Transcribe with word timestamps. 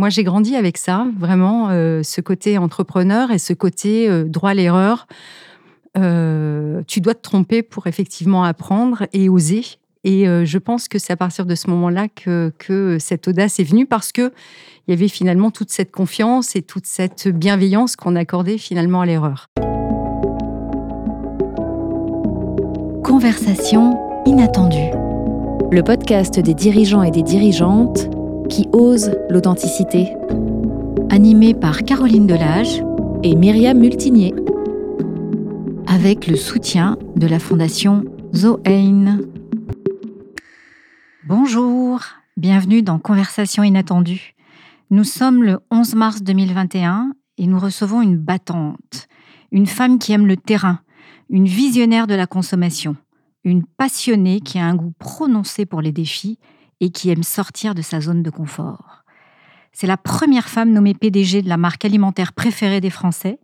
moi 0.00 0.08
j'ai 0.08 0.24
grandi 0.24 0.56
avec 0.56 0.78
ça, 0.78 1.06
vraiment, 1.18 1.68
ce 1.68 2.20
côté 2.22 2.56
entrepreneur 2.56 3.30
et 3.30 3.38
ce 3.38 3.52
côté 3.52 4.08
droit 4.24 4.50
à 4.50 4.54
l'erreur. 4.54 5.06
tu 5.94 7.00
dois 7.00 7.14
te 7.14 7.20
tromper 7.20 7.62
pour 7.62 7.86
effectivement 7.86 8.42
apprendre 8.44 9.06
et 9.12 9.28
oser. 9.28 9.62
Et 10.02 10.24
je 10.24 10.58
pense 10.58 10.88
que 10.88 10.98
c'est 10.98 11.12
à 11.12 11.16
partir 11.16 11.44
de 11.44 11.54
ce 11.54 11.68
moment-là 11.68 12.08
que, 12.08 12.50
que, 12.58 12.96
cette 12.98 13.28
audace 13.28 13.60
est 13.60 13.64
venue 13.64 13.84
parce 13.84 14.10
que 14.10 14.32
il 14.88 14.92
y 14.92 14.94
avait 14.94 15.08
finalement 15.08 15.50
toute 15.50 15.70
cette 15.70 15.92
confiance 15.92 16.56
et 16.56 16.62
toute 16.62 16.86
cette 16.86 17.28
bienveillance 17.28 17.94
qu'on 17.94 18.16
accordait 18.16 18.56
finalement 18.56 19.02
à 19.02 19.06
l'erreur. 19.06 19.50
Conversation 23.04 23.98
inattendue. 24.24 24.90
Le 25.70 25.82
podcast 25.82 26.40
des 26.40 26.54
dirigeants 26.54 27.02
et 27.02 27.10
des 27.10 27.22
dirigeantes 27.22 28.08
qui 28.50 28.68
osent 28.72 29.16
l'authenticité. 29.30 30.08
Animé 31.08 31.54
par 31.54 31.84
Caroline 31.84 32.26
Delage 32.26 32.82
et 33.22 33.36
Myriam 33.36 33.78
Multinier. 33.78 34.34
Avec 35.86 36.26
le 36.26 36.36
soutien 36.36 36.98
de 37.14 37.28
la 37.28 37.38
Fondation 37.38 38.04
Zoein. 38.34 39.20
Bonjour, 41.26 42.00
bienvenue 42.36 42.82
dans 42.82 42.98
Conversation 42.98 43.62
inattendue. 43.62 44.34
Nous 44.90 45.04
sommes 45.04 45.44
le 45.44 45.60
11 45.70 45.94
mars 45.94 46.22
2021 46.22 47.12
et 47.38 47.46
nous 47.46 47.58
recevons 47.58 48.02
une 48.02 48.18
battante, 48.18 49.06
une 49.52 49.68
femme 49.68 50.00
qui 50.00 50.12
aime 50.12 50.26
le 50.26 50.36
terrain, 50.36 50.80
une 51.28 51.46
visionnaire 51.46 52.08
de 52.08 52.14
la 52.14 52.26
consommation, 52.26 52.96
une 53.44 53.64
passionnée 53.64 54.40
qui 54.40 54.58
a 54.58 54.66
un 54.66 54.74
goût 54.74 54.92
prononcé 54.98 55.66
pour 55.66 55.80
les 55.80 55.92
défis 55.92 56.40
et 56.80 56.90
qui 56.90 57.10
aime 57.10 57.22
sortir 57.22 57.74
de 57.74 57.82
sa 57.82 58.00
zone 58.00 58.22
de 58.22 58.30
confort. 58.30 59.04
C'est 59.72 59.86
la 59.86 59.96
première 59.96 60.48
femme 60.48 60.72
nommée 60.72 60.94
PDG 60.94 61.42
de 61.42 61.48
la 61.48 61.56
marque 61.56 61.84
alimentaire 61.84 62.32
préférée 62.32 62.80
des 62.80 62.90
Français. 62.90 63.38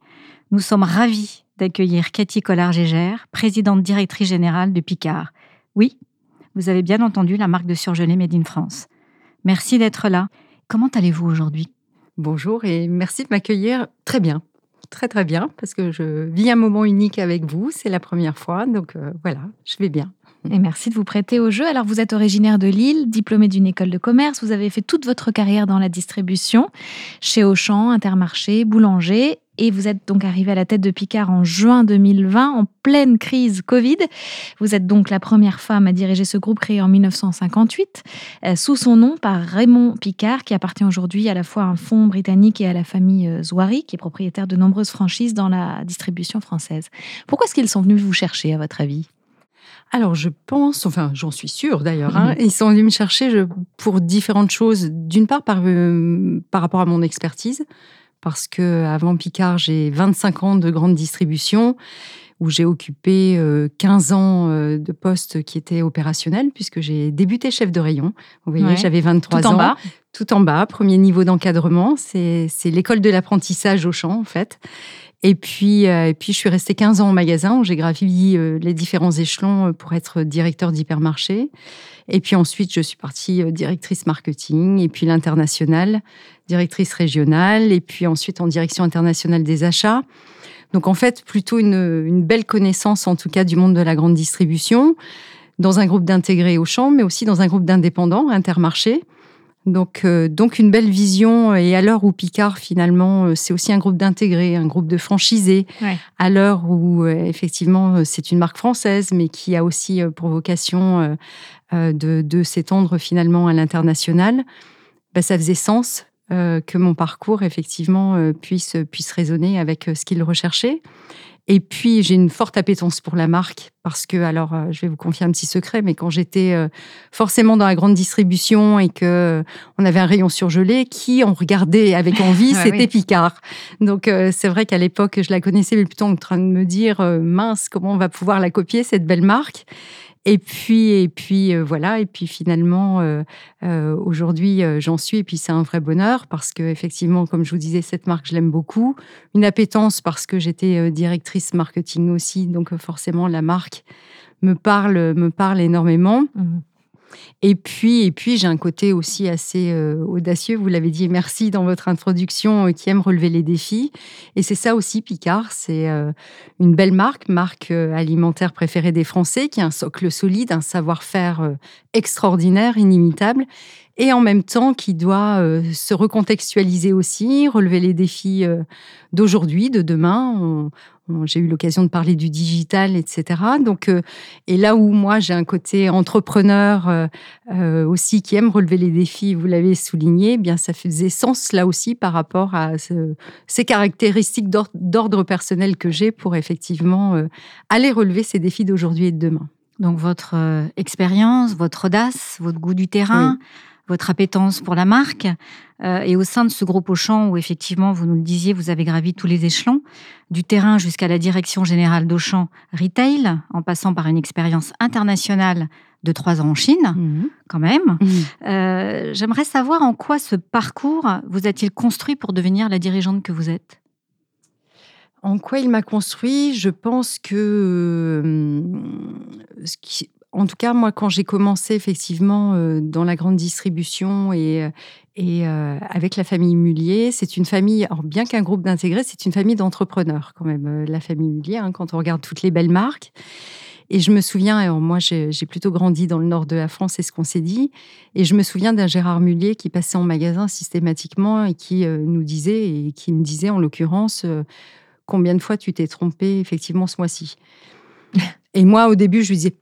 Nous 0.51 0.59
sommes 0.59 0.83
ravis 0.83 1.45
d'accueillir 1.59 2.11
Cathy 2.11 2.41
Collard-Gégère, 2.41 3.27
présidente 3.31 3.83
directrice 3.83 4.29
générale 4.29 4.73
de 4.73 4.81
Picard. 4.81 5.33
Oui, 5.75 5.99
vous 6.55 6.69
avez 6.69 6.83
bien 6.83 7.01
entendu 7.01 7.37
la 7.37 7.49
marque 7.49 7.67
de 7.67 7.75
surgelé 7.75 8.17
Made 8.17 8.35
in 8.35 8.45
France. 8.45 8.89
Merci 9.45 9.79
d'être 9.79 10.09
là. 10.09 10.29
Comment 10.69 10.89
allez-vous 10.89 11.27
aujourd'hui? 11.27 11.69
Bonjour 12.19 12.65
et 12.65 12.89
merci 12.89 13.23
de 13.23 13.29
m'accueillir 13.31 13.87
très 14.05 14.21
bien. 14.21 14.43
Très 14.91 15.09
très 15.09 15.25
bien 15.25 15.51
parce 15.59 15.75
que 15.75 15.93
je 15.93 16.25
vis 16.25 16.51
un 16.51 16.57
moment 16.57 16.85
unique 16.85 17.19
avec 17.19 17.45
vous, 17.45 17.71
c'est 17.71 17.89
la 17.89 18.01
première 18.01 18.39
fois, 18.39 18.67
donc 18.67 18.97
euh, 18.97 19.13
voilà, 19.23 19.41
je 19.65 19.77
vais 19.79 19.89
bien. 19.89 20.13
Et 20.51 20.59
merci 20.59 20.91
de 20.91 20.95
vous 20.95 21.05
prêter 21.05 21.41
au 21.41 21.51
jeu. 21.51 21.67
Alors, 21.67 21.85
vous 21.85 22.01
êtes 22.01 22.13
originaire 22.13 22.59
de 22.59 22.67
Lille, 22.67 23.09
diplômé 23.09 23.49
d'une 23.49 23.67
école 23.67 23.91
de 23.91 23.99
commerce. 23.99 24.43
Vous 24.43 24.53
avez 24.53 24.71
fait 24.71 24.83
toute 24.83 25.07
votre 25.07 25.31
carrière 25.31 25.67
dans 25.67 25.79
la 25.79 25.89
distribution, 25.89 26.69
chez 27.21 27.45
Auchan, 27.45 27.91
Intermarché, 27.91 28.65
Boulanger. 28.65 29.39
Et 29.59 29.71
vous 29.71 29.89
êtes 29.89 30.07
donc 30.07 30.25
arrivé 30.25 30.53
à 30.53 30.55
la 30.55 30.67
tête 30.67 30.83
de 30.83 30.91
Picard 30.91 31.31
en 31.31 31.43
juin 31.43 31.83
2020, 31.83 32.51
en 32.51 32.65
pleine 32.83 33.17
crise 33.17 33.63
Covid. 33.63 33.97
Vous 34.61 34.75
êtes 34.75 34.87
donc 34.87 35.09
la 35.09 35.19
première 35.19 35.61
femme 35.61 35.87
à 35.87 35.93
diriger 35.93 36.27
ce 36.27 36.37
groupe 36.37 36.59
créé 36.59 36.83
en 36.83 36.89
1958, 36.89 38.03
euh, 38.45 38.55
sous 38.57 38.77
son 38.77 38.97
nom 38.97 39.17
par 39.17 39.41
Raymond 39.41 39.95
Picard, 39.99 40.45
qui 40.45 40.53
appartient 40.53 40.85
aujourd'hui 40.85 41.29
à 41.31 41.35
la 41.35 41.43
fois 41.43 41.63
à 41.63 41.67
un 41.67 41.77
fonds 41.77 42.07
britannique 42.07 42.61
et 42.61 42.67
à 42.67 42.75
la 42.75 42.85
famille 42.85 43.29
euh, 43.29 43.43
Zouari, 43.43 43.85
qui 43.85 43.97
est 43.97 43.99
propriétaire 43.99 44.47
de 44.47 44.57
nombreuses 44.57 44.91
franchises 44.91 45.33
dans 45.33 45.49
la 45.49 45.83
distribution 45.85 46.43
française. 46.43 46.91
Pourquoi 47.27 47.47
est-ce 47.47 47.55
qu'ils 47.55 47.71
sont 47.71 47.81
venus 47.81 48.03
vous 48.03 48.13
chercher, 48.13 48.53
à 48.53 48.59
votre 48.59 48.83
avis? 48.83 49.09
Alors, 49.93 50.15
je 50.15 50.29
pense, 50.47 50.85
enfin, 50.85 51.11
j'en 51.15 51.31
suis 51.31 51.49
sûre 51.49 51.81
d'ailleurs, 51.81 52.17
hein, 52.17 52.35
ils 52.41 52.51
sont 52.51 52.69
venus 52.71 52.85
me 52.85 52.91
chercher 52.91 53.45
pour 53.77 54.01
différentes 54.01 54.51
choses. 54.51 54.91
D'une 54.91 55.27
part, 55.27 55.43
par, 55.43 55.63
euh, 55.65 56.43
par 56.51 56.61
rapport 56.61 56.81
à 56.81 56.87
mon 56.87 57.03
expertise, 57.03 57.65
parce 58.21 58.49
que 58.49 58.85
avant 58.85 59.17
Picard, 59.17 59.59
j'ai 59.59 59.91
25 59.91 60.43
ans 60.43 60.57
de 60.57 60.71
grande 60.71 60.95
distribution 60.95 61.77
où 62.41 62.51
j'ai 62.51 62.65
occupé 62.65 63.41
15 63.79 64.13
euh, 64.13 64.15
ans 64.15 64.49
euh, 64.51 64.79
de 64.79 64.93
poste 64.93 65.43
qui 65.45 65.57
était 65.57 65.81
opérationnel, 65.81 66.51
puisque 66.55 66.81
j'ai 66.81 67.11
débuté 67.11 67.51
chef 67.51 67.73
de 67.73 67.81
rayon. 67.81 68.13
Vous 68.45 68.53
voyez, 68.53 68.77
j'avais 68.77 69.01
23 69.01 69.41
tout 69.41 69.47
ans. 69.47 69.55
En 69.55 69.57
bas. 69.57 69.77
Tout 70.13 70.33
en 70.33 70.41
bas, 70.41 70.67
premier 70.67 70.99
niveau 70.99 71.25
d'encadrement. 71.25 71.95
C'est 71.97 72.49
l'école 72.65 73.01
de 73.01 73.09
l'apprentissage 73.09 73.87
au 73.87 73.93
champ, 73.93 74.21
en 74.21 74.25
fait. 74.25 74.59
Et 75.29 75.35
puis, 75.35 75.89
euh, 75.89 76.07
et 76.07 76.15
puis, 76.15 76.33
je 76.33 76.39
suis 76.39 76.49
restée 76.49 76.77
15 76.77 77.01
ans 77.01 77.11
au 77.11 77.13
magasin 77.13 77.59
où 77.59 77.65
j'ai 77.65 77.75
gravi 77.75 78.37
euh, 78.37 78.61
les 78.63 78.75
différents 78.75 79.11
échelons 79.11 79.67
euh, 79.67 79.73
pour 79.73 79.93
être 79.93 80.23
directeur 80.23 80.71
d'hypermarché. 80.71 81.51
Et 82.07 82.21
puis 82.21 82.37
ensuite, 82.37 82.73
je 82.73 82.81
suis 82.81 82.97
partie 82.97 83.43
directrice 83.51 84.07
marketing, 84.07 84.79
et 84.79 84.89
puis 84.89 85.05
l'international, 85.05 86.01
directrice 86.47 86.93
régionale, 86.93 87.73
et 87.73 87.81
puis 87.81 88.07
ensuite 88.07 88.41
en 88.41 88.47
direction 88.47 88.85
internationale 88.85 89.43
des 89.43 89.65
achats. 89.65 90.03
Donc 90.73 90.87
en 90.87 90.95
fait, 90.95 91.25
plutôt 91.25 91.59
une, 91.59 92.05
une 92.07 92.23
belle 92.23 92.45
connaissance, 92.45 93.09
en 93.09 93.17
tout 93.17 93.29
cas, 93.29 93.43
du 93.43 93.57
monde 93.57 93.75
de 93.75 93.81
la 93.81 93.97
grande 93.97 94.15
distribution, 94.15 94.95
dans 95.59 95.81
un 95.81 95.87
groupe 95.87 96.05
d'intégrés 96.05 96.57
au 96.57 96.65
champ, 96.65 96.93
mais 96.93 97.03
aussi 97.03 97.25
dans 97.25 97.41
un 97.41 97.49
groupe 97.49 97.65
d'indépendants, 97.65 98.29
Intermarché. 98.29 99.03
Donc, 99.67 100.03
euh, 100.05 100.29
donc 100.29 100.61
une 100.61 100.71
belle 100.71 100.89
vision. 100.89 101.55
Et 101.55 101.75
à 101.75 101.83
l'heure 101.83 102.05
où 102.05 102.13
Picard, 102.13 102.59
finalement, 102.59 103.25
euh, 103.25 103.35
c'est 103.35 103.53
aussi 103.53 103.73
un 103.73 103.79
groupe 103.79 103.97
d'intégrés, 103.97 104.55
un 104.55 104.67
groupe 104.67 104.87
de 104.87 104.97
franchisés. 104.97 105.67
À 106.19 106.31
l'heure 106.31 106.71
où, 106.71 107.05
euh, 107.05 107.25
effectivement, 107.25 108.05
c'est 108.05 108.31
une 108.31 108.39
marque 108.39 108.57
française, 108.57 109.11
mais 109.13 109.29
qui 109.29 109.57
a 109.57 109.65
aussi 109.65 110.03
pour 110.15 110.29
vocation 110.29 111.17
de, 111.73 112.43
s'étendre 112.45 112.99
finalement 112.99 113.49
à 113.49 113.53
l'international, 113.53 114.45
bah, 115.15 115.23
ça 115.23 115.37
faisait 115.37 115.55
sens 115.55 116.07
que 116.29 116.79
mon 116.79 116.95
parcours, 116.95 117.43
effectivement, 117.43 118.33
puisse, 118.41 118.77
puisse 118.91 119.13
résonner 119.13 119.59
avec 119.59 119.91
ce 119.95 120.05
qu'il 120.05 120.23
recherchait. 120.23 120.83
Et 121.49 121.61
puis, 121.61 122.03
j'ai 122.03 122.15
une 122.15 122.29
forte 122.29 122.57
appétence 122.57 123.01
pour 123.01 123.15
la 123.15 123.29
marque 123.29 123.71
parce 123.85 124.05
que, 124.05 124.17
alors, 124.17 124.53
euh, 124.53 124.65
je 124.73 124.81
vais 124.81 124.89
vous 124.89 124.97
confier 124.97 125.25
un 125.25 125.31
petit 125.31 125.47
secret, 125.47 125.81
mais 125.81 125.95
quand 125.95 126.11
j'étais 126.11 126.53
euh, 126.53 126.67
forcément 127.13 127.57
dans 127.57 127.67
la 127.67 127.77
grande 127.77 127.95
distribution 127.95 128.81
et 128.81 128.89
que 128.89 129.05
euh, 129.05 129.43
on 129.79 129.85
avait 129.85 130.01
un 130.01 130.07
rayon 130.07 130.29
surgelé, 130.29 130.87
qui 130.87 131.23
on 131.25 131.35
regardait 131.35 131.95
avec 131.95 132.21
envie, 132.21 132.53
c'était 132.65 132.89
Picard. 132.89 133.41
Donc, 133.81 134.11
c'est 134.33 134.49
vrai 134.49 134.67
qu'à 134.67 134.79
l'époque, 134.79 135.21
je 135.23 135.31
la 135.31 135.41
connaissais, 135.41 135.77
mais 135.77 135.85
plutôt 135.85 136.07
en 136.07 136.17
train 136.17 136.39
de 136.39 136.43
me 136.43 136.65
dire, 136.65 137.01
mince, 137.01 137.69
comment 137.69 137.93
on 137.93 137.97
va 137.97 138.09
pouvoir 138.09 138.41
la 138.41 138.51
copier, 138.51 138.83
cette 138.83 139.07
belle 139.07 139.23
marque? 139.23 139.67
Et 140.27 140.39
puis, 140.39 140.91
et 140.91 141.09
puis 141.09 141.55
euh, 141.55 141.63
voilà. 141.63 142.01
Et 142.01 142.07
puis 142.07 142.27
finalement, 142.27 143.01
euh, 143.01 143.23
euh, 143.63 143.97
aujourd'hui, 143.97 144.63
j'en 144.81 144.99
suis. 144.99 145.19
Et 145.19 145.25
puis 145.25 145.39
c'est 145.39 145.53
un 145.53 145.63
vrai 145.63 145.81
bonheur 145.81 146.27
parce 146.27 146.53
que 146.53 146.65
effectivement, 146.65 147.27
comme 147.27 147.45
je 147.45 147.53
vous 147.53 147.59
disais, 147.59 147.81
cette 147.81 148.09
marque, 148.09 148.27
je 148.27 148.35
l'aime 148.35 148.51
beaucoup. 148.51 148.97
Une 149.35 149.45
appétence 149.45 150.01
parce 150.01 150.27
que 150.27 150.41
j'étais 150.41 150.91
directrice 150.91 151.55
marketing 151.55 152.11
aussi, 152.11 152.49
donc 152.49 152.77
forcément 152.77 153.29
la 153.29 153.41
marque 153.41 153.85
me 154.43 154.55
parle, 154.55 155.15
me 155.15 155.31
parle 155.31 155.61
énormément. 155.61 156.27
Mmh. 156.35 156.59
Et 157.43 157.55
puis, 157.55 158.05
et 158.05 158.13
puis 158.13 158.39
j'ai 158.39 158.47
un 158.47 158.57
côté 158.57 158.93
aussi 158.93 159.29
assez 159.29 159.71
euh, 159.71 160.03
audacieux, 160.05 160.57
vous 160.57 160.69
l'avez 160.69 160.91
dit, 160.91 161.09
merci 161.09 161.51
dans 161.51 161.65
votre 161.65 161.89
introduction, 161.89 162.67
euh, 162.67 162.73
qui 162.73 162.91
aime 162.91 163.01
relever 163.01 163.29
les 163.29 163.43
défis. 163.43 163.93
Et 164.37 164.43
c'est 164.43 164.55
ça 164.55 164.75
aussi, 164.75 165.03
Picard, 165.03 165.53
c'est 165.53 165.89
euh, 165.89 166.13
une 166.61 166.75
belle 166.75 166.93
marque, 166.93 167.29
marque 167.29 167.71
alimentaire 167.71 168.53
préférée 168.53 168.93
des 168.93 169.05
Français, 169.05 169.49
qui 169.49 169.61
a 169.61 169.67
un 169.67 169.71
socle 169.71 170.11
solide, 170.11 170.53
un 170.53 170.61
savoir-faire 170.61 171.57
extraordinaire, 171.93 172.79
inimitable, 172.79 173.45
et 173.99 174.13
en 174.13 174.21
même 174.21 174.43
temps 174.43 174.75
qui 174.75 174.95
doit 174.95 175.43
se 175.73 175.95
recontextualiser 175.95 176.93
aussi, 176.93 177.49
relever 177.49 177.81
les 177.81 177.95
défis 177.95 178.45
d'aujourd'hui, 179.13 179.71
de 179.71 179.83
demain. 179.83 180.71
J'ai 181.25 181.39
eu 181.39 181.47
l'occasion 181.47 181.85
de 181.85 181.89
parler 181.89 182.17
du 182.17 182.31
digital, 182.31 182.97
etc. 182.97 183.41
Donc, 183.65 183.89
euh, 183.89 184.03
et 184.49 184.57
là 184.57 184.75
où 184.75 184.91
moi 184.91 185.21
j'ai 185.21 185.35
un 185.35 185.45
côté 185.45 185.89
entrepreneur 185.89 186.89
euh, 186.89 187.07
euh, 187.53 187.87
aussi 187.87 188.23
qui 188.23 188.35
aime 188.35 188.51
relever 188.51 188.77
les 188.77 188.91
défis, 188.91 189.35
vous 189.35 189.47
l'avez 189.47 189.77
souligné, 189.77 190.33
eh 190.33 190.39
bien 190.39 190.57
ça 190.57 190.73
faisait 190.73 191.09
sens 191.09 191.53
là 191.53 191.67
aussi 191.67 191.95
par 191.95 192.13
rapport 192.13 192.55
à 192.55 192.73
ces 193.47 193.65
caractéristiques 193.65 194.51
d'ordre 194.51 195.23
personnel 195.23 195.77
que 195.77 195.91
j'ai 195.91 196.11
pour 196.11 196.35
effectivement 196.35 197.23
aller 197.69 197.93
relever 197.93 198.23
ces 198.23 198.39
défis 198.39 198.65
d'aujourd'hui 198.65 199.07
et 199.07 199.13
de 199.13 199.19
demain. 199.19 199.49
Donc 199.79 199.99
votre 199.99 200.35
expérience, 200.77 201.55
votre 201.55 201.87
audace, 201.87 202.39
votre 202.41 202.59
goût 202.59 202.75
du 202.75 202.89
terrain 202.89 203.39
votre 203.89 204.11
appétence 204.11 204.61
pour 204.61 204.75
la 204.75 204.85
marque. 204.85 205.29
Euh, 205.83 206.01
et 206.01 206.17
au 206.17 206.25
sein 206.25 206.45
de 206.45 206.51
ce 206.51 206.65
groupe 206.65 206.89
Auchan, 206.89 207.29
où 207.29 207.37
effectivement, 207.37 207.93
vous 207.93 208.07
nous 208.07 208.15
le 208.15 208.23
disiez, 208.23 208.53
vous 208.53 208.71
avez 208.71 208.85
gravi 208.85 209.13
tous 209.13 209.27
les 209.27 209.45
échelons, 209.45 209.83
du 210.31 210.43
terrain 210.43 210.79
jusqu'à 210.79 211.09
la 211.09 211.19
direction 211.19 211.65
générale 211.65 212.07
d'Auchan 212.07 212.49
Retail, 212.73 213.39
en 213.53 213.63
passant 213.63 213.93
par 213.93 214.07
une 214.07 214.17
expérience 214.17 214.73
internationale 214.81 215.69
de 216.03 216.13
trois 216.13 216.41
ans 216.41 216.51
en 216.51 216.55
Chine, 216.55 216.95
mhm. 216.97 217.29
quand 217.49 217.59
même. 217.59 217.99
Mhm. 218.01 218.09
Euh, 218.47 219.11
j'aimerais 219.13 219.45
savoir 219.45 219.83
en 219.83 219.93
quoi 219.93 220.19
ce 220.19 220.37
parcours 220.37 221.07
vous 221.29 221.47
a-t-il 221.47 221.71
construit 221.71 222.17
pour 222.17 222.33
devenir 222.33 222.69
la 222.69 222.79
dirigeante 222.79 223.23
que 223.23 223.33
vous 223.33 223.51
êtes? 223.51 223.83
En 225.23 225.39
quoi 225.39 225.59
il 225.59 225.69
m'a 225.69 225.83
construit? 225.83 226.55
Je 226.55 226.71
pense 226.71 227.19
que 227.19 227.35
euh, 228.25 229.65
ce 229.65 229.77
qui, 229.81 230.09
en 230.39 230.47
tout 230.47 230.57
cas, 230.57 230.73
moi, 230.75 230.93
quand 230.93 231.09
j'ai 231.09 231.25
commencé 231.25 231.75
effectivement 231.75 232.55
euh, 232.55 232.81
dans 232.81 233.05
la 233.05 233.17
grande 233.17 233.37
distribution 233.37 234.33
et, 234.33 234.71
Et 235.19 235.49
euh, 235.49 235.79
avec 235.89 236.17
la 236.17 236.25
famille 236.25 236.55
Mullier, 236.55 237.11
c'est 237.11 237.39
une 237.39 237.47
famille, 237.47 237.89
bien 238.05 238.27
qu'un 238.27 238.43
groupe 238.43 238.61
d'intégrés, 238.61 239.03
c'est 239.03 239.25
une 239.25 239.33
famille 239.33 239.57
d'entrepreneurs 239.57 240.33
quand 240.37 240.45
même, 240.45 240.67
euh, 240.67 240.85
la 240.87 241.01
famille 241.01 241.31
Mullier, 241.31 241.57
hein, 241.57 241.73
quand 241.73 241.95
on 241.95 241.99
regarde 241.99 242.21
toutes 242.21 242.43
les 242.43 242.51
belles 242.51 242.69
marques. 242.69 243.13
Et 243.89 243.99
je 243.99 244.11
me 244.13 244.21
souviens, 244.21 244.59
alors 244.59 244.81
moi 244.81 244.99
j'ai 244.99 245.31
plutôt 245.49 245.71
grandi 245.71 246.07
dans 246.07 246.19
le 246.19 246.27
nord 246.27 246.45
de 246.45 246.57
la 246.57 246.69
France, 246.69 246.95
c'est 246.97 247.03
ce 247.03 247.13
qu'on 247.13 247.25
s'est 247.25 247.41
dit, 247.41 247.71
et 248.15 248.25
je 248.25 248.35
me 248.35 248.43
souviens 248.43 248.75
d'un 248.75 248.89
Gérard 248.89 249.21
Mullier 249.21 249.55
qui 249.55 249.71
passait 249.71 249.97
en 249.97 250.03
magasin 250.03 250.49
systématiquement 250.49 251.45
et 251.45 251.55
qui 251.55 251.87
euh, 251.87 251.99
nous 251.99 252.25
disait, 252.25 252.69
et 252.69 252.93
qui 252.93 253.13
me 253.13 253.23
disait 253.23 253.49
en 253.49 253.59
l'occurrence, 253.59 254.27
combien 255.07 255.35
de 255.35 255.41
fois 255.41 255.57
tu 255.57 255.73
t'es 255.73 255.87
trompé 255.87 256.41
effectivement 256.41 256.87
ce 256.87 256.97
mois-ci? 256.99 257.37
et 258.55 258.65
moi 258.65 258.89
au 258.89 258.97
début 258.97 259.23
je 259.23 259.29
lui 259.29 259.37
disais, 259.37 259.57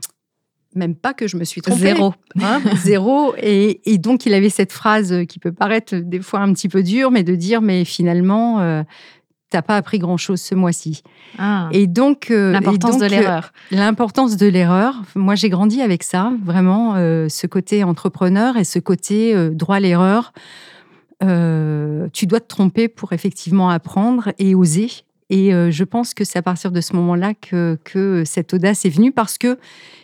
même 0.74 0.94
pas 0.94 1.14
que 1.14 1.28
je 1.28 1.36
me 1.36 1.44
suis 1.44 1.60
trompée. 1.60 1.80
Zéro. 1.80 2.14
Hein, 2.40 2.60
zéro. 2.76 3.34
Et, 3.38 3.98
donc, 3.98 4.26
il 4.26 4.34
avait 4.34 4.50
cette 4.50 4.72
phrase 4.72 5.24
qui 5.28 5.38
peut 5.38 5.52
paraître 5.52 5.94
des 5.96 6.20
fois 6.20 6.40
un 6.40 6.52
petit 6.52 6.68
peu 6.68 6.82
dure, 6.82 7.10
mais 7.10 7.22
de 7.22 7.34
dire, 7.34 7.62
mais 7.62 7.84
finalement, 7.84 8.60
euh, 8.60 8.82
t'as 9.50 9.62
pas 9.62 9.76
appris 9.76 9.98
grand-chose 9.98 10.40
ce 10.40 10.54
mois-ci. 10.54 11.02
Ah. 11.38 11.68
et 11.72 11.86
donc... 11.86 12.30
Euh, 12.30 12.52
l'importance 12.52 12.98
de 12.98 13.06
l'erreur. 13.06 13.52
Euh, 13.72 13.76
l'importance 13.76 14.36
de 14.36 14.46
l'erreur. 14.46 15.02
Moi, 15.14 15.34
j'ai 15.34 15.48
grandi 15.48 15.80
avec 15.80 16.02
ça, 16.02 16.32
vraiment, 16.44 16.94
ce 16.94 17.46
côté 17.46 17.84
entrepreneur 17.84 18.56
et 18.56 18.64
ce 18.64 18.78
côté 18.78 19.50
droit 19.50 19.76
à 19.76 19.80
l'erreur. 19.80 20.32
tu 21.20 22.26
dois 22.26 22.40
te 22.40 22.48
tromper 22.48 22.88
pour 22.88 23.12
effectivement 23.12 23.70
apprendre 23.70 24.32
et 24.38 24.54
oser. 24.54 24.90
Et 25.30 25.50
je 25.50 25.84
pense 25.84 26.12
que 26.12 26.22
c'est 26.22 26.38
à 26.38 26.42
partir 26.42 26.70
de 26.70 26.80
ce 26.80 26.94
moment-là 26.96 27.32
que, 27.34 28.22
cette 28.26 28.54
audace 28.54 28.84
est 28.84 28.90
venue 28.90 29.10
parce 29.10 29.38
que 29.38 29.58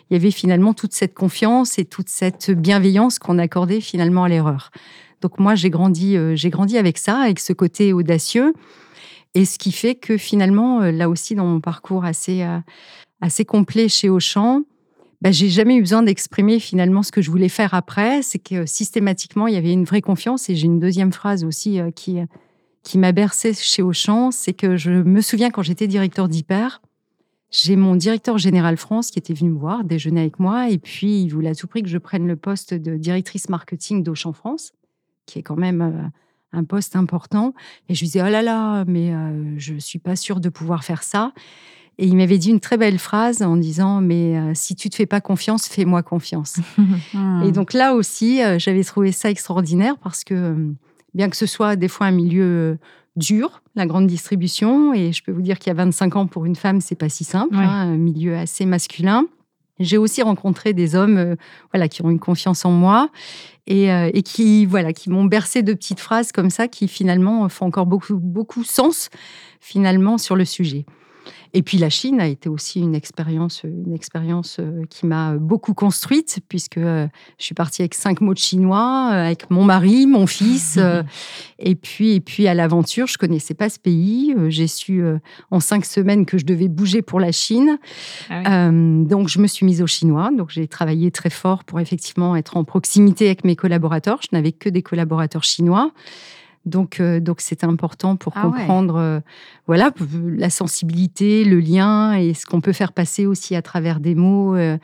il 0.09 0.13
y 0.13 0.17
avait 0.17 0.31
finalement 0.31 0.73
toute 0.73 0.93
cette 0.93 1.13
confiance 1.13 1.79
et 1.79 1.85
toute 1.85 2.09
cette 2.09 2.51
bienveillance 2.51 3.17
qu'on 3.17 3.37
accordait 3.37 3.79
finalement 3.79 4.25
à 4.25 4.29
l'erreur. 4.29 4.71
Donc 5.21 5.39
moi, 5.39 5.55
j'ai 5.55 5.69
grandi, 5.69 6.17
euh, 6.17 6.35
j'ai 6.35 6.49
grandi 6.49 6.77
avec 6.77 6.97
ça, 6.97 7.19
avec 7.19 7.39
ce 7.39 7.53
côté 7.53 7.93
audacieux. 7.93 8.53
Et 9.33 9.45
ce 9.45 9.57
qui 9.57 9.71
fait 9.71 9.95
que 9.95 10.17
finalement, 10.17 10.81
euh, 10.81 10.91
là 10.91 11.07
aussi, 11.07 11.35
dans 11.35 11.45
mon 11.45 11.61
parcours 11.61 12.03
assez, 12.03 12.41
euh, 12.43 12.59
assez 13.21 13.45
complet 13.45 13.87
chez 13.87 14.09
Auchan, 14.09 14.63
bah, 15.21 15.31
j'ai 15.31 15.47
jamais 15.47 15.75
eu 15.75 15.81
besoin 15.81 16.01
d'exprimer 16.01 16.59
finalement 16.59 17.03
ce 17.03 17.11
que 17.11 17.21
je 17.21 17.29
voulais 17.29 17.47
faire 17.47 17.73
après. 17.73 18.23
C'est 18.23 18.39
que 18.39 18.65
systématiquement, 18.65 19.47
il 19.47 19.53
y 19.53 19.57
avait 19.57 19.71
une 19.71 19.85
vraie 19.85 20.01
confiance. 20.01 20.49
Et 20.49 20.55
j'ai 20.55 20.65
une 20.65 20.79
deuxième 20.79 21.13
phrase 21.13 21.43
aussi 21.43 21.79
qui, 21.95 22.17
qui 22.83 22.97
m'a 22.97 23.11
bercée 23.11 23.53
chez 23.53 23.81
Auchan. 23.81 24.31
C'est 24.31 24.53
que 24.53 24.77
je 24.77 24.91
me 24.91 25.21
souviens 25.21 25.49
quand 25.49 25.61
j'étais 25.61 25.87
directeur 25.87 26.27
d'Hyper, 26.27 26.81
j'ai 27.51 27.75
mon 27.75 27.97
directeur 27.97 28.37
général 28.37 28.77
France 28.77 29.11
qui 29.11 29.19
était 29.19 29.33
venu 29.33 29.49
me 29.49 29.59
voir, 29.59 29.83
déjeuner 29.83 30.21
avec 30.21 30.39
moi, 30.39 30.69
et 30.69 30.77
puis 30.77 31.21
il 31.21 31.29
voulait 31.29 31.49
à 31.49 31.55
tout 31.55 31.67
prix 31.67 31.83
que 31.83 31.89
je 31.89 31.97
prenne 31.97 32.25
le 32.25 32.37
poste 32.37 32.73
de 32.73 32.95
directrice 32.95 33.49
marketing 33.49 34.03
d'Auchan 34.03 34.31
France, 34.31 34.71
qui 35.25 35.39
est 35.39 35.43
quand 35.43 35.57
même 35.57 35.81
euh, 35.81 36.57
un 36.57 36.63
poste 36.63 36.95
important. 36.95 37.53
Et 37.89 37.93
je 37.93 37.99
lui 37.99 38.07
disais, 38.07 38.21
oh 38.21 38.29
là 38.29 38.41
là, 38.41 38.85
mais 38.87 39.13
euh, 39.13 39.53
je 39.57 39.73
ne 39.73 39.79
suis 39.79 39.99
pas 39.99 40.15
sûre 40.15 40.39
de 40.39 40.47
pouvoir 40.47 40.85
faire 40.85 41.03
ça. 41.03 41.33
Et 41.97 42.07
il 42.07 42.15
m'avait 42.15 42.37
dit 42.37 42.51
une 42.51 42.61
très 42.61 42.77
belle 42.77 42.97
phrase 42.97 43.41
en 43.41 43.57
disant, 43.57 43.99
mais 43.99 44.37
euh, 44.37 44.53
si 44.55 44.73
tu 44.75 44.89
te 44.89 44.95
fais 44.95 45.05
pas 45.05 45.19
confiance, 45.19 45.67
fais-moi 45.67 46.03
confiance. 46.03 46.55
Et 47.45 47.51
donc 47.51 47.73
là 47.73 47.95
aussi, 47.95 48.39
j'avais 48.59 48.85
trouvé 48.85 49.11
ça 49.11 49.29
extraordinaire 49.29 49.97
parce 49.97 50.23
que, 50.23 50.55
bien 51.13 51.29
que 51.29 51.37
ce 51.37 51.45
soit 51.45 51.75
des 51.75 51.87
fois 51.87 52.07
un 52.07 52.11
milieu 52.11 52.77
dur, 53.15 53.61
la 53.75 53.85
grande 53.85 54.07
distribution. 54.07 54.93
Et 54.93 55.13
je 55.13 55.23
peux 55.23 55.31
vous 55.31 55.41
dire 55.41 55.59
qu'il 55.59 55.67
y 55.67 55.71
a 55.71 55.75
25 55.75 56.15
ans, 56.15 56.27
pour 56.27 56.45
une 56.45 56.55
femme, 56.55 56.81
c'est 56.81 56.95
pas 56.95 57.09
si 57.09 57.23
simple, 57.23 57.55
hein, 57.55 57.91
un 57.93 57.97
milieu 57.97 58.35
assez 58.35 58.65
masculin. 58.65 59.25
J'ai 59.79 59.97
aussi 59.97 60.21
rencontré 60.21 60.73
des 60.73 60.95
hommes 60.95 61.17
euh, 61.17 61.35
voilà, 61.73 61.87
qui 61.87 62.03
ont 62.03 62.09
une 62.11 62.19
confiance 62.19 62.65
en 62.65 62.71
moi 62.71 63.09
et, 63.65 63.91
euh, 63.91 64.11
et 64.13 64.21
qui, 64.21 64.65
voilà, 64.65 64.93
qui 64.93 65.09
m'ont 65.09 65.25
bercé 65.25 65.63
de 65.63 65.73
petites 65.73 65.99
phrases 65.99 66.31
comme 66.31 66.51
ça 66.51 66.67
qui 66.67 66.87
finalement 66.87 67.49
font 67.49 67.65
encore 67.65 67.87
beaucoup, 67.87 68.17
beaucoup 68.17 68.63
sens 68.63 69.09
finalement 69.59 70.19
sur 70.19 70.35
le 70.35 70.45
sujet. 70.45 70.85
Et 71.53 71.63
puis 71.63 71.77
la 71.77 71.89
Chine 71.89 72.21
a 72.21 72.27
été 72.27 72.47
aussi 72.47 72.79
une 72.79 72.95
expérience, 72.95 73.63
une 73.63 73.93
expérience 73.93 74.57
euh, 74.59 74.83
qui 74.89 75.05
m'a 75.05 75.35
beaucoup 75.35 75.73
construite, 75.73 76.39
puisque 76.47 76.77
euh, 76.77 77.07
je 77.37 77.45
suis 77.45 77.55
partie 77.55 77.81
avec 77.81 77.93
cinq 77.93 78.21
mots 78.21 78.33
de 78.33 78.39
chinois, 78.39 79.09
euh, 79.11 79.25
avec 79.25 79.49
mon 79.49 79.65
mari, 79.65 80.07
mon 80.07 80.27
fils, 80.27 80.79
et 81.59 81.75
puis 81.75 82.13
et 82.13 82.21
puis 82.21 82.47
à 82.47 82.53
l'aventure, 82.53 83.07
je 83.07 83.17
connaissais 83.17 83.53
pas 83.53 83.69
ce 83.69 83.79
pays. 83.79 84.33
J'ai 84.47 84.67
su 84.67 85.03
en 85.49 85.59
cinq 85.59 85.85
semaines 85.85 86.25
que 86.25 86.37
je 86.37 86.45
devais 86.45 86.67
bouger 86.67 87.01
pour 87.01 87.19
la 87.19 87.31
Chine, 87.31 87.77
ah 88.29 88.69
donc 88.71 89.27
je 89.27 89.39
me 89.39 89.47
suis 89.47 89.65
mise 89.65 89.81
au 89.81 89.87
chinois. 89.87 90.29
Donc 90.35 90.49
j'ai 90.49 90.67
travaillé 90.67 91.11
très 91.11 91.29
fort 91.29 91.63
pour 91.63 91.79
effectivement 91.79 92.35
être 92.35 92.57
en 92.57 92.63
proximité 92.63 93.25
avec 93.25 93.43
mes 93.43 93.55
collaborateurs. 93.55 94.19
Je 94.21 94.29
n'avais 94.31 94.51
que 94.51 94.69
des 94.69 94.81
collaborateurs 94.81 95.43
chinois. 95.43 95.91
Donc, 96.65 96.99
euh, 96.99 97.19
donc 97.19 97.41
c'est 97.41 97.63
important 97.63 98.15
pour 98.15 98.33
ah 98.35 98.43
comprendre, 98.43 98.95
euh, 98.95 99.19
voilà, 99.67 99.91
la 100.37 100.49
sensibilité, 100.49 101.43
le 101.43 101.59
lien 101.59 102.13
et 102.13 102.33
ce 102.33 102.45
qu'on 102.45 102.61
peut 102.61 102.73
faire 102.73 102.93
passer 102.93 103.25
aussi 103.25 103.55
à 103.55 103.61
travers 103.61 103.99
des 103.99 104.13
mots 104.13 104.55
euh, 104.55 104.77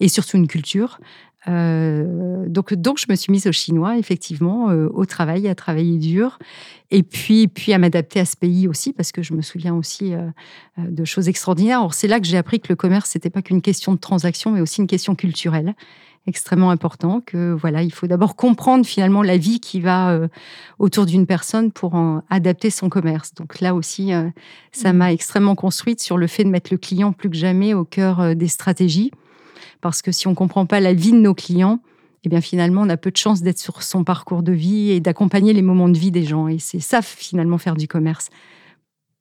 et 0.00 0.08
surtout 0.08 0.36
une 0.36 0.46
culture. 0.46 1.00
donc, 1.46 2.72
donc, 2.72 2.98
je 2.98 3.06
me 3.08 3.16
suis 3.16 3.32
mise 3.32 3.46
au 3.46 3.52
chinois, 3.52 3.98
effectivement, 3.98 4.66
au 4.66 5.04
travail, 5.04 5.46
à 5.46 5.54
travailler 5.54 5.98
dur, 5.98 6.38
et 6.90 7.02
puis, 7.02 7.48
puis 7.48 7.74
à 7.74 7.78
m'adapter 7.78 8.18
à 8.18 8.24
ce 8.24 8.34
pays 8.34 8.66
aussi, 8.66 8.94
parce 8.94 9.12
que 9.12 9.22
je 9.22 9.34
me 9.34 9.42
souviens 9.42 9.74
aussi 9.74 10.14
de 10.78 11.04
choses 11.04 11.28
extraordinaires. 11.28 11.80
Alors, 11.80 11.92
c'est 11.92 12.08
là 12.08 12.18
que 12.18 12.26
j'ai 12.26 12.38
appris 12.38 12.60
que 12.60 12.68
le 12.70 12.76
commerce, 12.76 13.14
n'était 13.14 13.28
pas 13.28 13.42
qu'une 13.42 13.60
question 13.60 13.92
de 13.92 13.98
transaction, 13.98 14.52
mais 14.52 14.62
aussi 14.62 14.80
une 14.80 14.86
question 14.86 15.14
culturelle 15.14 15.74
extrêmement 16.26 16.70
important 16.70 17.20
que 17.20 17.52
voilà, 17.52 17.82
il 17.82 17.92
faut 17.92 18.06
d'abord 18.06 18.36
comprendre 18.36 18.86
finalement 18.86 19.22
la 19.22 19.36
vie 19.36 19.60
qui 19.60 19.80
va 19.80 20.10
euh, 20.10 20.28
autour 20.78 21.06
d'une 21.06 21.26
personne 21.26 21.70
pour 21.70 21.94
en 21.94 22.22
adapter 22.30 22.70
son 22.70 22.88
commerce. 22.88 23.34
Donc 23.34 23.60
là 23.60 23.74
aussi, 23.74 24.12
euh, 24.12 24.28
ça 24.72 24.92
mmh. 24.92 24.96
m'a 24.96 25.12
extrêmement 25.12 25.54
construite 25.54 26.00
sur 26.00 26.16
le 26.16 26.26
fait 26.26 26.44
de 26.44 26.48
mettre 26.48 26.72
le 26.72 26.78
client 26.78 27.12
plus 27.12 27.28
que 27.28 27.36
jamais 27.36 27.74
au 27.74 27.84
cœur 27.84 28.20
euh, 28.20 28.34
des 28.34 28.48
stratégies, 28.48 29.10
parce 29.80 30.02
que 30.02 30.12
si 30.12 30.26
on 30.26 30.34
comprend 30.34 30.66
pas 30.66 30.80
la 30.80 30.94
vie 30.94 31.12
de 31.12 31.18
nos 31.18 31.34
clients, 31.34 31.80
eh 32.24 32.30
bien 32.30 32.40
finalement, 32.40 32.82
on 32.82 32.88
a 32.88 32.96
peu 32.96 33.10
de 33.10 33.18
chances 33.18 33.42
d'être 33.42 33.58
sur 33.58 33.82
son 33.82 34.02
parcours 34.02 34.42
de 34.42 34.52
vie 34.52 34.90
et 34.90 35.00
d'accompagner 35.00 35.52
les 35.52 35.60
moments 35.60 35.90
de 35.90 35.98
vie 35.98 36.10
des 36.10 36.24
gens. 36.24 36.48
Et 36.48 36.58
c'est 36.58 36.80
ça 36.80 37.02
finalement 37.02 37.58
faire 37.58 37.76
du 37.76 37.86
commerce 37.86 38.30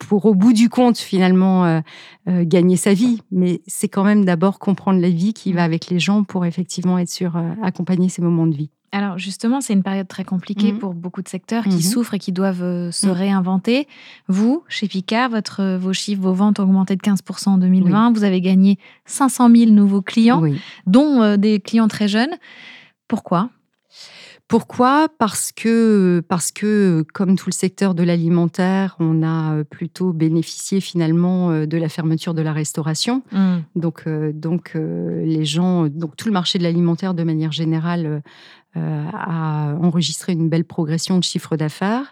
pour 0.08 0.26
au 0.26 0.36
bout 0.36 0.54
du 0.54 0.70
compte 0.70 0.98
finalement 0.98 1.66
euh, 1.66 1.82
euh, 2.28 2.44
gagner 2.46 2.76
sa 2.76 2.94
vie, 2.94 3.22
mais 3.32 3.62
c'est 3.68 3.88
quand 3.88 4.04
même 4.04 4.26
d'abord 4.26 4.60
comprendre 4.60 5.00
la 5.00 5.10
vie 5.10 5.34
qui 5.34 5.54
va 5.54 5.62
mmh. 5.62 5.66
avec 5.66 5.90
les 5.90 6.00
gens 6.00 6.24
pour 6.24 6.46
effectivement 6.46 6.98
être 6.98 7.10
sûr 7.10 7.36
euh, 7.36 7.52
accompagner 7.62 8.10
ces 8.10 8.22
moments 8.22 8.48
de 8.48 8.56
vie. 8.56 8.70
Alors 8.92 9.18
justement, 9.18 9.60
c'est 9.60 9.74
une 9.74 9.82
période 9.82 10.08
très 10.08 10.24
compliquée 10.24 10.72
mmh. 10.72 10.80
pour 10.80 10.94
beaucoup 10.94 11.24
de 11.24 11.28
secteurs 11.28 11.64
qui 11.64 11.78
mmh. 11.78 11.82
souffrent 11.82 12.14
et 12.14 12.20
qui 12.20 12.32
doivent 12.32 12.92
se 12.92 13.08
réinventer. 13.08 13.88
Vous, 14.28 14.64
chez 14.68 14.88
Picard, 14.88 15.30
votre, 15.30 15.78
vos 15.78 15.94
chiffres, 15.94 16.22
vos 16.22 16.34
ventes 16.34 16.60
ont 16.60 16.64
augmenté 16.64 16.96
de 16.96 17.02
15% 17.02 17.50
en 17.50 17.58
2020. 17.58 18.14
Vous 18.14 18.24
avez 18.24 18.40
gagné 18.40 18.78
500 19.06 19.50
000 19.50 19.72
nouveaux 19.72 20.04
clients, 20.04 20.44
dont 20.86 21.38
des 21.38 21.60
clients 21.60 21.88
très 21.88 22.08
jeunes. 22.08 22.36
Pourquoi? 23.08 23.50
Pourquoi? 24.48 25.08
Parce 25.18 25.52
que, 25.52 26.22
parce 26.28 26.52
que, 26.52 27.06
comme 27.14 27.36
tout 27.36 27.50
le 27.50 27.54
secteur 27.54 27.96
de 27.96 28.04
l'alimentaire, 28.04 28.96
on 29.00 29.24
a 29.24 29.54
euh, 29.56 29.64
plutôt 29.64 30.14
bénéficié 30.14 30.82
finalement 30.82 31.50
euh, 31.50 31.66
de 31.66 31.78
la 31.78 31.90
fermeture 31.90 32.34
de 32.34 32.42
la 32.42 32.54
restauration. 32.54 33.24
Mmh. 33.32 33.56
Donc, 33.76 34.04
euh, 34.06 34.32
donc 34.34 34.76
les 34.76 35.46
gens, 35.46 35.88
donc 35.88 36.16
tout 36.18 36.28
le 36.28 36.34
marché 36.34 36.60
de 36.60 36.64
l'alimentaire 36.64 37.14
de 37.14 37.24
manière 37.24 37.52
générale 37.52 38.22
a 38.76 39.76
enregistré 39.82 40.34
une 40.34 40.50
belle 40.50 40.66
progression 40.66 41.20
de 41.20 41.24
chiffre 41.24 41.56
d'affaires. 41.56 42.12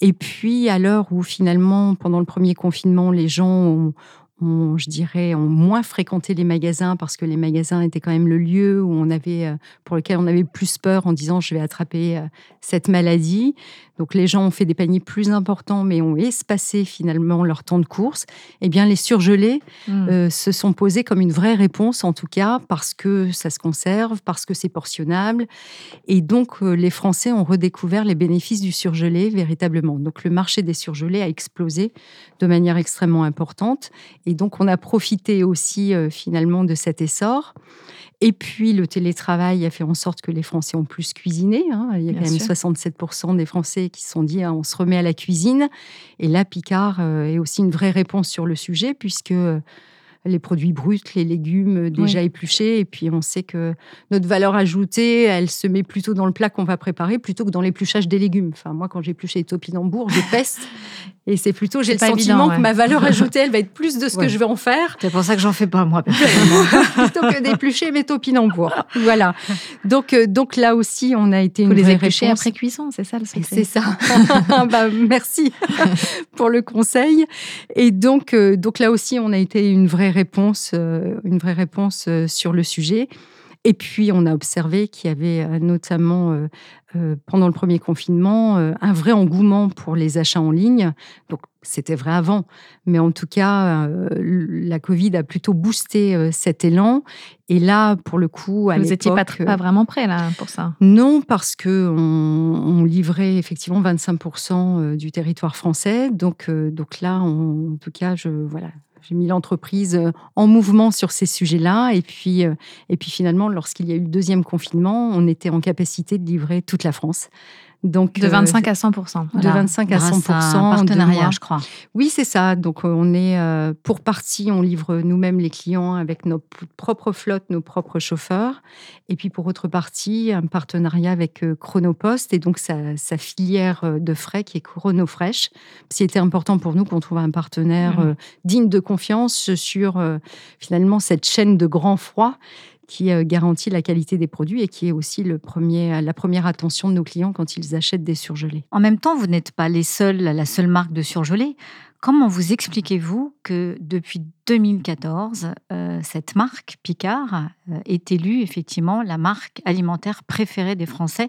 Et 0.00 0.12
puis, 0.12 0.68
à 0.68 0.78
l'heure 0.78 1.08
où 1.10 1.24
finalement, 1.24 1.96
pendant 1.96 2.20
le 2.20 2.24
premier 2.24 2.54
confinement, 2.54 3.10
les 3.10 3.26
gens 3.26 3.48
ont, 3.48 3.94
je 4.40 4.88
dirais, 4.88 5.34
ont 5.34 5.48
moins 5.48 5.82
fréquenté 5.82 6.34
les 6.34 6.44
magasins 6.44 6.94
parce 6.96 7.16
que 7.16 7.24
les 7.24 7.36
magasins 7.36 7.80
étaient 7.80 8.00
quand 8.00 8.12
même 8.12 8.28
le 8.28 8.38
lieu 8.38 8.82
où 8.82 8.92
on 8.92 9.10
avait, 9.10 9.46
euh, 9.46 9.56
pour 9.84 9.96
lequel 9.96 10.18
on 10.18 10.26
avait 10.26 10.44
plus 10.44 10.78
peur 10.78 11.06
en 11.06 11.12
disant 11.12 11.40
je 11.40 11.54
vais 11.54 11.60
attraper 11.60 12.18
euh, 12.18 12.22
cette 12.60 12.88
maladie. 12.88 13.54
Donc 13.98 14.14
les 14.14 14.28
gens 14.28 14.46
ont 14.46 14.52
fait 14.52 14.64
des 14.64 14.74
paniers 14.74 15.00
plus 15.00 15.30
importants, 15.30 15.82
mais 15.82 16.00
ont 16.00 16.16
espacé 16.16 16.84
finalement 16.84 17.42
leur 17.42 17.64
temps 17.64 17.80
de 17.80 17.84
course. 17.84 18.26
Eh 18.60 18.68
bien, 18.68 18.86
les 18.86 18.94
surgelés 18.94 19.60
mmh. 19.88 20.08
euh, 20.08 20.30
se 20.30 20.52
sont 20.52 20.72
posés 20.72 21.02
comme 21.02 21.20
une 21.20 21.32
vraie 21.32 21.56
réponse, 21.56 22.04
en 22.04 22.12
tout 22.12 22.28
cas, 22.28 22.60
parce 22.68 22.94
que 22.94 23.32
ça 23.32 23.50
se 23.50 23.58
conserve, 23.58 24.22
parce 24.22 24.46
que 24.46 24.54
c'est 24.54 24.68
portionnable. 24.68 25.48
Et 26.06 26.20
donc, 26.20 26.60
les 26.60 26.90
Français 26.90 27.32
ont 27.32 27.42
redécouvert 27.42 28.04
les 28.04 28.14
bénéfices 28.14 28.60
du 28.60 28.70
surgelé 28.70 29.30
véritablement. 29.30 29.98
Donc, 29.98 30.22
le 30.22 30.30
marché 30.30 30.62
des 30.62 30.74
surgelés 30.74 31.22
a 31.22 31.28
explosé 31.28 31.92
de 32.38 32.46
manière 32.46 32.76
extrêmement 32.76 33.24
importante. 33.24 33.90
Et 34.28 34.34
donc, 34.34 34.60
on 34.60 34.68
a 34.68 34.76
profité 34.76 35.42
aussi 35.42 35.94
euh, 35.94 36.10
finalement 36.10 36.62
de 36.62 36.74
cet 36.74 37.00
essor. 37.00 37.54
Et 38.20 38.32
puis, 38.32 38.74
le 38.74 38.86
télétravail 38.86 39.64
a 39.64 39.70
fait 39.70 39.84
en 39.84 39.94
sorte 39.94 40.20
que 40.20 40.30
les 40.30 40.42
Français 40.42 40.76
ont 40.76 40.84
plus 40.84 41.14
cuisiné. 41.14 41.64
Hein. 41.72 41.92
Il 41.94 42.02
y 42.02 42.10
a 42.10 42.12
quand 42.12 42.20
même 42.20 42.34
67% 42.34 43.34
des 43.38 43.46
Français 43.46 43.88
qui 43.88 44.02
se 44.02 44.10
sont 44.10 44.22
dit 44.22 44.42
ah, 44.42 44.52
on 44.52 44.64
se 44.64 44.76
remet 44.76 44.98
à 44.98 45.02
la 45.02 45.14
cuisine. 45.14 45.70
Et 46.18 46.28
là, 46.28 46.44
Picard 46.44 46.98
euh, 47.00 47.24
est 47.24 47.38
aussi 47.38 47.62
une 47.62 47.70
vraie 47.70 47.90
réponse 47.90 48.28
sur 48.28 48.44
le 48.44 48.54
sujet, 48.54 48.92
puisque 48.92 49.32
les 50.28 50.38
produits 50.38 50.72
bruts, 50.72 51.00
les 51.14 51.24
légumes 51.24 51.90
déjà 51.90 52.22
épluchés. 52.22 52.78
Et 52.78 52.84
puis, 52.84 53.10
on 53.10 53.22
sait 53.22 53.42
que 53.42 53.74
notre 54.10 54.28
valeur 54.28 54.54
ajoutée, 54.54 55.24
elle 55.24 55.50
se 55.50 55.66
met 55.66 55.82
plutôt 55.82 56.14
dans 56.14 56.26
le 56.26 56.32
plat 56.32 56.50
qu'on 56.50 56.64
va 56.64 56.76
préparer 56.76 57.18
plutôt 57.18 57.44
que 57.44 57.50
dans 57.50 57.60
l'épluchage 57.60 58.08
des 58.08 58.18
légumes. 58.18 58.50
Enfin, 58.52 58.72
moi, 58.72 58.88
quand 58.88 59.02
j'épluche 59.02 59.34
les 59.34 59.44
topinambours, 59.44 60.10
je 60.10 60.20
peste. 60.30 60.60
Et 61.28 61.36
c'est 61.36 61.52
plutôt, 61.52 61.82
j'ai 61.82 61.92
le 61.92 61.98
sentiment 61.98 62.48
que 62.48 62.58
ma 62.58 62.72
valeur 62.72 63.04
ajoutée, 63.04 63.40
elle 63.40 63.50
va 63.50 63.58
être 63.58 63.74
plus 63.74 63.98
de 63.98 64.08
ce 64.08 64.16
que 64.16 64.28
je 64.28 64.38
vais 64.38 64.46
en 64.46 64.56
faire. 64.56 64.96
C'est 64.98 65.10
pour 65.10 65.22
ça 65.22 65.34
que 65.34 65.42
j'en 65.42 65.52
fais 65.52 65.66
pas, 65.66 65.84
moi, 65.84 66.02
plutôt 66.02 67.20
que 67.20 67.42
d'éplucher 67.42 67.90
mes 67.90 68.04
topinambours. 68.04 68.74
Voilà. 68.96 69.34
Donc, 69.84 70.14
euh, 70.14 70.26
donc 70.26 70.56
là 70.56 70.74
aussi, 70.74 71.12
on 71.14 71.30
a 71.32 71.42
été 71.42 71.64
une 71.64 71.74
les 71.74 71.90
éplucher 71.90 72.28
après 72.28 72.50
cuisson, 72.52 72.88
c'est 72.90 73.04
ça 73.04 73.18
le 73.18 73.26
secret 73.26 73.42
C'est 73.42 73.64
ça. 73.64 73.82
bah, 74.70 74.88
merci 74.88 75.52
pour 76.34 76.48
le 76.48 76.62
conseil. 76.62 77.26
Et 77.76 77.90
donc, 77.90 78.32
euh, 78.32 78.56
donc 78.56 78.78
là 78.78 78.90
aussi, 78.90 79.18
on 79.18 79.30
a 79.32 79.38
été 79.38 79.70
une 79.70 79.86
vraie 79.86 80.10
réponse, 80.18 80.72
euh, 80.74 81.20
une 81.24 81.38
vraie 81.38 81.52
réponse 81.52 82.08
sur 82.26 82.52
le 82.52 82.62
sujet. 82.62 83.08
Et 83.64 83.74
puis, 83.74 84.12
on 84.12 84.24
a 84.26 84.32
observé 84.32 84.88
qu'il 84.88 85.08
y 85.08 85.12
avait 85.12 85.44
euh, 85.44 85.58
notamment, 85.58 86.32
euh, 86.32 86.48
euh, 86.96 87.16
pendant 87.26 87.46
le 87.46 87.52
premier 87.52 87.78
confinement, 87.78 88.56
un 88.56 88.92
vrai 88.92 89.12
engouement 89.12 89.68
pour 89.68 89.96
les 89.96 90.16
achats 90.16 90.40
en 90.40 90.50
ligne. 90.50 90.92
Donc, 91.28 91.40
c'était 91.60 91.96
vrai 91.96 92.12
avant, 92.12 92.46
mais 92.86 92.98
en 92.98 93.10
tout 93.10 93.26
cas, 93.26 93.88
la 94.20 94.78
Covid 94.78 95.14
a 95.16 95.22
plutôt 95.22 95.52
boosté 95.52 96.30
cet 96.32 96.64
élan. 96.64 97.02
Et 97.50 97.58
là, 97.58 97.96
pour 97.96 98.18
le 98.18 98.28
coup, 98.28 98.70
à 98.70 98.78
Vous 98.78 98.84
n'étiez 98.84 99.10
pas, 99.10 99.24
pas, 99.24 99.56
vraiment 99.56 99.84
prêt 99.84 100.06
là 100.06 100.30
pour 100.38 100.48
ça? 100.48 100.74
Non, 100.80 101.20
parce 101.20 101.56
que 101.56 101.88
on, 101.88 102.84
livrait 102.84 103.36
effectivement 103.36 103.82
25% 103.82 104.96
du 104.96 105.10
territoire 105.10 105.56
français. 105.56 106.10
Donc, 106.10 106.48
donc 106.48 107.00
là, 107.02 107.18
en 107.18 107.76
tout 107.78 107.90
cas, 107.90 108.14
je 108.14 108.30
voilà, 108.30 108.68
j'ai 109.02 109.14
mis 109.14 109.26
l'entreprise 109.26 109.96
euh, 109.96 110.12
en 110.36 110.46
mouvement 110.46 110.90
sur 110.90 111.10
ces 111.10 111.26
sujets-là. 111.26 111.92
Et 111.92 112.02
puis, 112.02 112.44
euh, 112.44 112.54
et 112.88 112.96
puis 112.96 113.10
finalement, 113.10 113.48
lorsqu'il 113.48 113.88
y 113.88 113.92
a 113.92 113.94
eu 113.94 114.00
le 114.00 114.08
deuxième 114.08 114.44
confinement, 114.44 115.10
on 115.12 115.26
était 115.26 115.50
en 115.50 115.60
capacité 115.60 116.18
de 116.18 116.26
livrer 116.26 116.62
toute 116.62 116.84
la 116.84 116.92
France. 116.92 117.28
Donc, 117.84 118.18
de 118.18 118.26
25 118.26 118.66
euh, 118.66 118.70
à 118.72 118.74
100 118.74 118.90
De 118.90 119.48
25 119.48 119.92
à 119.92 120.00
100 120.00 120.32
à 120.32 120.76
partenariat, 120.76 121.30
je 121.30 121.38
crois. 121.38 121.58
Oui, 121.94 122.10
c'est 122.12 122.24
ça. 122.24 122.56
Donc, 122.56 122.84
euh, 122.84 122.88
on 122.88 123.14
est 123.14 123.38
euh, 123.38 123.72
pour 123.84 124.00
partie, 124.00 124.50
on 124.50 124.62
livre 124.62 124.96
nous-mêmes 124.96 125.38
les 125.38 125.50
clients 125.50 125.94
avec 125.94 126.26
nos 126.26 126.42
propres 126.76 127.12
flottes, 127.12 127.48
nos 127.50 127.60
propres 127.60 128.00
chauffeurs. 128.00 128.62
Et 129.08 129.14
puis, 129.14 129.30
pour 129.30 129.46
autre 129.46 129.68
partie, 129.68 130.32
un 130.32 130.46
partenariat 130.46 131.12
avec 131.12 131.44
Chronopost 131.60 132.32
et 132.32 132.40
donc 132.40 132.58
sa, 132.58 132.96
filière 133.16 133.82
de 134.00 134.14
frais 134.14 134.42
qui 134.42 134.58
est 134.58 134.60
Chronofresh. 134.60 135.50
C'était 135.88 136.18
important 136.18 136.58
pour 136.58 136.74
nous 136.74 136.84
qu'on 136.84 137.00
trouve 137.00 137.18
un 137.18 137.30
partenaire 137.30 138.00
mmh. 138.00 138.14
digne 138.44 138.68
de 138.68 138.80
confiance 138.80 139.54
sur 139.54 140.02
finalement 140.58 140.98
cette 140.98 141.24
chaîne 141.24 141.56
de 141.56 141.66
grand 141.66 141.96
froid 141.96 142.38
qui 142.88 143.12
euh, 143.12 143.22
garantit 143.24 143.70
la 143.70 143.82
qualité 143.82 144.18
des 144.18 144.26
produits 144.26 144.62
et 144.62 144.68
qui 144.68 144.88
est 144.88 144.92
aussi 144.92 145.22
le 145.22 145.38
premier, 145.38 146.02
la 146.02 146.14
première 146.14 146.46
attention 146.46 146.88
de 146.88 146.94
nos 146.94 147.04
clients 147.04 147.32
quand 147.32 147.56
ils 147.56 147.76
achètent 147.76 148.02
des 148.02 148.16
surgelés. 148.16 148.64
En 148.72 148.80
même 148.80 148.98
temps, 148.98 149.16
vous 149.16 149.28
n'êtes 149.28 149.52
pas 149.52 149.68
les 149.68 149.84
seuls, 149.84 150.16
la 150.16 150.46
seule 150.46 150.66
marque 150.66 150.92
de 150.92 151.02
surgelés. 151.02 151.56
Comment 152.00 152.28
vous 152.28 152.52
expliquez-vous 152.52 153.34
que 153.42 153.76
depuis 153.80 154.22
2014, 154.46 155.48
euh, 155.72 155.98
cette 156.04 156.36
marque, 156.36 156.76
Picard, 156.84 157.48
euh, 157.70 157.78
est 157.86 158.12
élue 158.12 158.40
effectivement 158.40 159.02
la 159.02 159.18
marque 159.18 159.60
alimentaire 159.64 160.22
préférée 160.22 160.76
des 160.76 160.86
Français? 160.86 161.28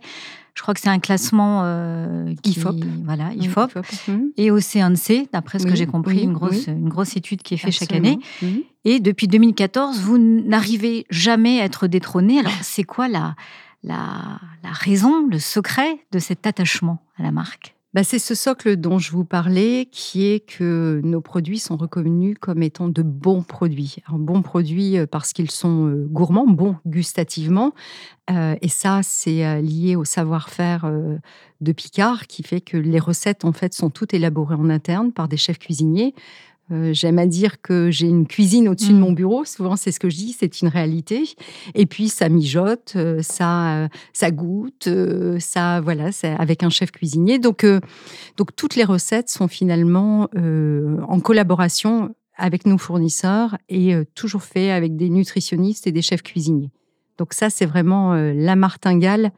Je 0.53 0.61
crois 0.61 0.75
que 0.75 0.79
c'est 0.79 0.89
un 0.89 0.99
classement 0.99 1.61
euh, 1.63 2.35
IFOP. 2.45 2.83
Voilà, 3.03 3.33
IFOP. 3.33 3.79
Mhm. 4.09 4.31
Et 4.37 4.51
C, 4.61 5.27
d'après 5.33 5.57
ce 5.57 5.65
que 5.65 5.73
j'ai 5.73 5.87
compris, 5.87 6.21
une, 6.21 6.33
grosse, 6.33 6.67
une 6.67 6.89
grosse 6.89 7.15
étude 7.15 7.41
qui 7.41 7.55
est 7.55 7.57
faite 7.57 7.71
chaque 7.71 7.93
année. 7.93 8.19
Mhm. 8.43 8.61
Et 8.85 8.99
depuis 8.99 9.27
2014, 9.27 10.01
vous 10.01 10.19
n'arrivez 10.19 11.07
jamais 11.09 11.61
à 11.61 11.65
être 11.65 11.87
détrôné. 11.87 12.39
Alors, 12.39 12.51
c'est 12.61 12.83
quoi 12.83 13.07
la, 13.07 13.35
la, 13.83 14.39
la 14.63 14.71
raison, 14.71 15.25
le 15.25 15.39
secret 15.39 15.99
de 16.11 16.19
cet 16.19 16.45
attachement 16.45 17.01
à 17.17 17.23
la 17.23 17.31
marque? 17.31 17.75
Bah, 17.95 18.03
c'est 18.03 18.19
ce 18.19 18.35
socle 18.35 18.75
dont 18.75 18.99
je 18.99 19.11
vous 19.11 19.25
parlais, 19.25 19.87
qui 19.91 20.27
est 20.27 20.39
que 20.41 21.01
nos 21.03 21.21
produits 21.21 21.57
sont 21.57 21.75
reconnus 21.75 22.37
comme 22.39 22.61
étant 22.61 22.87
de 22.87 23.01
bons 23.01 23.41
produits. 23.41 23.97
Un 24.07 24.19
bons 24.19 24.43
produits 24.43 24.99
euh, 24.99 25.07
parce 25.07 25.33
qu'ils 25.33 25.49
sont 25.49 25.87
euh, 25.87 26.05
gourmands, 26.07 26.45
bons 26.45 26.75
gustativement. 26.85 27.73
Euh, 28.29 28.55
et 28.61 28.69
ça, 28.69 29.01
c'est 29.01 29.59
lié 29.63 29.95
au 29.95 30.05
savoir-faire 30.05 30.91
de 31.61 31.71
Picard, 31.71 32.27
qui 32.27 32.43
fait 32.43 32.61
que 32.61 32.77
les 32.77 32.99
recettes, 32.99 33.43
en 33.43 33.53
fait, 33.53 33.73
sont 33.73 33.89
toutes 33.89 34.13
élaborées 34.13 34.53
en 34.53 34.69
interne 34.69 35.11
par 35.11 35.27
des 35.27 35.37
chefs 35.37 35.57
cuisiniers. 35.57 36.13
Euh, 36.71 36.93
j'aime 36.93 37.17
à 37.19 37.25
dire 37.25 37.61
que 37.61 37.89
j'ai 37.89 38.07
une 38.07 38.27
cuisine 38.27 38.69
au-dessus 38.69 38.91
de 38.91 38.97
mm. 38.97 38.99
mon 38.99 39.11
bureau. 39.11 39.45
Souvent, 39.45 39.75
c'est 39.75 39.91
ce 39.91 39.99
que 39.99 40.09
je 40.09 40.15
dis, 40.15 40.35
c'est 40.37 40.61
une 40.61 40.67
réalité. 40.67 41.23
Et 41.75 41.85
puis, 41.85 42.09
ça 42.09 42.29
mijote, 42.29 42.93
euh, 42.95 43.21
ça, 43.21 43.89
ça 44.13 44.31
goûte, 44.31 44.87
euh, 44.87 45.39
ça, 45.39 45.81
voilà, 45.81 46.11
c'est 46.11 46.35
avec 46.37 46.63
un 46.63 46.69
chef 46.69 46.91
cuisinier. 46.91 47.39
Donc, 47.39 47.65
donc, 48.37 48.55
toutes 48.55 48.75
les 48.75 48.83
recettes 48.83 49.29
sont 49.29 49.47
finalement 49.47 50.29
en 50.35 51.19
collaboration 51.19 52.15
avec 52.37 52.65
nos 52.65 52.77
fournisseurs 52.77 53.57
et 53.67 53.93
toujours 54.15 54.43
fait 54.43 54.71
avec 54.71 54.95
des 54.95 55.09
nutritionnistes 55.09 55.87
et 55.87 55.91
des 55.91 56.01
chefs 56.01 56.23
cuisiniers. 56.23 56.71
Donc, 57.17 57.33
ça, 57.33 57.49
c'est 57.49 57.65
vraiment 57.65 58.13
la 58.13 58.55
martingale 58.55 59.25
euh, 59.25 59.29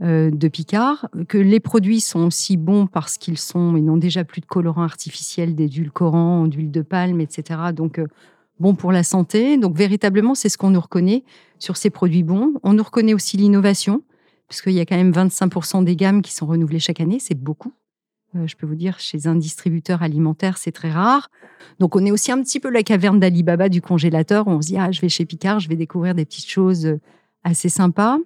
de 0.00 0.48
Picard, 0.48 1.08
que 1.26 1.38
les 1.38 1.58
produits 1.58 2.00
sont 2.00 2.20
aussi 2.20 2.56
bons 2.56 2.86
parce 2.86 3.18
qu'ils 3.18 3.38
sont, 3.38 3.76
ils 3.76 3.84
n'ont 3.84 3.96
déjà 3.96 4.22
plus 4.22 4.40
de 4.40 4.46
colorants 4.46 4.84
artificiels, 4.84 5.56
d'édulcorants, 5.56 6.46
d'huile 6.46 6.70
de 6.70 6.82
palme, 6.82 7.20
etc. 7.20 7.60
Donc, 7.74 7.98
euh, 7.98 8.06
bons 8.60 8.74
pour 8.74 8.92
la 8.92 9.02
santé. 9.02 9.56
Donc, 9.56 9.76
véritablement, 9.76 10.34
c'est 10.34 10.48
ce 10.48 10.56
qu'on 10.56 10.70
nous 10.70 10.80
reconnaît 10.80 11.24
sur 11.58 11.76
ces 11.76 11.90
produits 11.90 12.22
bons. 12.22 12.54
On 12.62 12.74
nous 12.74 12.82
reconnaît 12.82 13.14
aussi 13.14 13.36
l'innovation, 13.36 14.02
puisqu'il 14.48 14.72
y 14.72 14.80
a 14.80 14.86
quand 14.86 14.96
même 14.96 15.10
25% 15.10 15.82
des 15.82 15.96
gammes 15.96 16.22
qui 16.22 16.32
sont 16.32 16.46
renouvelées 16.46 16.78
chaque 16.78 17.00
année. 17.00 17.18
C'est 17.18 17.38
beaucoup. 17.38 17.72
Euh, 18.36 18.46
je 18.46 18.54
peux 18.54 18.66
vous 18.66 18.76
dire, 18.76 19.00
chez 19.00 19.26
un 19.26 19.34
distributeur 19.34 20.02
alimentaire, 20.02 20.58
c'est 20.58 20.72
très 20.72 20.92
rare. 20.92 21.28
Donc, 21.80 21.96
on 21.96 22.04
est 22.04 22.12
aussi 22.12 22.30
un 22.30 22.40
petit 22.40 22.60
peu 22.60 22.70
la 22.70 22.84
caverne 22.84 23.18
d'Alibaba 23.18 23.68
du 23.68 23.80
congélateur. 23.80 24.46
On 24.46 24.62
se 24.62 24.68
dit, 24.68 24.78
ah, 24.78 24.92
je 24.92 25.00
vais 25.00 25.08
chez 25.08 25.24
Picard, 25.24 25.58
je 25.58 25.68
vais 25.68 25.76
découvrir 25.76 26.14
des 26.14 26.24
petites 26.24 26.48
choses 26.48 26.98
assez 27.42 27.68
sympas. 27.68 28.18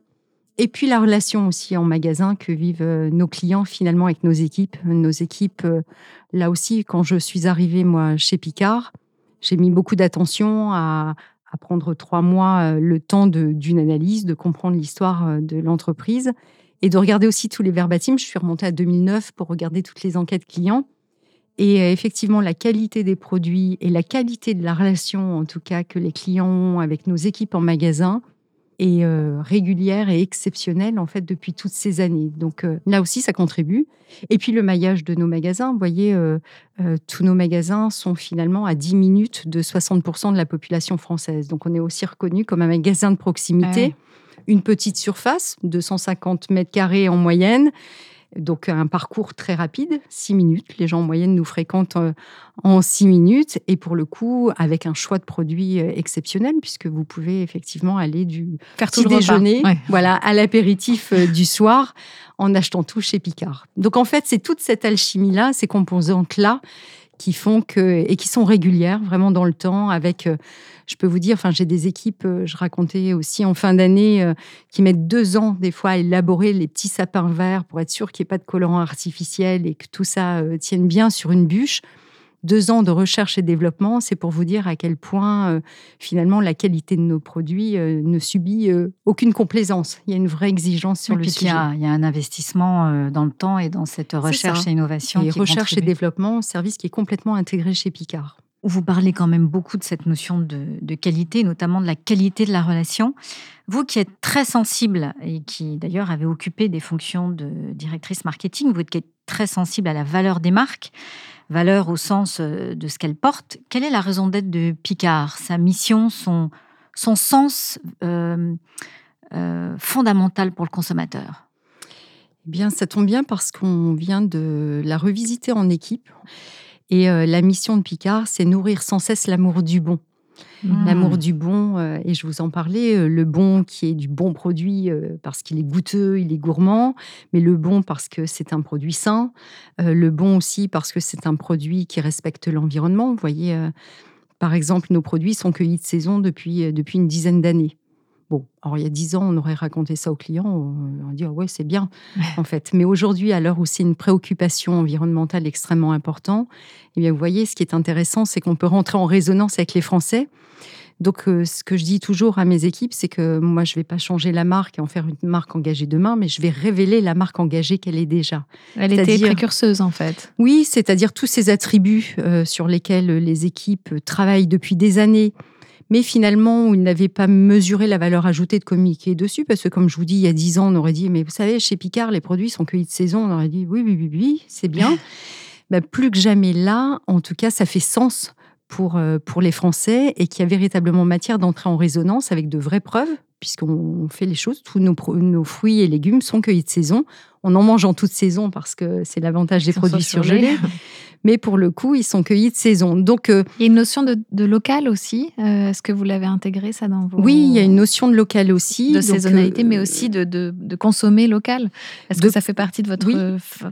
Et 0.59 0.69
puis 0.69 0.87
la 0.87 1.01
relation 1.01 1.49
aussi 1.49 1.77
en 1.77 1.85
magasin 1.85 2.37
que 2.37 2.53
vivent 2.53 2.83
euh, 2.83 3.11
nos 3.11 3.27
clients 3.27 3.65
finalement 3.65 4.07
avec 4.07 4.23
nos 4.23 4.33
équipes. 4.33 4.77
Nos 4.85 5.11
équipes, 5.11 5.63
euh, 5.65 5.83
là 6.33 6.51
aussi, 6.51 6.85
quand 6.85 7.03
je 7.03 7.17
suis 7.17 7.47
arrivée 7.47 7.85
moi 7.85 8.17
chez 8.17 8.37
Picard, 8.37 8.93
j'ai 9.41 9.57
mis 9.57 9.71
beaucoup 9.71 9.97
d'attention 9.97 10.73
à, 10.73 11.15
prendre 11.61 11.93
trois 11.93 12.23
mois 12.23 12.61
euh, 12.61 12.81
le 12.81 12.99
temps 12.99 13.27
d'une 13.27 13.79
analyse, 13.79 14.25
de 14.25 14.33
comprendre 14.35 14.77
l'histoire 14.77 15.39
de 15.41 15.59
l'entreprise 15.59 16.33
et 16.81 16.89
de 16.89 16.97
regarder 16.97 17.27
aussi 17.27 17.49
tous 17.49 17.63
les 17.63 17.71
verbatims. 17.71 18.19
Je 18.19 18.25
suis 18.25 18.39
remontée 18.39 18.67
à 18.67 18.73
2009 18.73 19.33
pour 19.33 19.49
regarder 19.49 19.83
toutes 19.83 20.03
les 20.03 20.17
enquêtes 20.17 20.47
clients. 20.47 20.87
Et 21.59 21.93
effectivement, 21.93 22.41
la 22.41 22.55
qualité 22.55 23.05
des 23.05 23.17
produits 23.17 23.77
et 23.83 23.91
la 23.91 24.03
qualité 24.03 24.55
de 24.55 24.65
la 24.65 24.73
relation, 24.73 25.37
en 25.37 25.45
tout 25.45 25.61
cas, 25.61 25.85
que 25.85 25.99
les 25.99 26.11
clients 26.11 26.49
ont 26.49 26.81
avec 26.81 27.07
nos 27.07 27.17
équipes 27.17 27.55
en 27.55 27.61
magasin, 27.61 28.23
et 28.83 29.05
euh, 29.05 29.41
régulière 29.41 30.11
et 30.11 30.21
exceptionnelle 30.23 30.99
en 30.99 31.07
fait 31.07 31.21
depuis 31.21 31.55
toutes 31.55 31.73
ces 31.73 32.01
années. 32.01 32.33
Donc 32.37 32.65
euh, 32.65 32.81
là 32.85 33.01
aussi, 33.01 33.23
ça 33.23 33.33
contribue. 33.33 33.87
Et 34.29 34.39
puis 34.39 34.51
le 34.51 34.61
maillage 34.61 35.05
de 35.05 35.15
nos 35.15 35.29
magasins, 35.29 35.71
vous 35.71 35.79
voyez, 35.79 36.13
euh, 36.13 36.41
tous 37.07 37.23
nos 37.23 37.35
magasins 37.35 37.91
sont 37.91 38.17
finalement 38.17 38.67
à 38.67 38.75
10 38.75 38.97
minutes 38.97 39.49
de 39.49 39.63
60% 39.63 40.33
de 40.33 40.37
la 40.37 40.47
population 40.47 40.99
française. 40.99 41.47
Donc 41.47 41.65
on 41.65 41.75
est 41.77 41.81
aussi 41.81 42.05
reconnu 42.05 42.45
comme 42.45 42.61
un 42.61 42.67
magasin 42.67 43.13
de 43.13 43.17
proximité. 43.17 43.95
Une 44.49 44.63
petite 44.63 44.97
surface, 44.97 45.57
250 45.63 46.51
mètres 46.51 46.73
carrés 46.73 47.09
en 47.09 47.17
moyenne, 47.17 47.71
donc 48.37 48.69
un 48.69 48.87
parcours 48.87 49.35
très 49.35 49.55
rapide, 49.55 50.01
six 50.09 50.35
minutes. 50.35 50.79
Les 50.79 50.87
gens 50.87 51.01
en 51.01 51.03
moyenne 51.03 51.35
nous 51.35 51.45
fréquentent 51.45 51.97
euh, 51.97 52.13
en 52.63 52.83
six 52.83 53.07
minutes 53.07 53.59
et 53.69 53.77
pour 53.77 53.97
le 53.97 54.05
coup 54.05 54.51
avec 54.57 54.87
un 54.87 54.95
choix 54.95 55.19
de 55.19 55.25
produits 55.25 55.81
euh, 55.81 55.93
exceptionnel 55.95 56.55
puisque 56.61 56.87
vous 56.87 57.05
pouvez 57.05 57.43
effectivement 57.43 57.99
aller 57.99 58.25
du 58.25 58.59
Faire 58.77 58.91
petit 58.91 59.05
déjeuner 59.05 59.63
voilà, 59.89 60.17
à 60.17 60.33
l'apéritif 60.33 61.13
euh, 61.13 61.27
du 61.27 61.45
soir 61.45 61.95
en 62.39 62.55
achetant 62.55 62.83
tout 62.83 63.01
chez 63.01 63.19
Picard. 63.19 63.67
Donc 63.77 63.97
en 63.97 64.05
fait 64.05 64.25
c'est 64.27 64.39
toute 64.39 64.61
cette 64.61 64.85
alchimie-là, 64.85 65.53
ces 65.53 65.67
composantes-là 65.67 66.61
qui 67.23 67.33
font 67.33 67.63
que 67.63 68.05
et 68.09 68.17
qui 68.17 68.27
sont 68.27 68.45
régulières 68.45 68.99
vraiment 69.01 69.31
dans 69.31 69.45
le 69.45 69.55
temps 69.55 69.91
avec 69.91 70.27
euh, 70.27 70.37
je 70.89 70.97
peux 70.97 71.07
vous 71.07 71.21
dire 71.21 71.35
enfin 71.35 71.53
j'ai 71.53 71.65
des 71.65 71.87
équipes 71.87 72.25
euh, 72.25 72.47
je 72.47 72.57
racontais 72.57 73.13
aussi 73.13 73.45
en 73.45 73.55
fin 73.55 73.75
d'année 73.75 74.25
euh, 74.25 74.35
qui 74.73 74.83
mettent 74.83 75.07
deux 75.07 75.37
ans 75.37 75.57
des 75.61 75.71
fois 75.71 75.91
à 75.91 75.97
élaborer 75.99 76.53
les 76.53 76.67
petits 76.67 76.89
sapins 76.89 77.31
verts 77.31 77.63
pour 77.63 77.79
être 77.79 77.91
sûr 77.91 78.11
qu'il 78.11 78.25
n'y 78.25 78.27
ait 78.27 78.31
pas 78.31 78.39
de 78.39 78.43
colorant 78.43 78.81
artificiel 78.81 79.69
et 79.69 79.77
que 79.77 79.87
tout 79.87 80.03
ça 80.03 80.43
tienne 80.59 80.89
bien 80.89 81.11
sur 81.11 81.31
une 81.31 81.47
bûche 81.47 81.81
deux 82.43 82.71
ans 82.71 82.83
de 82.83 82.91
recherche 82.91 83.39
et 83.39 83.43
développement, 83.43 84.01
c'est 84.01 84.17
pour 84.17 84.31
vous 84.31 84.45
dire 84.45 84.67
à 84.67 84.77
quel 84.77 84.97
point 84.97 85.49
euh, 85.49 85.61
finalement 85.99 86.41
la 86.41 86.55
qualité 86.55 86.97
de 86.97 87.03
nos 87.03 87.21
produits 87.21 87.77
euh, 87.77 88.03
ne 88.03 88.19
subit 88.19 88.71
euh, 88.71 88.89
aucune 89.05 89.33
complaisance. 89.33 89.99
Il 90.07 90.11
y 90.11 90.15
a 90.15 90.17
une 90.17 90.27
vraie 90.27 90.49
exigence 90.49 91.01
sur 91.01 91.15
le 91.15 91.25
sujet. 91.25 91.47
Il 91.75 91.81
y, 91.81 91.87
a, 91.87 91.91
un 91.91 92.03
investissement 92.03 93.11
dans 93.11 93.25
le 93.25 93.31
temps 93.31 93.59
et 93.59 93.69
dans 93.69 93.87
cette 93.87 94.13
recherche 94.13 94.67
et 94.67 94.71
innovation. 94.71 95.23
Et 95.23 95.31
recherche 95.31 95.77
et 95.77 95.81
développement, 95.81 96.43
service 96.43 96.77
qui 96.77 96.87
est 96.87 96.91
complètement 96.91 97.35
intégré 97.35 97.75
chez 97.75 97.91
Picard. 97.91 98.39
vous 98.63 98.83
parlez 98.83 99.13
quand 99.13 99.27
même 99.27 99.47
beaucoup 99.47 99.77
de 99.77 99.85
cette 99.85 100.07
notion 100.07 100.39
de, 100.41 100.95
qualité, 100.95 101.45
notamment 101.45 101.81
de 101.81 101.87
la 101.87 101.97
qualité 101.97 102.45
de 102.45 102.53
la 102.53 102.63
relation. 102.63 103.15
Vous 103.69 103.85
qui 103.85 103.99
êtes 103.99 104.21
très 104.21 104.45
sensible 104.45 105.15
et 105.23 105.43
qui 105.43 105.77
d'ailleurs 105.77 106.11
avez 106.11 106.27
occupé 106.27 106.69
des 106.69 106.81
fonctions 106.81 107.31
de 107.31 107.73
directrice 107.73 108.25
marketing, 108.25 108.73
vous 108.73 108.85
qui 108.85 108.99
êtes 108.99 109.07
très 109.27 109.47
sensible 109.47 109.89
à 109.89 109.93
la 109.93 110.05
valeur 110.05 110.41
des 110.41 110.51
marques, 110.51 110.93
valeur 111.51 111.89
au 111.89 111.97
sens 111.97 112.39
euh, 112.41 112.75
de 112.75 112.89
ce 112.89 112.99
qu'elles 112.99 113.17
portent, 113.17 113.59
quelle 113.69 113.85
est 113.85 113.91
la 113.91 114.01
raison 114.01 114.29
d'être 114.29 114.51
de 114.51 114.75
Picard? 114.83 115.39
Sa 115.39 115.59
mission, 115.59 116.11
son, 116.11 116.51
son 116.95 117.17
sens 117.17 117.79
euh, 118.03 118.55
euh, 119.35 119.75
fondamental 119.79 120.53
pour 120.53 120.65
le 120.65 120.71
consommateur? 120.71 121.49
Eh 122.47 122.51
bien, 122.51 122.71
ça 122.71 122.87
tombe 122.87 123.07
bien 123.07 123.23
parce 123.23 123.53
qu'on 123.53 123.95
vient 123.95 124.23
de 124.23 124.83
la 124.85 124.99
revisiter 124.99 125.53
en 125.53 125.71
équipe. 125.71 126.11
Et 126.91 127.07
la 127.07 127.41
mission 127.41 127.79
de 127.79 127.83
Picard, 127.83 128.27
c'est 128.27 128.45
nourrir 128.45 128.83
sans 128.83 128.99
cesse 128.99 129.27
l'amour 129.27 129.63
du 129.63 129.81
bon. 129.81 129.99
Mmh. 130.65 130.87
L'amour 130.87 131.19
du 131.19 131.33
bon, 131.33 131.79
euh, 131.79 131.99
et 132.05 132.15
je 132.15 132.27
vous 132.27 132.41
en 132.41 132.51
parlais, 132.51 132.97
euh, 132.97 133.09
le 133.09 133.25
bon 133.25 133.65
qui 133.65 133.87
est 133.87 133.95
du 133.95 134.09
bon 134.09 134.33
produit 134.33 134.91
parce 135.23 135.43
qu'il 135.43 135.59
est 135.59 135.65
goûteux, 135.65 136.21
il 136.21 136.33
est 136.33 136.39
gourmand, 136.39 136.95
mais 137.33 137.41
le 137.41 137.57
bon 137.57 137.83
parce 137.83 138.09
que 138.09 138.27
c'est 138.27 138.53
un 138.53 138.61
produit 138.61 138.93
sain, 138.93 139.33
le 139.79 140.11
bon 140.11 140.37
aussi 140.37 140.69
parce 140.69 140.93
que 140.93 141.01
c'est 141.01 141.27
un 141.27 141.35
produit 141.35 141.87
qui 141.87 142.01
respecte 142.01 142.49
l'environnement. 142.49 143.11
Vous 143.11 143.21
voyez, 143.21 143.57
par 144.39 144.55
exemple, 144.55 144.89
nos 144.91 145.03
produits 145.03 145.35
sont 145.35 145.53
cueillis 145.53 145.79
de 145.79 145.85
saison 145.85 146.19
depuis, 146.19 146.73
depuis 146.73 146.99
une 146.99 147.09
dizaine 147.09 147.41
d'années. 147.41 147.77
Bon, 148.33 148.47
alors 148.63 148.79
il 148.79 148.83
y 148.83 148.87
a 148.87 148.89
dix 148.89 149.15
ans, 149.15 149.29
on 149.31 149.37
aurait 149.37 149.53
raconté 149.53 149.95
ça 149.95 150.11
aux 150.11 150.17
clients, 150.17 150.47
on 150.47 151.05
aurait 151.05 151.15
dit 151.15 151.27
ouais 151.27 151.49
c'est 151.49 151.65
bien 151.65 151.91
en 152.39 152.45
fait. 152.45 152.71
Mais 152.73 152.87
aujourd'hui, 152.87 153.31
à 153.31 153.41
l'heure 153.41 153.59
où 153.59 153.67
c'est 153.67 153.83
une 153.83 153.95
préoccupation 153.95 154.73
environnementale 154.73 155.47
extrêmement 155.47 155.93
importante, 155.93 156.49
eh 156.97 157.01
bien 157.01 157.13
vous 157.13 157.19
voyez, 157.19 157.45
ce 157.45 157.55
qui 157.55 157.63
est 157.63 157.75
intéressant, 157.75 158.25
c'est 158.25 158.41
qu'on 158.41 158.57
peut 158.57 158.67
rentrer 158.67 158.97
en 158.97 159.05
résonance 159.05 159.59
avec 159.59 159.75
les 159.75 159.83
Français. 159.83 160.31
Donc, 161.01 161.29
euh, 161.29 161.45
ce 161.45 161.63
que 161.63 161.77
je 161.77 161.85
dis 161.85 162.01
toujours 162.01 162.39
à 162.39 162.47
mes 162.47 162.65
équipes, 162.65 162.95
c'est 162.95 163.09
que 163.09 163.39
moi, 163.39 163.65
je 163.65 163.73
ne 163.73 163.81
vais 163.81 163.85
pas 163.85 163.99
changer 163.99 164.33
la 164.33 164.45
marque 164.45 164.79
et 164.79 164.81
en 164.81 164.87
faire 164.87 165.07
une 165.07 165.29
marque 165.29 165.55
engagée 165.55 165.87
demain, 165.87 166.17
mais 166.17 166.29
je 166.29 166.41
vais 166.41 166.49
révéler 166.49 167.03
la 167.03 167.15
marque 167.15 167.39
engagée 167.39 167.77
qu'elle 167.77 167.99
est 167.99 168.07
déjà. 168.07 168.47
Elle 168.77 168.93
était 168.93 169.19
précurseuse, 169.19 169.81
en 169.81 169.91
fait. 169.91 170.33
Oui, 170.39 170.65
c'est-à-dire 170.65 171.13
tous 171.13 171.27
ces 171.27 171.51
attributs 171.51 172.15
euh, 172.19 172.45
sur 172.45 172.69
lesquels 172.69 173.19
les 173.19 173.47
équipes 173.47 173.97
travaillent 174.05 174.47
depuis 174.47 174.77
des 174.77 174.99
années 174.99 175.35
mais 175.93 176.03
finalement 176.03 176.69
où 176.69 176.75
ils 176.75 176.83
n'avaient 176.83 177.11
pas 177.11 177.27
mesuré 177.27 177.87
la 177.87 177.99
valeur 177.99 178.25
ajoutée 178.25 178.59
de 178.59 178.65
communiquer 178.65 179.15
dessus, 179.15 179.45
parce 179.45 179.61
que 179.61 179.69
comme 179.69 179.91
je 179.91 179.97
vous 179.97 180.07
dis, 180.07 180.15
il 180.15 180.21
y 180.21 180.27
a 180.27 180.33
dix 180.33 180.59
ans, 180.59 180.73
on 180.73 180.75
aurait 180.75 180.95
dit, 180.95 181.11
mais 181.11 181.23
vous 181.23 181.31
savez, 181.31 181.61
chez 181.61 181.77
Picard, 181.77 182.11
les 182.11 182.23
produits 182.23 182.49
sont 182.49 182.65
cueillis 182.65 182.87
de 182.87 182.91
saison, 182.91 183.27
on 183.27 183.31
aurait 183.31 183.51
dit, 183.51 183.67
oui, 183.69 183.83
oui, 183.85 183.99
oui, 184.01 184.09
oui, 184.11 184.43
c'est 184.49 184.69
bien. 184.69 184.97
bah, 185.71 185.83
plus 185.83 186.11
que 186.11 186.17
jamais 186.17 186.55
là, 186.55 187.01
en 187.07 187.21
tout 187.21 187.35
cas, 187.35 187.51
ça 187.51 187.67
fait 187.67 187.79
sens 187.79 188.35
pour, 188.69 188.97
euh, 188.97 189.19
pour 189.23 189.43
les 189.43 189.53
Français 189.53 190.15
et 190.17 190.29
qu'il 190.29 190.41
y 190.41 190.47
a 190.47 190.49
véritablement 190.49 191.05
matière 191.05 191.39
d'entrer 191.39 191.69
en 191.69 191.77
résonance 191.77 192.33
avec 192.33 192.49
de 192.49 192.57
vraies 192.57 192.81
preuves, 192.81 193.15
puisqu'on 193.39 194.09
fait 194.09 194.25
les 194.25 194.35
choses. 194.35 194.63
Tous 194.63 194.79
nos, 194.79 194.95
nos, 195.13 195.45
fruits 195.45 195.83
et 195.83 195.89
légumes 195.89 196.23
sont 196.23 196.41
cueillis 196.41 196.65
de 196.65 196.71
saison. 196.71 197.05
On 197.43 197.55
en 197.55 197.63
mange 197.63 197.85
en 197.85 197.95
toute 197.95 198.13
saison 198.13 198.51
parce 198.51 198.75
que 198.75 199.03
c'est 199.05 199.21
l'avantage 199.21 199.65
des 199.65 199.73
produits 199.73 200.03
surgelés. 200.03 200.57
mais 201.25 201.39
pour 201.39 201.57
le 201.57 201.71
coup, 201.71 201.95
ils 201.95 202.03
sont 202.03 202.23
cueillis 202.23 202.51
de 202.51 202.57
saison. 202.57 202.97
Donc, 202.97 203.29
euh, 203.29 203.45
il 203.59 203.63
y 203.63 203.65
a 203.65 203.67
une 203.67 203.75
notion 203.75 204.03
de, 204.03 204.45
local 204.45 204.89
aussi. 204.89 205.33
Euh, 205.39 205.71
est-ce 205.71 205.83
que 205.83 205.93
vous 205.93 206.05
l'avez 206.05 206.27
intégré 206.27 206.73
ça 206.73 206.89
dans 206.89 207.07
vos 207.07 207.21
Oui, 207.21 207.35
il 207.35 207.53
y 207.53 207.59
a 207.59 207.63
une 207.63 207.77
notion 207.77 208.09
de 208.09 208.15
local 208.15 208.51
aussi, 208.53 208.93
de 208.93 209.01
saisonnalité, 209.01 209.63
mais 209.63 209.79
euh, 209.79 209.83
aussi 209.83 210.11
de, 210.11 210.25
de, 210.25 210.77
consommer 210.77 211.29
local. 211.29 211.71
Est-ce 212.11 212.21
que 212.21 212.31
ça 212.31 212.41
fait 212.41 212.55
partie 212.55 212.83
de 212.83 212.89
votre 212.89 213.07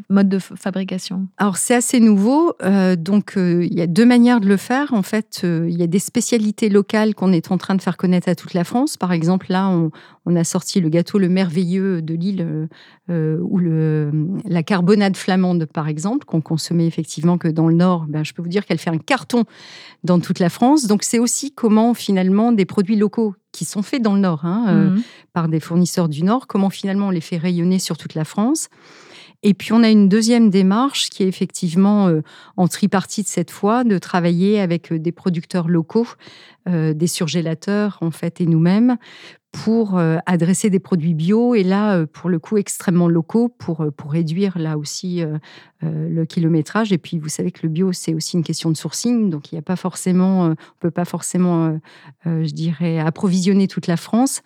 mode 0.09 0.29
de 0.29 0.39
fabrication? 0.39 1.27
Alors 1.39 1.57
c'est 1.57 1.75
assez 1.75 1.99
nouveau. 1.99 2.55
donc 2.99 3.33
il 3.37 3.73
y 3.73 3.81
a 3.81 3.87
deux 3.87 4.05
manières 4.05 4.41
de 4.41 4.47
le 4.47 4.57
faire. 4.57 4.93
En 4.93 5.03
fait, 5.03 5.41
il 5.43 5.77
y 5.77 5.83
a 5.83 5.87
des 5.87 5.99
spécialités 5.99 6.69
locales 6.69 7.15
qu'on 7.15 7.33
est 7.33 7.51
en 7.51 7.59
train 7.59 7.75
de 7.75 7.83
faire 7.83 7.97
connaître 7.97 8.29
à 8.29 8.35
toute 8.35 8.55
la 8.55 8.65
France. 8.65 8.97
Par 8.97 9.13
exemple, 9.13 9.47
là, 9.49 9.69
on, 9.69 9.91
on 10.27 10.37
a 10.37 10.45
sorti 10.45 10.81
le 10.81 10.89
gâteau 10.89 11.19
le 11.19 11.29
merveilleux 11.29 12.03
de 12.03 12.15
Lille 12.15 12.69
ou 13.09 13.59
le, 13.61 14.11
la 14.45 14.63
carbonade 14.63 15.17
flamande, 15.17 15.67
par 15.67 15.89
exemple, 15.89 16.25
qu'on 16.25 16.41
consommait 16.41 16.87
effectivement 16.87 17.39
que 17.39 17.49
dans 17.49 17.69
le 17.69 17.75
Nord, 17.75 18.07
ben, 18.09 18.25
je 18.25 18.33
peux 18.33 18.43
vous 18.43 18.49
dire 18.49 18.67
qu'elle 18.67 18.79
fait 18.79 18.91
un 18.91 18.99
carton 18.99 19.45
dans 20.05 20.21
toute 20.21 20.39
la 20.39 20.49
France. 20.49 20.87
Donc 20.87 21.03
c'est 21.03 21.19
aussi 21.19 21.53
comment 21.53 21.95
finalement 21.95 22.53
des 22.53 22.65
produits 22.65 22.97
locaux 22.97 23.35
qui 23.53 23.65
sont 23.65 23.83
faits 23.83 24.03
dans 24.03 24.15
le 24.15 24.21
Nord 24.21 24.45
hein, 24.45 24.67
euh, 24.69 24.91
mhm. 24.91 25.03
par 25.33 25.49
des 25.49 25.61
fournisseurs 25.61 26.09
du 26.09 26.23
Nord, 26.23 26.47
comment 26.47 26.71
finalement 26.71 27.09
on 27.09 27.11
les 27.11 27.21
fait 27.21 27.37
rayonner 27.37 27.79
sur 27.79 27.97
toute 27.97 28.15
la 28.15 28.25
France. 28.25 28.69
Et 29.43 29.55
puis 29.55 29.73
on 29.73 29.83
a 29.83 29.89
une 29.89 30.09
deuxième 30.09 30.51
démarche 30.51 31.09
qui 31.09 31.23
est 31.23 31.29
effectivement 31.29 32.09
euh, 32.09 32.23
en 32.57 32.69
tripartite 32.69 33.27
cette 33.27 33.51
fois, 33.51 33.85
de 33.85 33.99
travailler 33.99 34.61
avec 34.61 34.93
euh, 34.93 34.99
des 34.99 35.13
producteurs 35.13 35.69
locaux, 35.69 36.09
des 36.67 37.07
surgélateurs 37.07 37.99
en 38.03 38.11
fait 38.11 38.41
et 38.43 38.47
nous-mêmes 38.47 38.99
pour 39.53 39.99
euh, 39.99 40.19
adresser 40.27 40.71
des 40.71 40.79
produits 40.79 41.15
bio 41.15 41.55
et 41.55 41.65
là, 41.65 41.97
euh, 41.97 42.07
pour 42.07 42.31
le 42.31 42.39
coup, 42.39 42.57
extrêmement 42.57 43.09
locaux 43.09 43.49
pour, 43.49 43.81
euh, 43.81 43.91
pour 43.91 44.13
réduire 44.13 44.59
là 44.59 44.79
aussi 44.79 45.23
le 45.83 46.25
kilométrage. 46.25 46.93
Et 46.93 46.99
puis, 46.99 47.19
vous 47.19 47.31
savez 47.31 47.51
que 47.51 47.61
le 47.63 47.71
bio, 47.71 47.93
c'est 47.93 48.13
aussi 48.13 48.37
une 48.37 48.43
question 48.43 48.71
de 48.71 48.77
sourcing. 48.77 49.31
Donc, 49.31 49.51
il 49.51 49.55
n'y 49.55 49.59
a 49.59 49.63
pas 49.63 49.77
forcément, 49.77 50.49
on 50.49 50.57
peut 50.79 50.91
pas 50.91 51.07
forcément, 51.07 51.79
je 52.27 52.53
dirais, 52.53 52.99
approvisionner 52.99 53.67
toute 53.67 53.87
la 53.87 53.97
France. 53.97 54.43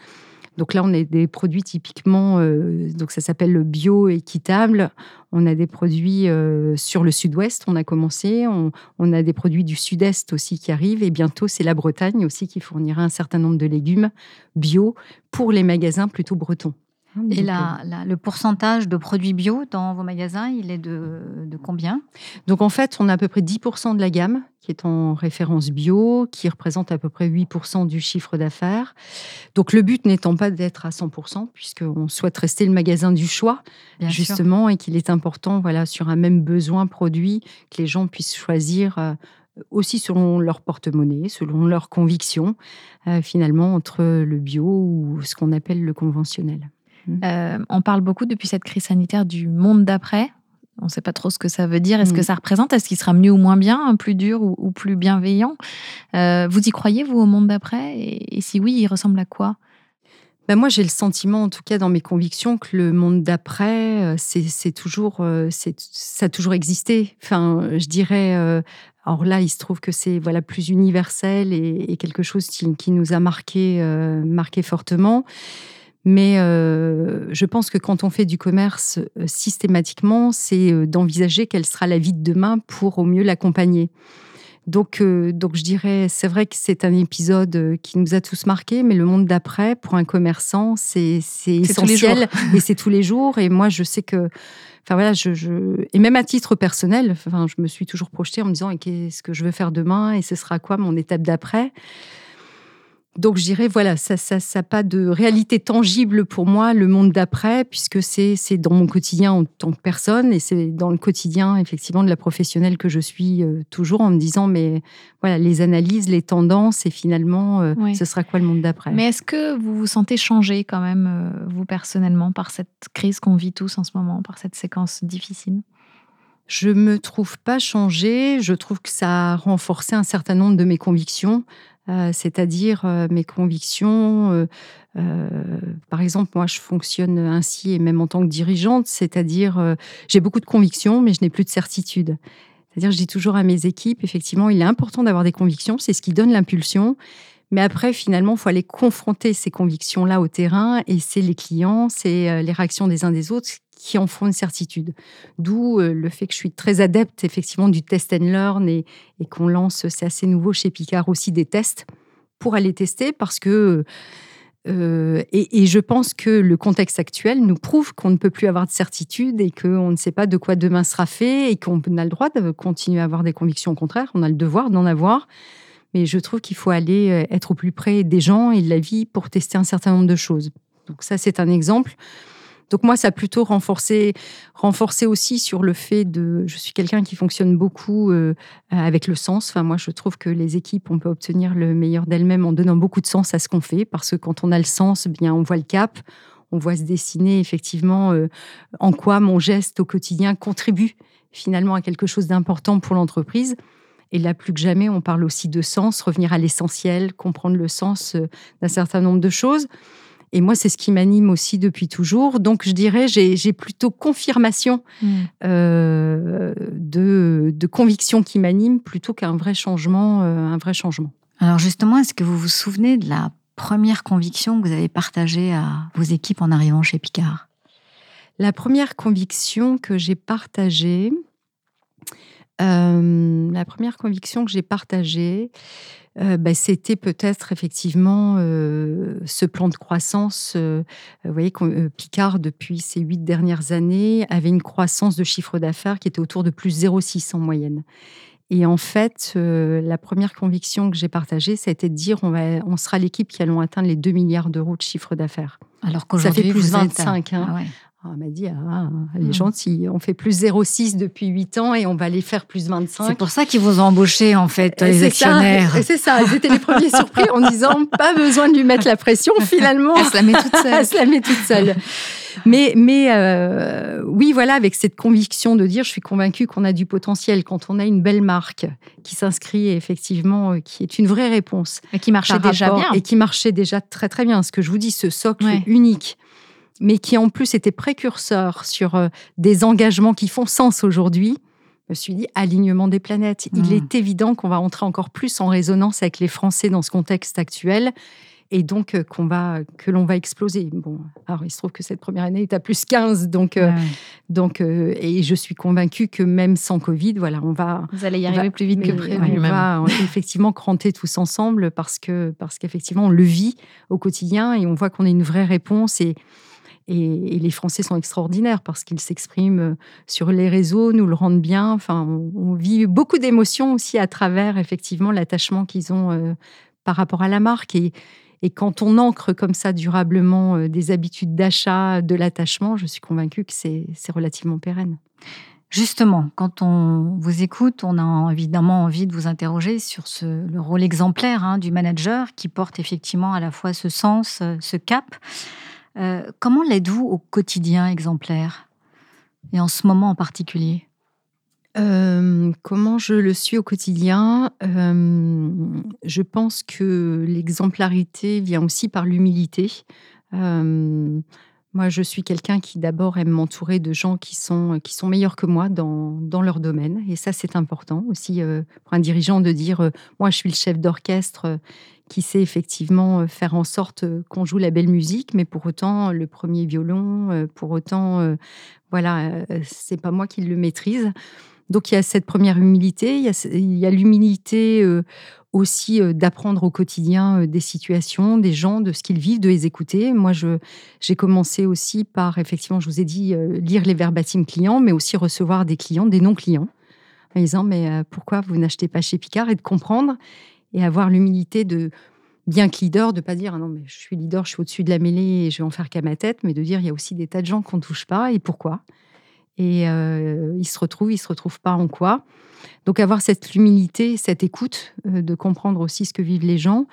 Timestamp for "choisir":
38.35-38.96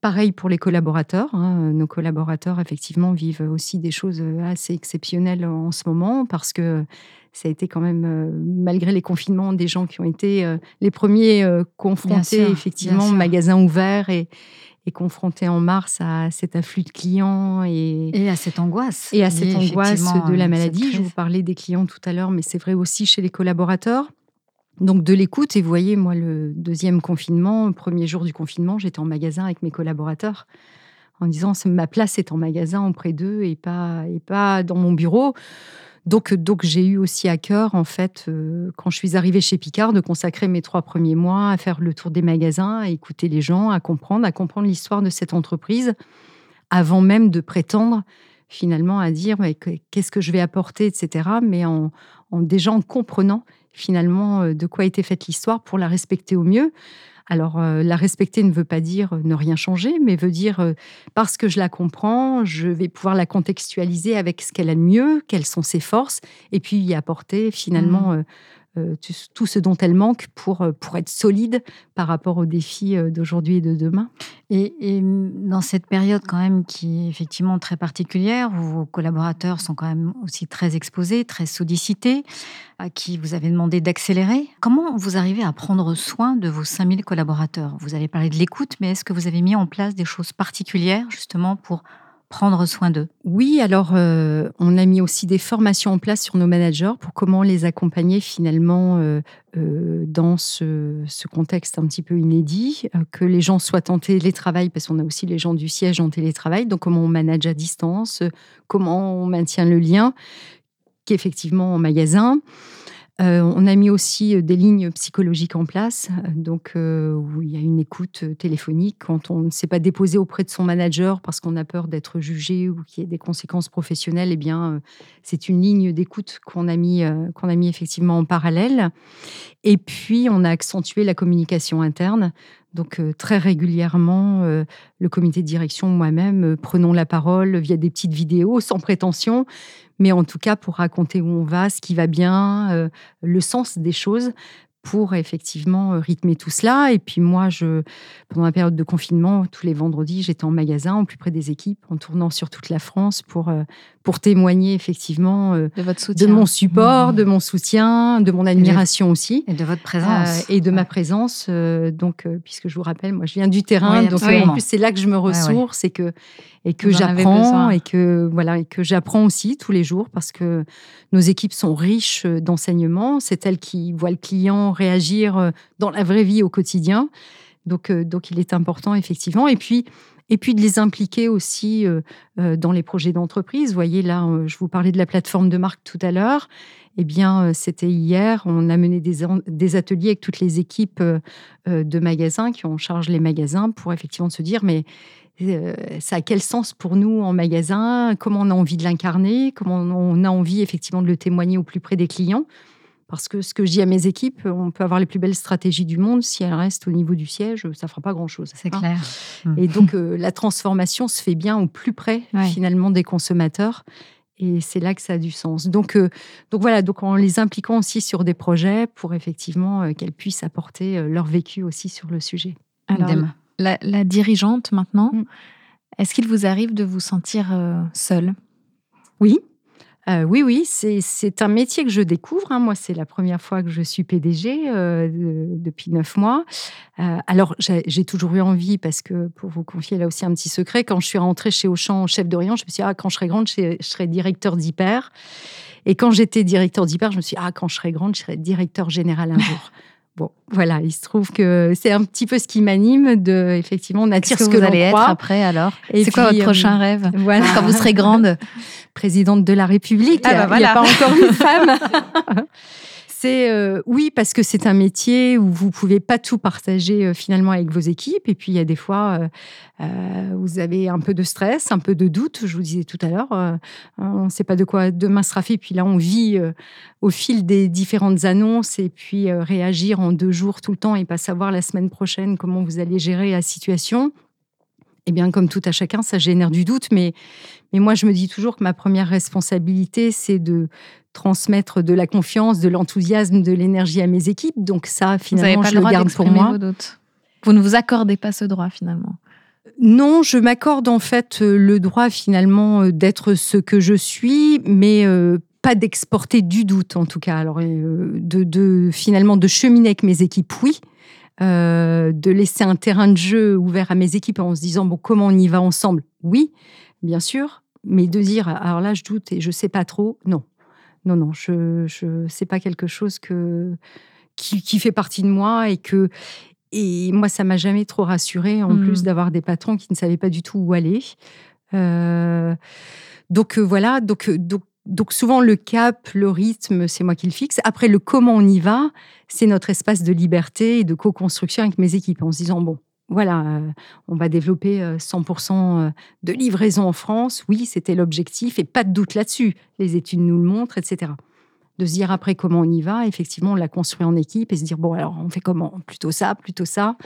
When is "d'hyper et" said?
244.56-245.94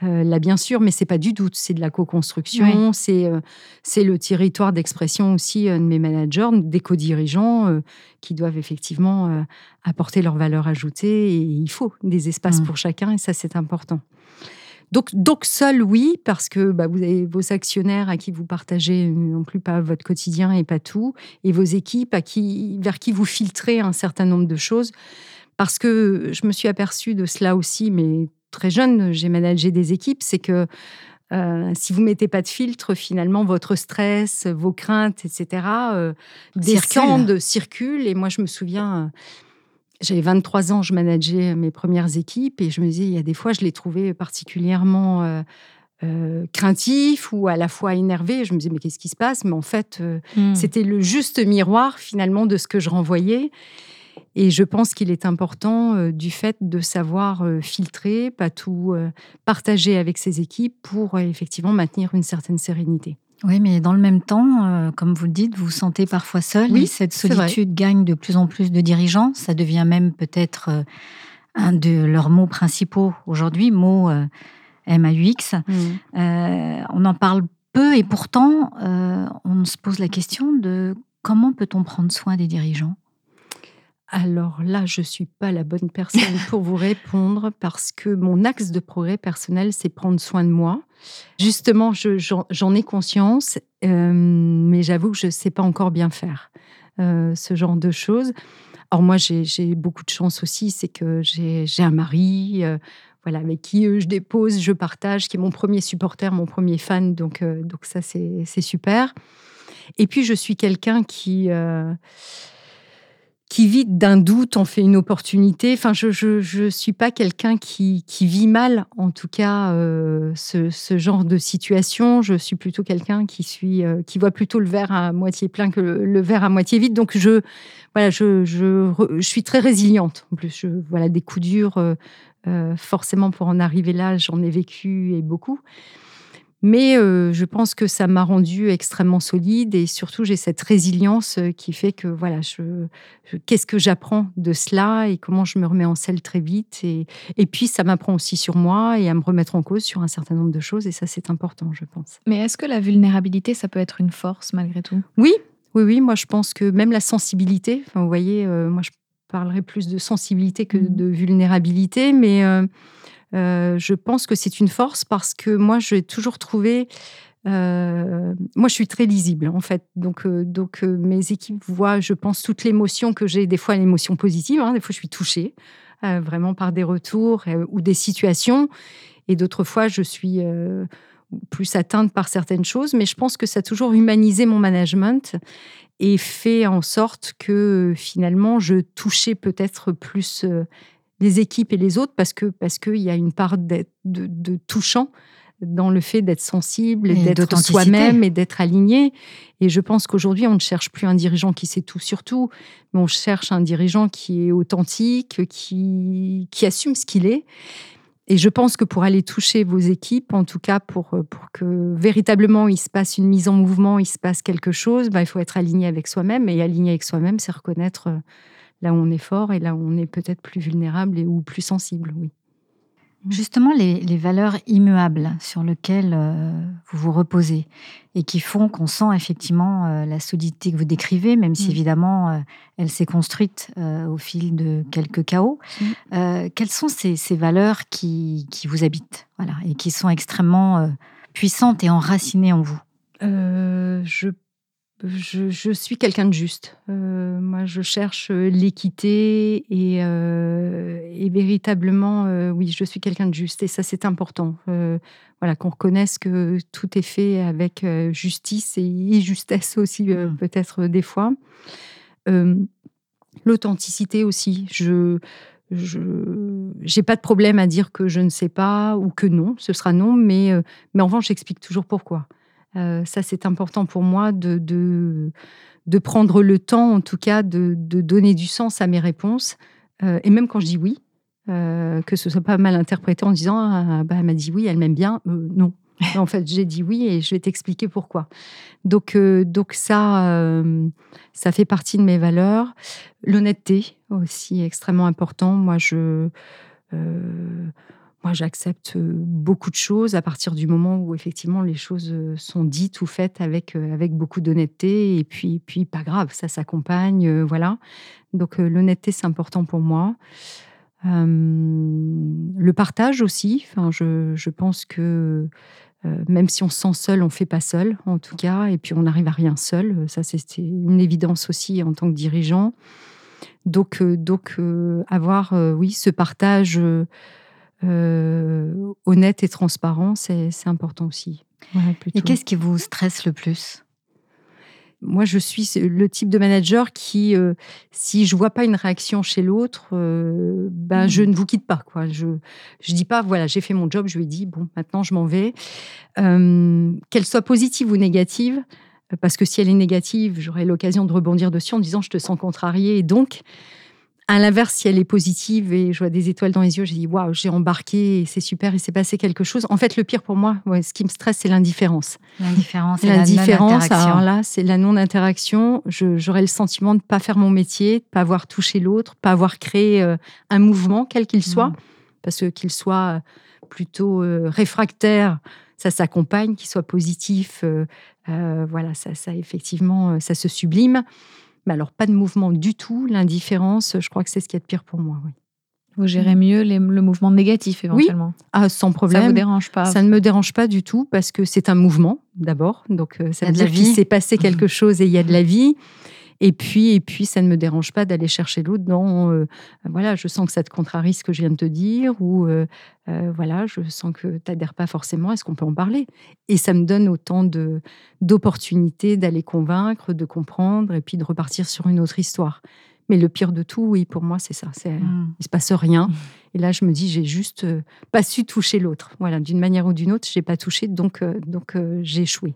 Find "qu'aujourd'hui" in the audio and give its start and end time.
200.06-200.46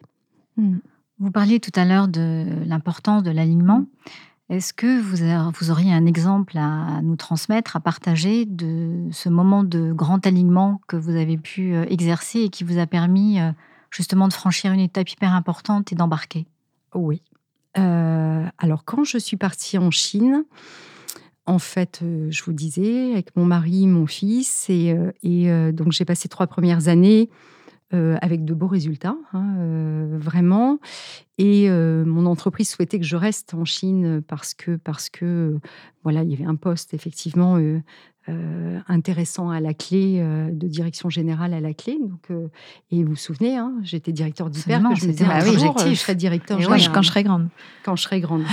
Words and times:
Mmh. 0.56 0.78
Vous 1.20 1.30
parliez 1.30 1.60
tout 1.60 1.70
à 1.74 1.84
l'heure 1.84 2.08
de 2.08 2.46
l'importance 2.64 3.22
de 3.22 3.30
l'alignement. 3.30 3.84
Est-ce 4.48 4.72
que 4.72 5.00
vous, 5.00 5.70
auriez 5.70 5.92
un 5.92 6.06
exemple 6.06 6.56
à 6.56 7.02
nous 7.02 7.14
transmettre, 7.14 7.76
à 7.76 7.80
partager 7.80 8.46
de 8.46 9.06
ce 9.12 9.28
moment 9.28 9.62
de 9.62 9.92
grand 9.92 10.26
alignement 10.26 10.80
que 10.88 10.96
vous 10.96 11.14
avez 11.14 11.36
pu 11.36 11.74
euh, 11.74 11.84
exercer 11.88 12.40
et 12.40 12.48
qui 12.48 12.64
vous 12.64 12.78
a 12.78 12.86
permis 12.86 13.38
euh, 13.38 13.52
justement 13.90 14.28
de 14.28 14.32
franchir 14.32 14.72
une 14.72 14.80
étape 14.80 15.10
hyper 15.10 15.34
importante 15.34 15.92
et 15.92 15.94
d'embarquer? 15.94 16.46
Oui. 16.94 17.22
Euh, 17.78 18.44
alors 18.58 18.84
quand 18.84 19.04
je 19.04 19.18
suis 19.18 19.36
partie 19.36 19.76
en 19.76 19.90
Chine, 19.90 20.44
en 21.46 21.58
fait, 21.58 22.00
je 22.02 22.42
vous 22.42 22.52
disais, 22.52 23.12
avec 23.12 23.36
mon 23.36 23.44
mari, 23.44 23.86
mon 23.86 24.06
fils, 24.06 24.68
et 24.70 24.94
donc 25.72 25.90
j'ai 25.90 26.04
passé 26.04 26.28
trois 26.28 26.46
premières 26.46 26.86
années 26.86 27.28
euh, 27.92 28.16
avec 28.22 28.44
de 28.44 28.54
beaux 28.54 28.68
résultats, 28.68 29.16
hein, 29.32 29.54
euh, 29.58 30.16
vraiment. 30.16 30.78
Et 31.38 31.68
euh, 31.68 32.04
mon 32.04 32.24
entreprise 32.26 32.68
souhaitait 32.68 33.00
que 33.00 33.04
je 33.04 33.16
reste 33.16 33.52
en 33.52 33.64
Chine 33.64 34.22
parce 34.28 34.54
que, 34.54 34.76
parce 34.76 35.10
que 35.10 35.58
voilà, 36.04 36.22
il 36.22 36.30
y 36.30 36.34
avait 36.34 36.44
un 36.44 36.54
poste 36.54 36.94
effectivement 36.94 37.58
intéressant 38.86 39.50
à 39.50 39.58
la 39.58 39.74
clé, 39.74 40.22
de 40.52 40.68
direction 40.68 41.10
générale 41.10 41.52
à 41.52 41.58
la 41.58 41.74
clé. 41.74 41.98
Donc, 42.00 42.28
et 42.92 43.02
vous 43.02 43.10
vous 43.10 43.16
souvenez, 43.16 43.56
hein, 43.56 43.74
j'étais 43.82 44.12
directeur 44.12 44.50
d'hyper, 44.50 44.80
que 44.88 44.94
je 44.94 45.06
me 45.08 45.10
disais, 45.10 45.24
un 45.24 45.40
jour, 45.40 45.76
je 45.78 45.94
serai 45.94 46.14
directeur 46.14 46.60
général. 46.60 46.92
quand 46.94 47.02
je 47.02 47.08
serai 47.08 47.24
grande. 47.24 47.48
Quand 47.82 47.96
je 47.96 48.02
serai 48.04 48.20
grande. 48.20 48.44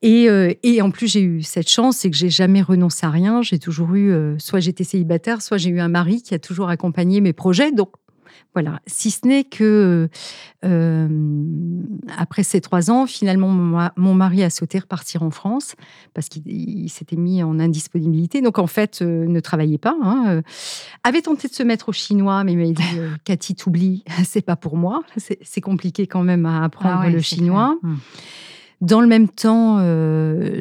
Et, 0.00 0.28
et, 0.62 0.80
en 0.80 0.90
plus, 0.90 1.12
j'ai 1.12 1.20
eu 1.20 1.42
cette 1.42 1.68
chance, 1.68 1.98
c'est 1.98 2.10
que 2.10 2.16
j'ai 2.16 2.30
jamais 2.30 2.62
renoncé 2.62 3.04
à 3.04 3.10
rien. 3.10 3.42
J'ai 3.42 3.58
toujours 3.58 3.94
eu, 3.94 4.14
soit 4.38 4.60
j'étais 4.60 4.84
célibataire, 4.84 5.42
soit 5.42 5.58
j'ai 5.58 5.68
eu 5.68 5.80
un 5.80 5.88
mari 5.88 6.22
qui 6.22 6.32
a 6.32 6.38
toujours 6.38 6.70
accompagné 6.70 7.20
mes 7.20 7.34
projets. 7.34 7.72
Donc, 7.72 7.90
voilà, 8.56 8.80
si 8.86 9.10
ce 9.10 9.26
n'est 9.26 9.44
que 9.44 10.08
euh, 10.64 11.08
après 12.16 12.42
ces 12.42 12.62
trois 12.62 12.90
ans, 12.90 13.06
finalement, 13.06 13.48
mon, 13.48 14.14
mari 14.14 14.42
a 14.42 14.48
sauté 14.48 14.78
repartir 14.78 15.22
en 15.22 15.30
France 15.30 15.74
parce 16.14 16.30
qu'il 16.30 16.88
s'était 16.88 17.16
mis 17.16 17.42
en 17.42 17.60
indisponibilité. 17.60 18.40
Donc 18.40 18.58
en 18.58 18.66
fait, 18.66 19.02
euh, 19.02 19.26
ne 19.26 19.40
travaillait 19.40 19.76
pas. 19.76 19.94
Hein, 20.02 20.24
euh, 20.28 20.42
avait 21.04 21.20
tenté 21.20 21.48
de 21.48 21.52
se 21.52 21.62
mettre 21.62 21.90
au 21.90 21.92
chinois, 21.92 22.44
mais 22.44 22.54
il 22.54 22.58
m'a 22.58 22.64
dit 22.64 22.98
Cathy, 23.24 23.54
t'oublies, 23.54 24.04
c'est 24.24 24.40
pas 24.40 24.56
pour 24.56 24.78
moi. 24.78 25.02
C'est 25.18 25.60
compliqué 25.60 26.06
quand 26.06 26.22
même 26.22 26.46
à 26.46 26.64
apprendre 26.64 27.02
ah 27.02 27.10
le 27.10 27.20
chinois. 27.20 27.78
Hum. 27.82 27.98
Dans 28.80 29.02
le 29.02 29.06
même 29.06 29.28
temps, 29.28 29.80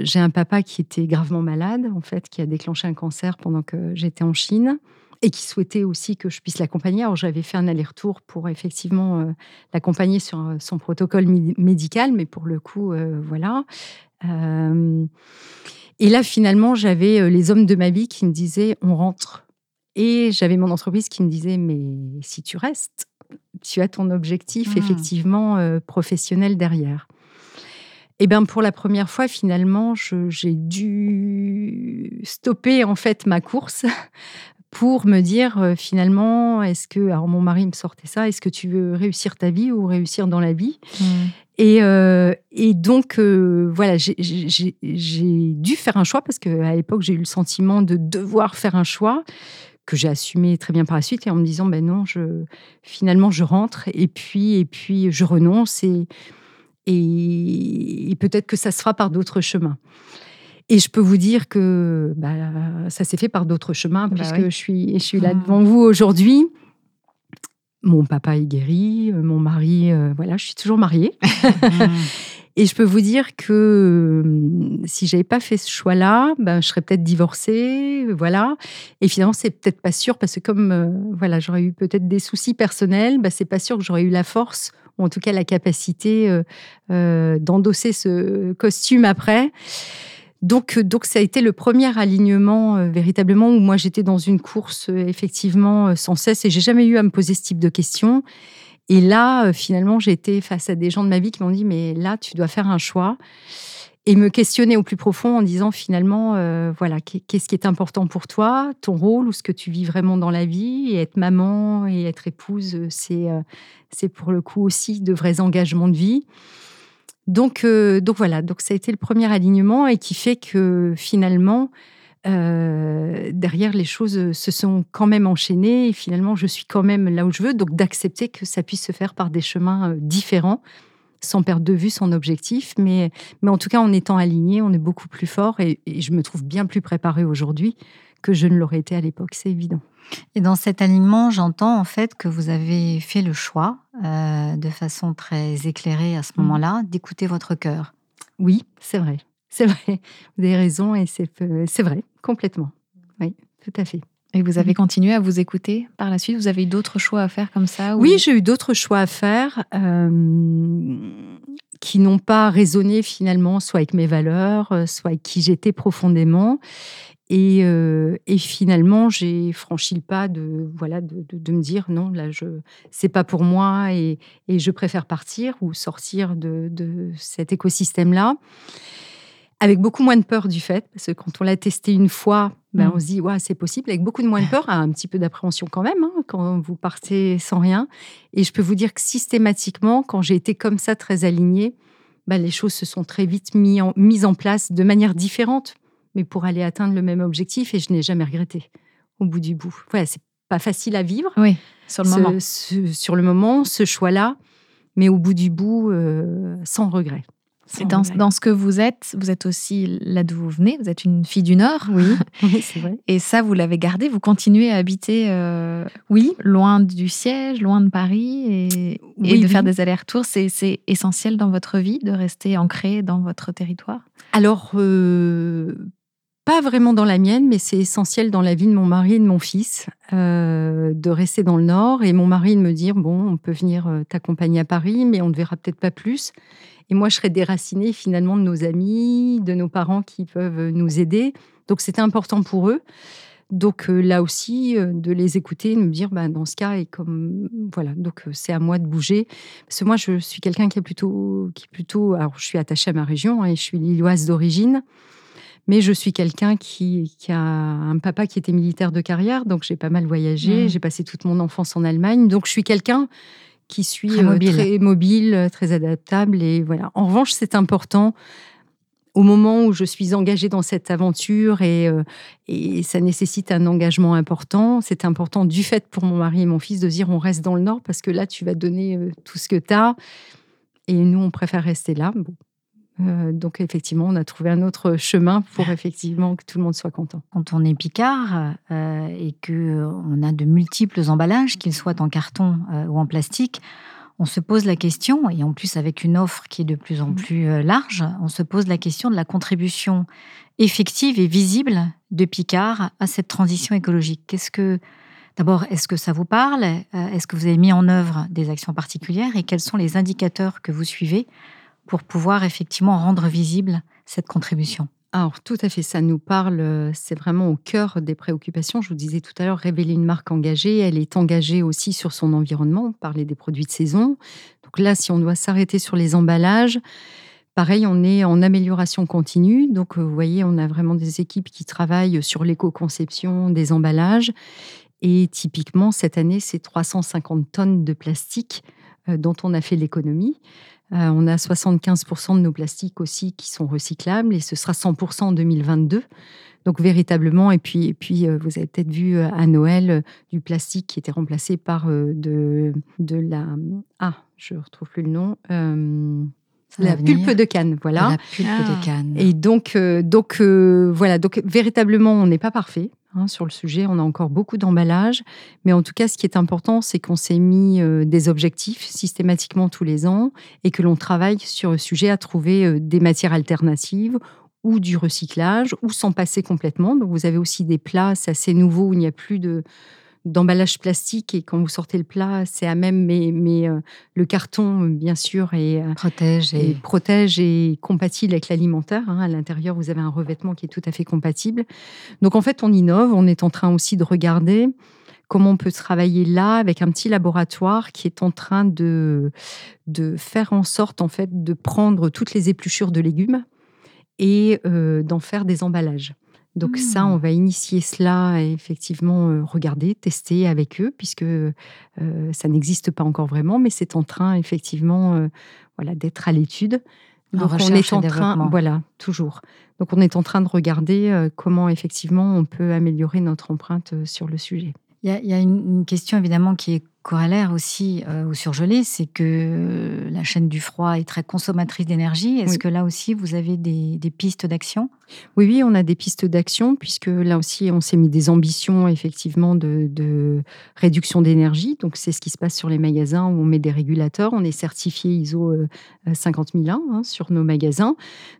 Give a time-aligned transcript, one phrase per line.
[0.03, 3.61] j'ai un papa qui était gravement malade, en fait, qui a déclenché un cancer pendant
[3.61, 4.79] que j'étais en Chine
[5.21, 7.03] et qui souhaitait aussi que je puisse l'accompagner.
[7.03, 9.31] Alors j'avais fait un aller-retour pour effectivement euh,
[9.73, 11.25] l'accompagner sur euh, son protocole
[11.57, 13.63] médical, mais pour le coup, euh, voilà.
[14.23, 19.45] et là, finalement, j'avais les hommes de ma vie qui me disaient on rentre.
[19.95, 23.07] Et j'avais mon entreprise qui me disait, mais si tu restes,
[23.61, 24.77] tu as ton objectif Mmh.
[24.77, 27.07] effectivement professionnel derrière.
[28.19, 33.85] Et bien pour la première fois, finalement, j'ai dû stopper en fait ma course
[34.75, 38.49] pour me dire euh, finalement, est-ce que, alors mon mari me sortait ça, est-ce que
[38.49, 40.81] tu veux réussir ta vie ou réussir dans la vie
[41.57, 47.13] et, euh, et donc, euh, voilà, j'ai dû faire un choix parce qu'à l'époque, j'ai
[47.13, 49.23] eu le sentiment de devoir faire un choix
[49.85, 52.43] que j'ai assumé très bien par la suite et en me disant, ben non, je,
[52.83, 56.05] finalement, je rentre et puis, et puis je renonce et,
[56.85, 59.77] et, et peut-être que ça se fera par d'autres chemins.
[60.69, 62.29] Et je peux vous dire que bah,
[62.89, 64.43] ça s'est fait par d'autres chemins Bah puisque oui.
[64.45, 65.41] je, suis, je suis là Mhm.
[65.43, 66.45] devant vous aujourd'hui.
[67.83, 71.11] Mon papa est guéri, euh, mon mari, euh, voilà, je suis toujours mariée.
[72.57, 76.67] Et je peux vous dire que euh, si j'avais pas fait ce choix-là, ben, je
[76.69, 78.55] serais peut-être divorcée, voilà.
[79.01, 82.19] Et finalement, c'est peut-être pas sûr parce que comme euh, voilà, j'aurais eu peut-être des
[82.19, 85.33] soucis personnels, ben, c'est pas sûr que j'aurais eu la force ou en tout cas
[85.33, 86.43] la capacité euh,
[86.91, 89.51] euh, d'endosser ce costume après.
[90.45, 94.19] Donc, euh, donc ça a été le premier alignement euh, véritablement où moi j'étais dans
[94.19, 97.57] une course euh, effectivement sans cesse et j'ai jamais eu à me poser ce type
[97.57, 98.21] de questions.
[98.87, 101.95] Et là, finalement, été face à des gens de ma vie qui m'ont dit mais
[101.95, 103.17] là, tu dois faire un choix
[104.05, 106.33] et me questionner au plus profond en disant finalement
[106.77, 109.85] voilà qu'est- qu'est-ce qui est important pour toi, ton rôle ou ce que tu vis
[109.85, 113.25] vraiment dans la vie et être maman et être épouse, c'est
[113.89, 116.23] c'est pour le coup aussi de vrais engagements de vie.
[117.27, 120.93] Donc, euh, donc voilà, donc ça a été le premier alignement et qui fait que
[120.95, 121.71] finalement,
[122.27, 127.09] euh, derrière, les choses se sont quand même enchaînées et finalement, je suis quand même
[127.09, 127.53] là où je veux.
[127.53, 130.61] Donc, d'accepter que ça puisse se faire par des chemins euh, différents,
[131.19, 132.73] sans perdre de vue son objectif.
[132.77, 133.11] Mais,
[133.41, 136.11] mais en tout cas, en étant aligné, on est beaucoup plus fort et, et je
[136.11, 137.75] me trouve bien plus préparée aujourd'hui
[138.25, 139.79] que je ne l'aurais été à l'époque, c'est évident.
[140.33, 144.69] Et dans cet alignement, j'entends en fait que vous avez fait le choix, euh, de
[144.69, 146.43] façon très éclairée à ce Mhm.
[146.43, 147.93] moment-là, d'écouter votre cœur.
[148.39, 149.17] Oui, c'est vrai.
[149.49, 149.99] C'est vrai.
[150.37, 151.29] Vous avez raison et c'est
[151.67, 152.71] c'est vrai, complètement.
[153.19, 154.01] Oui, tout à fait.
[154.33, 154.75] Et vous avez Mhm.
[154.75, 156.35] continué à vous écouter par la suite?
[156.35, 158.99] Vous avez eu d'autres choix à faire comme ça ou- Oui, j'ai eu d'autres choix
[158.99, 161.27] à faire euh,
[161.79, 166.59] qui n'ont pas résonné finalement, soit avec mes valeurs, euh, soit avec qui j'étais profondément.
[167.31, 171.85] Et, euh, et finalement, j'ai franchi le pas de voilà de, de- de me dire
[171.89, 172.45] non, là, je
[172.91, 178.35] c'est pas pour moi et, et je préfère partir ou sortir de, de cet écosystème-là.
[179.61, 182.51] Avec beaucoup moins de peur du fait, parce que quand on l'a testé une fois,
[182.73, 182.91] ben, Mm.
[182.93, 185.17] on se dit, ouais, c'est possible, avec beaucoup de moins de peur, un petit peu
[185.17, 187.87] d'appréhension quand même, hein, quand vous partez sans rien.
[188.33, 191.73] Et je peux vous dire que systématiquement, quand j'ai été comme ça, très alignée,
[192.27, 195.75] ben, les choses se sont très vite mis en- mises en place de manière différente,
[196.15, 198.69] mais pour aller atteindre le même objectif, et je n'ai jamais regretté
[199.19, 199.75] au bout du bout.
[199.91, 201.55] Voilà, c'est pas facile à vivre Oui,
[201.87, 202.33] sur le ce- moment.
[202.39, 204.37] ce- sur le moment, ce choix-là,
[204.95, 207.23] mais au bout du bout, euh, sans regret.
[207.81, 210.87] Et dans, dans ce que vous êtes, vous êtes aussi là d'où vous venez, vous
[210.87, 211.87] êtes une fille du Nord.
[211.91, 212.05] Oui,
[212.43, 212.95] oui c'est vrai.
[213.07, 217.81] Et ça, vous l'avez gardé, vous continuez à habiter euh, Oui, loin du siège, loin
[217.81, 220.25] de Paris, et, et Oui, de faire des allers-retours.
[220.25, 224.01] C'est c'est essentiel dans votre vie de rester ancré dans votre territoire?
[224.31, 225.73] Alors, euh,
[226.45, 229.19] pas vraiment dans la mienne, mais c'est essentiel dans la vie de mon mari et
[229.19, 232.03] de mon fils euh, de rester dans le Nord.
[232.03, 235.21] Et mon mari de me dire bon, on peut venir euh, t'accompagner à Paris, mais
[235.21, 236.31] on ne verra peut-être pas plus.
[236.89, 240.99] Et moi, je serais déracinée finalement de nos amis, de nos parents qui peuvent nous
[240.99, 241.33] aider.
[241.67, 242.81] Donc, c'était important pour eux.
[243.51, 246.73] Donc euh, là aussi, euh, de les écouter, de me dire, bah, dans ce cas,
[246.77, 249.27] et comme voilà, donc euh, c'est à moi de bouger.
[249.67, 252.89] Parce que moi, je suis quelqu'un qui est plutôt, qui plutôt, alors je suis attachée
[252.89, 254.83] à ma région hein, et je suis lilloise d'origine,
[255.67, 259.63] mais je suis quelqu'un qui, qui a un papa qui était militaire de carrière, donc
[259.63, 260.69] j'ai pas mal voyagé, Mm.
[260.69, 263.07] j'ai passé toute mon enfance en Allemagne, donc je suis quelqu'un
[263.67, 264.51] qui suis Très euh, mobile.
[264.53, 266.91] très mobile, euh, très adaptable et voilà.
[266.93, 268.13] En revanche, c'est important
[269.15, 272.03] au moment où je suis engagée dans cette aventure et, euh,
[272.47, 274.81] et ça nécessite un engagement important.
[274.81, 277.55] C'est important du fait pour mon mari et mon fils de dire on reste dans
[277.55, 279.95] le Nord parce que là, tu vas donner tout ce que tu as.
[280.87, 282.11] Et nous, on préfère rester là.
[282.13, 282.35] Bon.
[283.01, 286.75] Euh, donc, effectivement, on a trouvé un autre chemin pour effectivement que tout le monde
[286.75, 287.21] soit content.
[287.31, 292.01] Quand on est picard euh, et que euh, on a de multiples emballages, qu'ils soient
[292.01, 293.61] en carton euh, ou en plastique,
[294.17, 297.01] on se pose la question, et en plus avec une offre qui est de plus
[297.01, 297.15] en Mhm.
[297.15, 300.05] plus large, on se pose la question de la contribution
[300.57, 301.81] effective et visible
[302.11, 304.21] de Picard à cette transition écologique.
[304.27, 304.79] Qu'est-ce que
[305.37, 306.63] D'abord, est-ce que ça vous parle?
[306.93, 309.35] Est-ce que vous avez mis en œuvre des actions particulières?
[309.35, 311.27] Et quels sont les indicateurs que vous suivez?
[311.87, 316.91] Pour pouvoir effectivement rendre visible cette contribution alors, tout à fait, ça nous parle, euh,
[316.93, 318.81] c'est vraiment au cœur des préoccupations.
[318.81, 322.11] Je vous disais tout à l'heure, révéler une marque engagée, elle est engagée aussi sur
[322.11, 322.87] son environnement.
[322.87, 324.17] On parlait des produits de saison.
[324.65, 326.81] Donc là, si on doit s'arrêter sur les emballages,
[327.53, 329.71] pareil, on est en amélioration continue.
[329.71, 334.33] Donc, euh, vous voyez, on a vraiment des équipes qui travaillent sur l'éco-conception des emballages.
[335.01, 338.65] Et typiquement, cette année, c'est 350 tonnes de plastique
[339.07, 340.41] euh, dont on a fait l'économie.
[340.91, 345.23] Euh, on a 75% de nos plastiques aussi qui sont recyclables et ce sera 100%
[345.23, 346.03] en 2022.
[346.65, 350.41] Donc véritablement, et puis, et puis euh, vous avez peut-être vu euh, à Noël du
[350.41, 353.45] plastique qui était remplacé par de, de la...
[353.99, 355.37] Ah, je ne retrouve plus le nom.
[356.79, 358.09] La pulpe de canne, voilà.
[358.09, 358.81] La pulpe de ah.
[358.83, 359.13] canne.
[359.17, 362.91] Et donc, donc voilà, donc véritablement, on n'est pas parfait.
[363.17, 363.85] Hein, sur le sujet.
[363.87, 365.23] On a encore beaucoup d'emballages,
[365.63, 368.83] mais en tout cas, ce qui est important, c'est qu'on s'est mis euh, des objectifs
[368.83, 370.33] systématiquement tous les ans
[370.65, 374.19] et que l'on travaille sur le sujet à trouver euh, des matières alternatives
[374.65, 376.93] ou du recyclage ou s'en passer complètement.
[376.97, 379.63] Donc, vous avez aussi des plats, assez nouveau, où il n'y a plus de
[380.25, 383.79] d'emballage plastique et quand vous sortez le plat, c'est à même, mais, mais euh,
[384.15, 386.75] le carton, bien sûr, est, euh, protège, et...
[386.81, 389.03] protège et compatible avec l'alimentaire.
[389.07, 389.19] Hein.
[389.19, 391.65] À l'intérieur, vous avez un revêtement qui est tout à fait compatible.
[392.21, 393.13] Donc en fait, on innove.
[393.13, 394.67] On est en train aussi de regarder
[395.27, 399.31] comment on peut travailler là avec un petit laboratoire qui est en train de,
[399.87, 403.43] de faire en sorte en fait de prendre toutes les épluchures de légumes
[404.19, 406.13] et euh, d'en faire des emballages.
[406.55, 411.51] Donc ça, on va initier cela et effectivement euh, regarder, tester avec eux, puisque euh,
[412.31, 415.27] ça n'existe pas encore vraiment, mais c'est en train effectivement euh,
[415.77, 416.81] voilà, d'être à l'étude.
[417.33, 419.41] Donc on est en train, voilà, toujours.
[419.79, 424.27] Donc on est en train de regarder comment effectivement on peut améliorer notre empreinte sur
[424.27, 424.73] le sujet.
[425.03, 430.23] Il y a, une, question évidemment qui est corollaire aussi au surgelé, c'est que la
[430.23, 432.39] chaîne du froid est très consommatrice d'énergie.
[432.39, 434.89] Est-ce que là aussi vous avez des pistes d'action?
[435.37, 438.87] Oui, oui, on a des pistes d'action, puisque là aussi, on s'est mis des ambitions,
[438.87, 440.41] effectivement, de,
[440.75, 441.77] réduction d'énergie.
[441.79, 444.33] Donc, c'est ce qui se passe sur les magasins où on met des régulateurs.
[444.33, 445.53] On est certifié ISO
[446.11, 447.95] 50001 euh, hein, sur nos magasins.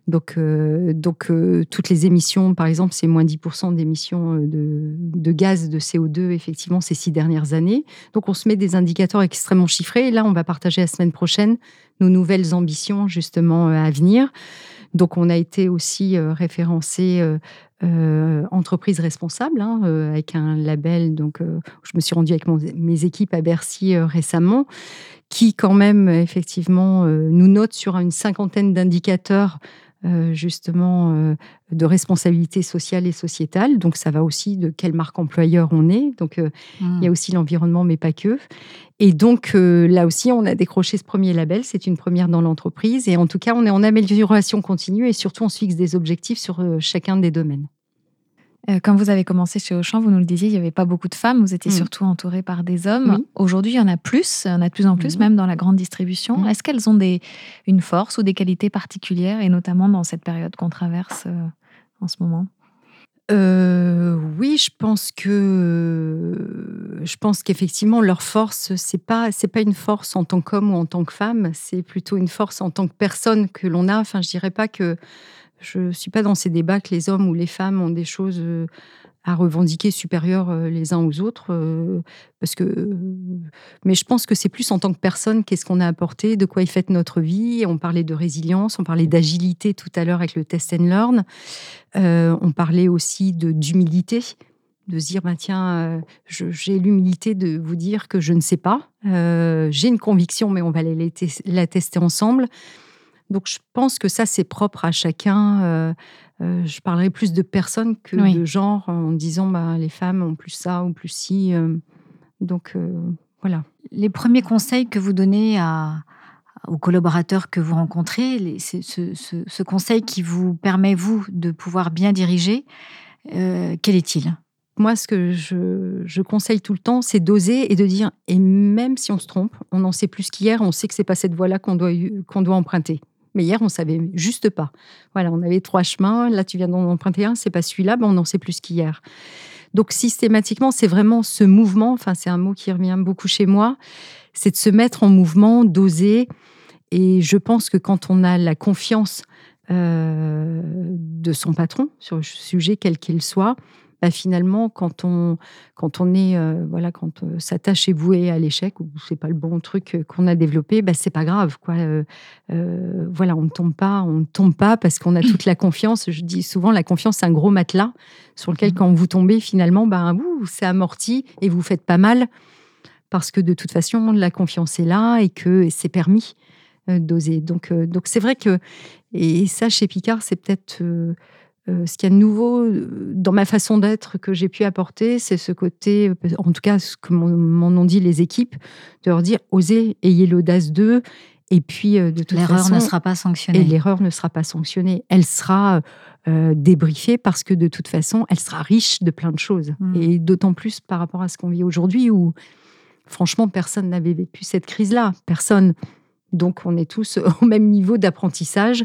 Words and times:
Donc, 0.08 0.34
euh, 0.36 0.92
donc 0.92 1.30
euh, 1.30 1.64
toutes 1.70 1.88
les 1.88 2.06
émissions, 2.06 2.54
par 2.54 2.66
exemple, 2.66 2.94
c'est 2.94 3.06
moins 3.06 3.24
10% 3.24 3.74
d'émissions 3.74 4.36
de, 4.36 4.94
de, 4.96 5.32
gaz 5.32 5.68
de 5.68 5.78
CO2, 5.78 6.30
effectivement, 6.30 6.80
ces 6.80 6.94
six 6.94 7.10
dernières 7.10 7.52
années. 7.52 7.84
Donc, 8.12 8.28
on 8.28 8.34
se 8.34 8.48
met 8.48 8.56
des 8.56 8.74
indicateurs 8.74 9.22
extrêmement 9.22 9.66
chiffrés. 9.66 10.08
Et 10.08 10.10
là, 10.10 10.24
on 10.24 10.32
va 10.32 10.44
partager 10.44 10.80
la 10.80 10.86
semaine 10.86 11.12
prochaine 11.12 11.58
nos 12.00 12.08
nouvelles 12.08 12.54
ambitions, 12.54 13.08
justement, 13.08 13.68
à 13.68 13.90
venir. 13.90 14.30
Donc, 14.94 15.16
on 15.16 15.28
a 15.28 15.36
été 15.36 15.68
aussi 15.68 16.16
euh, 16.16 16.32
référencé 16.32 17.20
euh, 17.20 17.38
euh, 17.82 18.44
entreprise 18.50 19.00
responsable 19.00 19.60
hein, 19.60 19.80
avec 20.10 20.34
un 20.34 20.56
label. 20.56 21.14
Donc, 21.14 21.40
je 21.40 21.90
me 21.94 22.00
suis 22.00 22.14
rendue 22.14 22.32
avec 22.32 22.46
mes 22.46 23.04
équipes 23.04 23.34
à 23.34 23.42
Bercy 23.42 23.98
récemment, 23.98 24.66
qui 25.28 25.52
quand 25.52 25.74
même 25.74 26.08
effectivement 26.08 27.04
nous 27.04 27.48
note 27.48 27.74
sur 27.74 27.98
une 27.98 28.10
cinquantaine 28.10 28.72
d'indicateurs 28.72 29.58
euh, 30.06 30.32
justement 30.34 31.12
euh, 31.12 31.34
de 31.72 31.84
responsabilité 31.84 32.62
sociale 32.62 33.06
et 33.06 33.12
sociétale. 33.12 33.78
Donc 33.78 33.96
ça 33.96 34.10
va 34.10 34.22
aussi 34.22 34.56
de 34.56 34.70
quelle 34.70 34.92
marque 34.92 35.18
employeur 35.18 35.68
on 35.72 35.88
est. 35.88 36.12
Donc 36.18 36.38
euh, 36.38 36.50
il 36.80 37.02
y 37.02 37.06
a 37.06 37.08
mmh. 37.08 37.12
aussi 37.12 37.32
l'environnement, 37.32 37.82
mais 37.82 37.96
pas 37.96 38.12
que. 38.12 38.38
Et 38.98 39.12
donc 39.12 39.50
là 39.54 40.06
aussi, 40.06 40.32
on 40.32 40.46
a 40.46 40.54
décroché 40.54 40.96
ce 40.96 41.04
premier 41.04 41.34
label. 41.34 41.64
C'est 41.64 41.86
une 41.86 41.96
première 41.96 42.28
dans 42.28 42.40
l'entreprise. 42.40 43.08
Et 43.08 43.16
en 43.16 43.26
tout 43.26 43.38
cas, 43.38 43.52
on 43.54 43.66
est 43.66 43.70
en 43.70 43.82
amélioration 43.82 44.62
continue 44.62 45.08
et 45.08 45.12
surtout, 45.12 45.44
on 45.44 45.48
se 45.50 45.58
fixe 45.58 45.74
des 45.74 45.94
objectifs 45.94 46.38
sur 46.38 46.64
chacun 46.80 47.18
des 47.18 47.30
domaines. 47.30 47.66
Euh, 48.68 48.80
quand 48.82 48.96
vous 48.96 49.10
avez 49.10 49.24
commencé 49.24 49.58
chez 49.58 49.74
Auchan, 49.74 50.00
vous 50.00 50.10
nous 50.10 50.18
le 50.18 50.24
disiez, 50.24 50.48
il 50.48 50.52
n'y 50.52 50.58
avait 50.58 50.70
pas 50.70 50.84
beaucoup 50.84 51.08
de 51.08 51.14
femmes, 51.14 51.40
vous 51.40 51.54
étiez 51.54 51.70
mm. 51.70 51.74
surtout 51.74 52.04
entouré 52.04 52.42
par 52.42 52.64
des 52.64 52.86
hommes. 52.86 53.24
Aujourd'hui, 53.34 53.72
il 53.72 53.76
y 53.76 53.80
en 53.80 53.88
a 53.88 53.96
plus, 53.96 54.44
il 54.44 54.48
y 54.48 54.54
en 54.54 54.60
a 54.60 54.68
de 54.68 54.74
plus 54.74 54.86
en 54.86 54.96
plus, 54.96 55.18
même 55.18 55.36
dans 55.36 55.46
la 55.46 55.56
grande 55.56 55.76
distribution. 55.76 56.38
Mm. 56.38 56.48
Est-ce 56.48 56.62
qu'elles 56.62 56.88
ont 56.88 56.94
des, 56.94 57.20
une 57.66 57.80
force 57.80 58.18
ou 58.18 58.22
des 58.22 58.34
qualités 58.34 58.70
particulières, 58.70 59.40
et 59.40 59.48
notamment 59.48 59.88
dans 59.88 60.04
cette 60.04 60.22
période 60.22 60.56
qu'on 60.56 60.70
traverse 60.70 61.24
euh, 61.26 61.46
en 62.00 62.08
ce 62.08 62.16
moment? 62.20 62.46
Euh, 63.32 64.16
oui, 64.38 64.56
je 64.56 64.70
pense 64.76 65.10
que 65.10 67.00
je 67.02 67.16
pense 67.16 67.42
qu'effectivement 67.42 68.00
leur 68.00 68.22
force 68.22 68.76
c'est 68.76 69.04
pas 69.04 69.32
c'est 69.32 69.48
pas 69.48 69.62
une 69.62 69.74
force 69.74 70.14
en 70.14 70.22
tant 70.22 70.40
qu'homme 70.40 70.72
ou 70.72 70.76
en 70.76 70.86
tant 70.86 71.04
que 71.04 71.12
femme, 71.12 71.50
c'est 71.52 71.82
plutôt 71.82 72.16
une 72.16 72.28
force 72.28 72.60
en 72.60 72.70
tant 72.70 72.86
que 72.86 72.94
personne 72.96 73.48
que 73.48 73.66
l'on 73.66 73.88
a. 73.88 73.98
Enfin, 73.98 74.22
je 74.22 74.28
dirais 74.28 74.52
pas 74.52 74.68
que 74.68 74.96
je 75.72 75.78
ne 75.78 75.92
suis 75.92 76.10
pas 76.10 76.22
dans 76.22 76.34
ces 76.34 76.50
débats 76.50 76.80
que 76.80 76.94
les 76.94 77.08
hommes 77.08 77.28
ou 77.28 77.34
les 77.34 77.46
femmes 77.46 77.80
ont 77.80 77.90
des 77.90 78.04
choses 78.04 78.38
euh, 78.40 78.66
à 79.24 79.34
revendiquer 79.34 79.90
supérieures 79.90 80.50
euh, 80.50 80.68
les 80.68 80.92
uns 80.92 80.98
aux 80.98 81.20
autres. 81.20 81.46
Euh, 81.50 82.02
parce 82.38 82.54
que, 82.54 82.96
mais 83.84 83.94
je 83.94 84.04
pense 84.04 84.26
que 84.26 84.34
c'est 84.34 84.48
plus 84.48 84.70
en 84.70 84.78
tant 84.78 84.92
que 84.92 84.98
personne, 84.98 85.42
qu'est-ce 85.42 85.64
qu'on 85.64 85.80
a 85.80 85.86
apporté, 85.86 86.36
de 86.36 86.46
quoi 86.46 86.62
il 86.62 86.68
fait 86.68 86.88
notre 86.90 87.20
vie. 87.20 87.64
On 87.66 87.78
parlait 87.78 88.04
de 88.04 88.14
résilience, 88.14 88.78
on 88.78 88.84
parlait 88.84 89.06
d'agilité 89.06 89.74
tout 89.74 89.90
à 89.96 90.04
l'heure 90.04 90.20
avec 90.20 90.36
le 90.36 90.44
test 90.44 90.72
and 90.72 90.84
learn. 90.84 91.24
on 91.94 92.52
parlait 92.52 92.88
aussi 92.88 93.32
d'humilité 93.32 94.22
de 94.86 95.00
se 95.00 95.06
dire 95.08 95.22
bah, 95.22 95.34
tiens, 95.36 96.00
j'ai 96.28 96.78
l'humilité 96.78 97.34
de 97.34 97.58
vous 97.58 97.74
dire 97.74 98.06
que 98.06 98.20
je 98.20 98.32
ne 98.32 98.40
sais 98.40 98.56
pas. 98.56 98.90
j'ai 99.02 99.88
une 99.88 99.98
conviction, 99.98 100.48
mais 100.48 100.62
on 100.62 100.70
va 100.70 100.82
la 100.84 101.66
tester 101.66 101.98
ensemble. 101.98 102.46
Donc 103.30 103.48
je 103.48 103.58
pense 103.72 103.98
que 103.98 104.08
ça, 104.08 104.26
c'est 104.26 104.44
propre 104.44 104.84
à 104.84 104.92
chacun. 104.92 105.62
Euh, 105.62 105.94
euh, 106.40 106.64
je 106.64 106.80
parlerai 106.80 107.10
plus 107.10 107.32
de 107.32 107.42
personnes 107.42 107.96
que 107.96 108.16
de 108.16 108.44
genre 108.44 108.88
en 108.88 109.12
disant 109.12 109.48
bah, 109.48 109.76
les 109.78 109.88
femmes 109.88 110.22
ont 110.22 110.34
plus 110.34 110.50
ça 110.50 110.84
ou 110.84 110.92
plus 110.92 111.08
ci. 111.08 111.54
Euh. 111.54 111.76
donc 112.40 112.76
voilà. 113.40 113.64
Les 113.92 114.10
premiers 114.10 114.42
conseils 114.42 114.88
que 114.88 114.98
vous 114.98 115.12
donnez 115.12 115.58
à, 115.58 116.02
aux 116.66 116.78
collaborateurs 116.78 117.50
que 117.50 117.60
vous 117.60 117.74
rencontrez, 117.74 118.58
ce, 118.58 118.80
ce, 118.82 119.62
conseil 119.62 120.02
qui 120.02 120.22
vous 120.22 120.54
permet, 120.54 120.94
vous, 120.96 121.24
de 121.28 121.52
pouvoir 121.52 121.92
bien 121.92 122.12
diriger, 122.12 122.64
quel 123.30 123.94
est-il? 123.94 124.36
Moi, 124.78 124.96
ce 124.96 125.06
que 125.06 125.30
je, 125.30 126.02
je, 126.04 126.22
conseille 126.22 126.60
tout 126.60 126.72
le 126.72 126.78
temps, 126.78 127.00
c'est 127.00 127.20
d'oser 127.20 127.72
et 127.72 127.76
de 127.76 127.86
dire, 127.86 128.10
et 128.26 128.38
même 128.38 128.96
si 128.98 129.10
on 129.10 129.18
se 129.18 129.26
trompe, 129.26 129.56
on 129.72 129.84
en 129.84 129.92
sait 129.92 130.08
plus 130.08 130.30
qu'hier, 130.30 130.60
on 130.60 130.72
sait 130.72 130.86
que 130.86 130.94
c'est 130.94 131.04
pas 131.04 131.14
cette 131.14 131.34
voie-là 131.34 131.58
qu'on 131.58 131.76
doit, 131.76 131.92
qu'on 132.26 132.42
doit 132.42 132.56
emprunter. 132.56 133.00
Mais 133.36 133.44
hier, 133.44 133.60
on 133.60 133.68
savait 133.68 134.00
juste 134.14 134.50
pas. 134.50 134.72
Voilà, 135.12 135.30
on 135.30 135.42
avait 135.42 135.60
trois 135.60 135.82
chemins. 135.82 136.28
Là, 136.30 136.42
tu 136.42 136.56
viens 136.56 136.68
d'en 136.68 136.90
emprunter 136.90 137.24
un, 137.26 137.34
c'est 137.34 137.50
pas 137.50 137.62
celui-là, 137.62 137.96
ben 137.96 138.08
on 138.08 138.16
en 138.16 138.24
sait 138.24 138.38
plus 138.38 138.60
qu'hier. 138.60 139.02
Donc 139.74 139.92
systématiquement, 139.92 140.70
c'est 140.70 140.86
vraiment 140.86 141.22
ce 141.22 141.44
mouvement. 141.44 141.92
Enfin, 141.92 142.14
c'est 142.14 142.30
un 142.30 142.38
mot 142.38 142.54
qui 142.54 142.72
revient 142.72 142.96
beaucoup 142.98 143.28
chez 143.28 143.44
moi. 143.46 143.76
C'est 144.32 144.50
de 144.50 144.56
se 144.56 144.70
mettre 144.70 145.02
en 145.02 145.08
mouvement, 145.08 145.64
d'oser. 145.64 146.28
Et 146.90 147.20
je 147.20 147.36
pense 147.36 147.68
que 147.68 147.76
quand 147.76 148.08
on 148.08 148.24
a 148.24 148.38
la 148.38 148.54
confiance 148.54 149.22
euh, 149.70 150.62
de 150.64 151.32
son 151.32 151.52
patron 151.52 151.90
sur 151.98 152.16
le 152.16 152.22
sujet 152.22 152.76
quel 152.76 152.98
qu'il 152.98 153.20
soit, 153.20 153.56
bah, 154.06 154.12
finalement, 154.12 154.68
quand 154.68 155.02
on, 155.02 155.36
quand 155.74 156.00
on 156.00 156.14
est, 156.14 156.38
voilà, 156.68 156.92
quand 156.92 157.24
sa 157.40 157.58
tâche 157.58 157.88
est 157.88 157.92
vouée 157.92 158.30
à 158.30 158.38
l'échec 158.38 158.78
ou 158.78 158.88
c'est 159.08 159.16
pas 159.16 159.26
le 159.26 159.34
bon 159.34 159.58
truc 159.58 160.04
qu'on 160.06 160.28
a 160.28 160.36
développé, 160.36 160.80
bah, 160.80 160.94
c'est 160.94 161.10
pas 161.10 161.24
grave, 161.24 161.58
quoi. 161.58 161.74
voilà, 162.48 163.34
on 163.34 163.42
ne 163.42 163.48
tombe 163.48 163.74
pas, 163.74 164.02
on 164.02 164.20
ne 164.20 164.24
tombe 164.24 164.54
pas 164.54 164.76
parce 164.76 165.00
qu'on 165.00 165.16
a 165.16 165.22
toute 165.22 165.44
la 165.44 165.56
confiance. 165.56 166.08
Je 166.08 166.22
dis 166.22 166.44
souvent, 166.44 166.70
la 166.70 166.84
confiance, 166.84 167.16
c'est 167.16 167.26
un 167.26 167.32
gros 167.32 167.50
matelas 167.50 167.94
sur 168.36 168.52
lequel, 168.52 168.70
mmh. 168.70 168.74
quand 168.74 168.92
vous 168.92 169.08
tombez, 169.08 169.40
finalement, 169.40 169.88
bah, 169.88 170.12
c'est 170.44 170.66
amorti 170.66 171.24
et 171.40 171.48
vous 171.48 171.62
faites 171.62 171.82
pas 171.82 171.98
mal 171.98 172.28
parce 173.10 173.32
que 173.32 173.40
de 173.40 173.54
toute 173.54 173.72
façon, 173.72 174.12
la 174.12 174.30
confiance 174.30 174.78
est 174.78 174.84
là 174.84 175.18
et 175.18 175.30
que 175.30 175.68
c'est 175.68 175.88
permis 175.88 176.36
d'oser. 176.86 177.40
Donc, 177.40 177.72
donc 177.72 178.06
c'est 178.06 178.20
vrai 178.20 178.36
que, 178.36 178.60
et 179.12 179.48
ça, 179.48 179.68
chez 179.68 179.88
Picard, 179.88 180.22
c'est 180.22 180.36
peut-être 180.36 180.80
ce 181.66 181.96
qu'il 181.96 182.08
y 182.08 182.12
a 182.12 182.14
de 182.14 182.20
nouveau 182.20 182.64
dans 183.14 183.32
ma 183.32 183.44
façon 183.44 183.78
d'être 183.78 184.18
que 184.18 184.32
j'ai 184.32 184.48
pu 184.48 184.64
apporter, 184.64 185.18
c'est 185.18 185.36
ce 185.36 185.52
côté, 185.52 186.12
en 186.38 186.52
tout 186.52 186.60
cas, 186.62 186.78
ce 186.78 186.96
que 186.96 187.12
m'en 187.12 187.68
ont 187.68 187.84
dit 187.84 188.00
les 188.00 188.22
équipes, 188.22 188.54
de 189.04 189.10
leur 189.10 189.22
dire 189.22 189.38
osez, 189.50 189.96
ayez 190.02 190.26
l'audace 190.26 190.72
d'eux. 190.72 191.02
Et 191.50 191.60
puis, 191.60 191.94
de 191.94 192.10
toute 192.10 192.32
l'erreur 192.32 192.70
ne 192.72 192.80
sera 192.80 193.00
pas 193.00 193.14
sanctionnée. 193.14 193.60
Et 193.60 193.64
l'erreur 193.64 194.02
ne 194.02 194.10
sera 194.10 194.28
pas 194.28 194.42
sanctionnée. 194.42 195.04
Elle 195.08 195.24
sera 195.24 195.80
débriefée 196.26 197.18
parce 197.18 197.44
que 197.44 197.54
de 197.54 197.68
toute 197.68 197.88
façon, 197.88 198.26
elle 198.28 198.40
sera 198.40 198.62
riche 198.62 199.00
de 199.02 199.10
plein 199.12 199.30
de 199.30 199.38
choses. 199.38 199.72
Mmh. 199.78 199.94
Et 199.96 200.18
d'autant 200.18 200.54
plus 200.54 200.80
par 200.80 200.98
rapport 200.98 201.22
à 201.22 201.28
ce 201.28 201.38
qu'on 201.38 201.50
vit 201.50 201.62
aujourd'hui 201.62 202.10
où, 202.10 202.32
franchement, 203.06 203.46
personne 203.46 203.90
n'avait 203.90 204.14
vécu 204.14 204.42
cette 204.44 204.66
crise-là. 204.66 205.12
Personne. 205.24 205.74
Donc, 206.32 206.62
on 206.64 206.76
est 206.76 206.90
tous 206.90 207.20
au 207.40 207.44
même 207.44 207.68
niveau 207.70 207.96
d'apprentissage. 207.96 208.84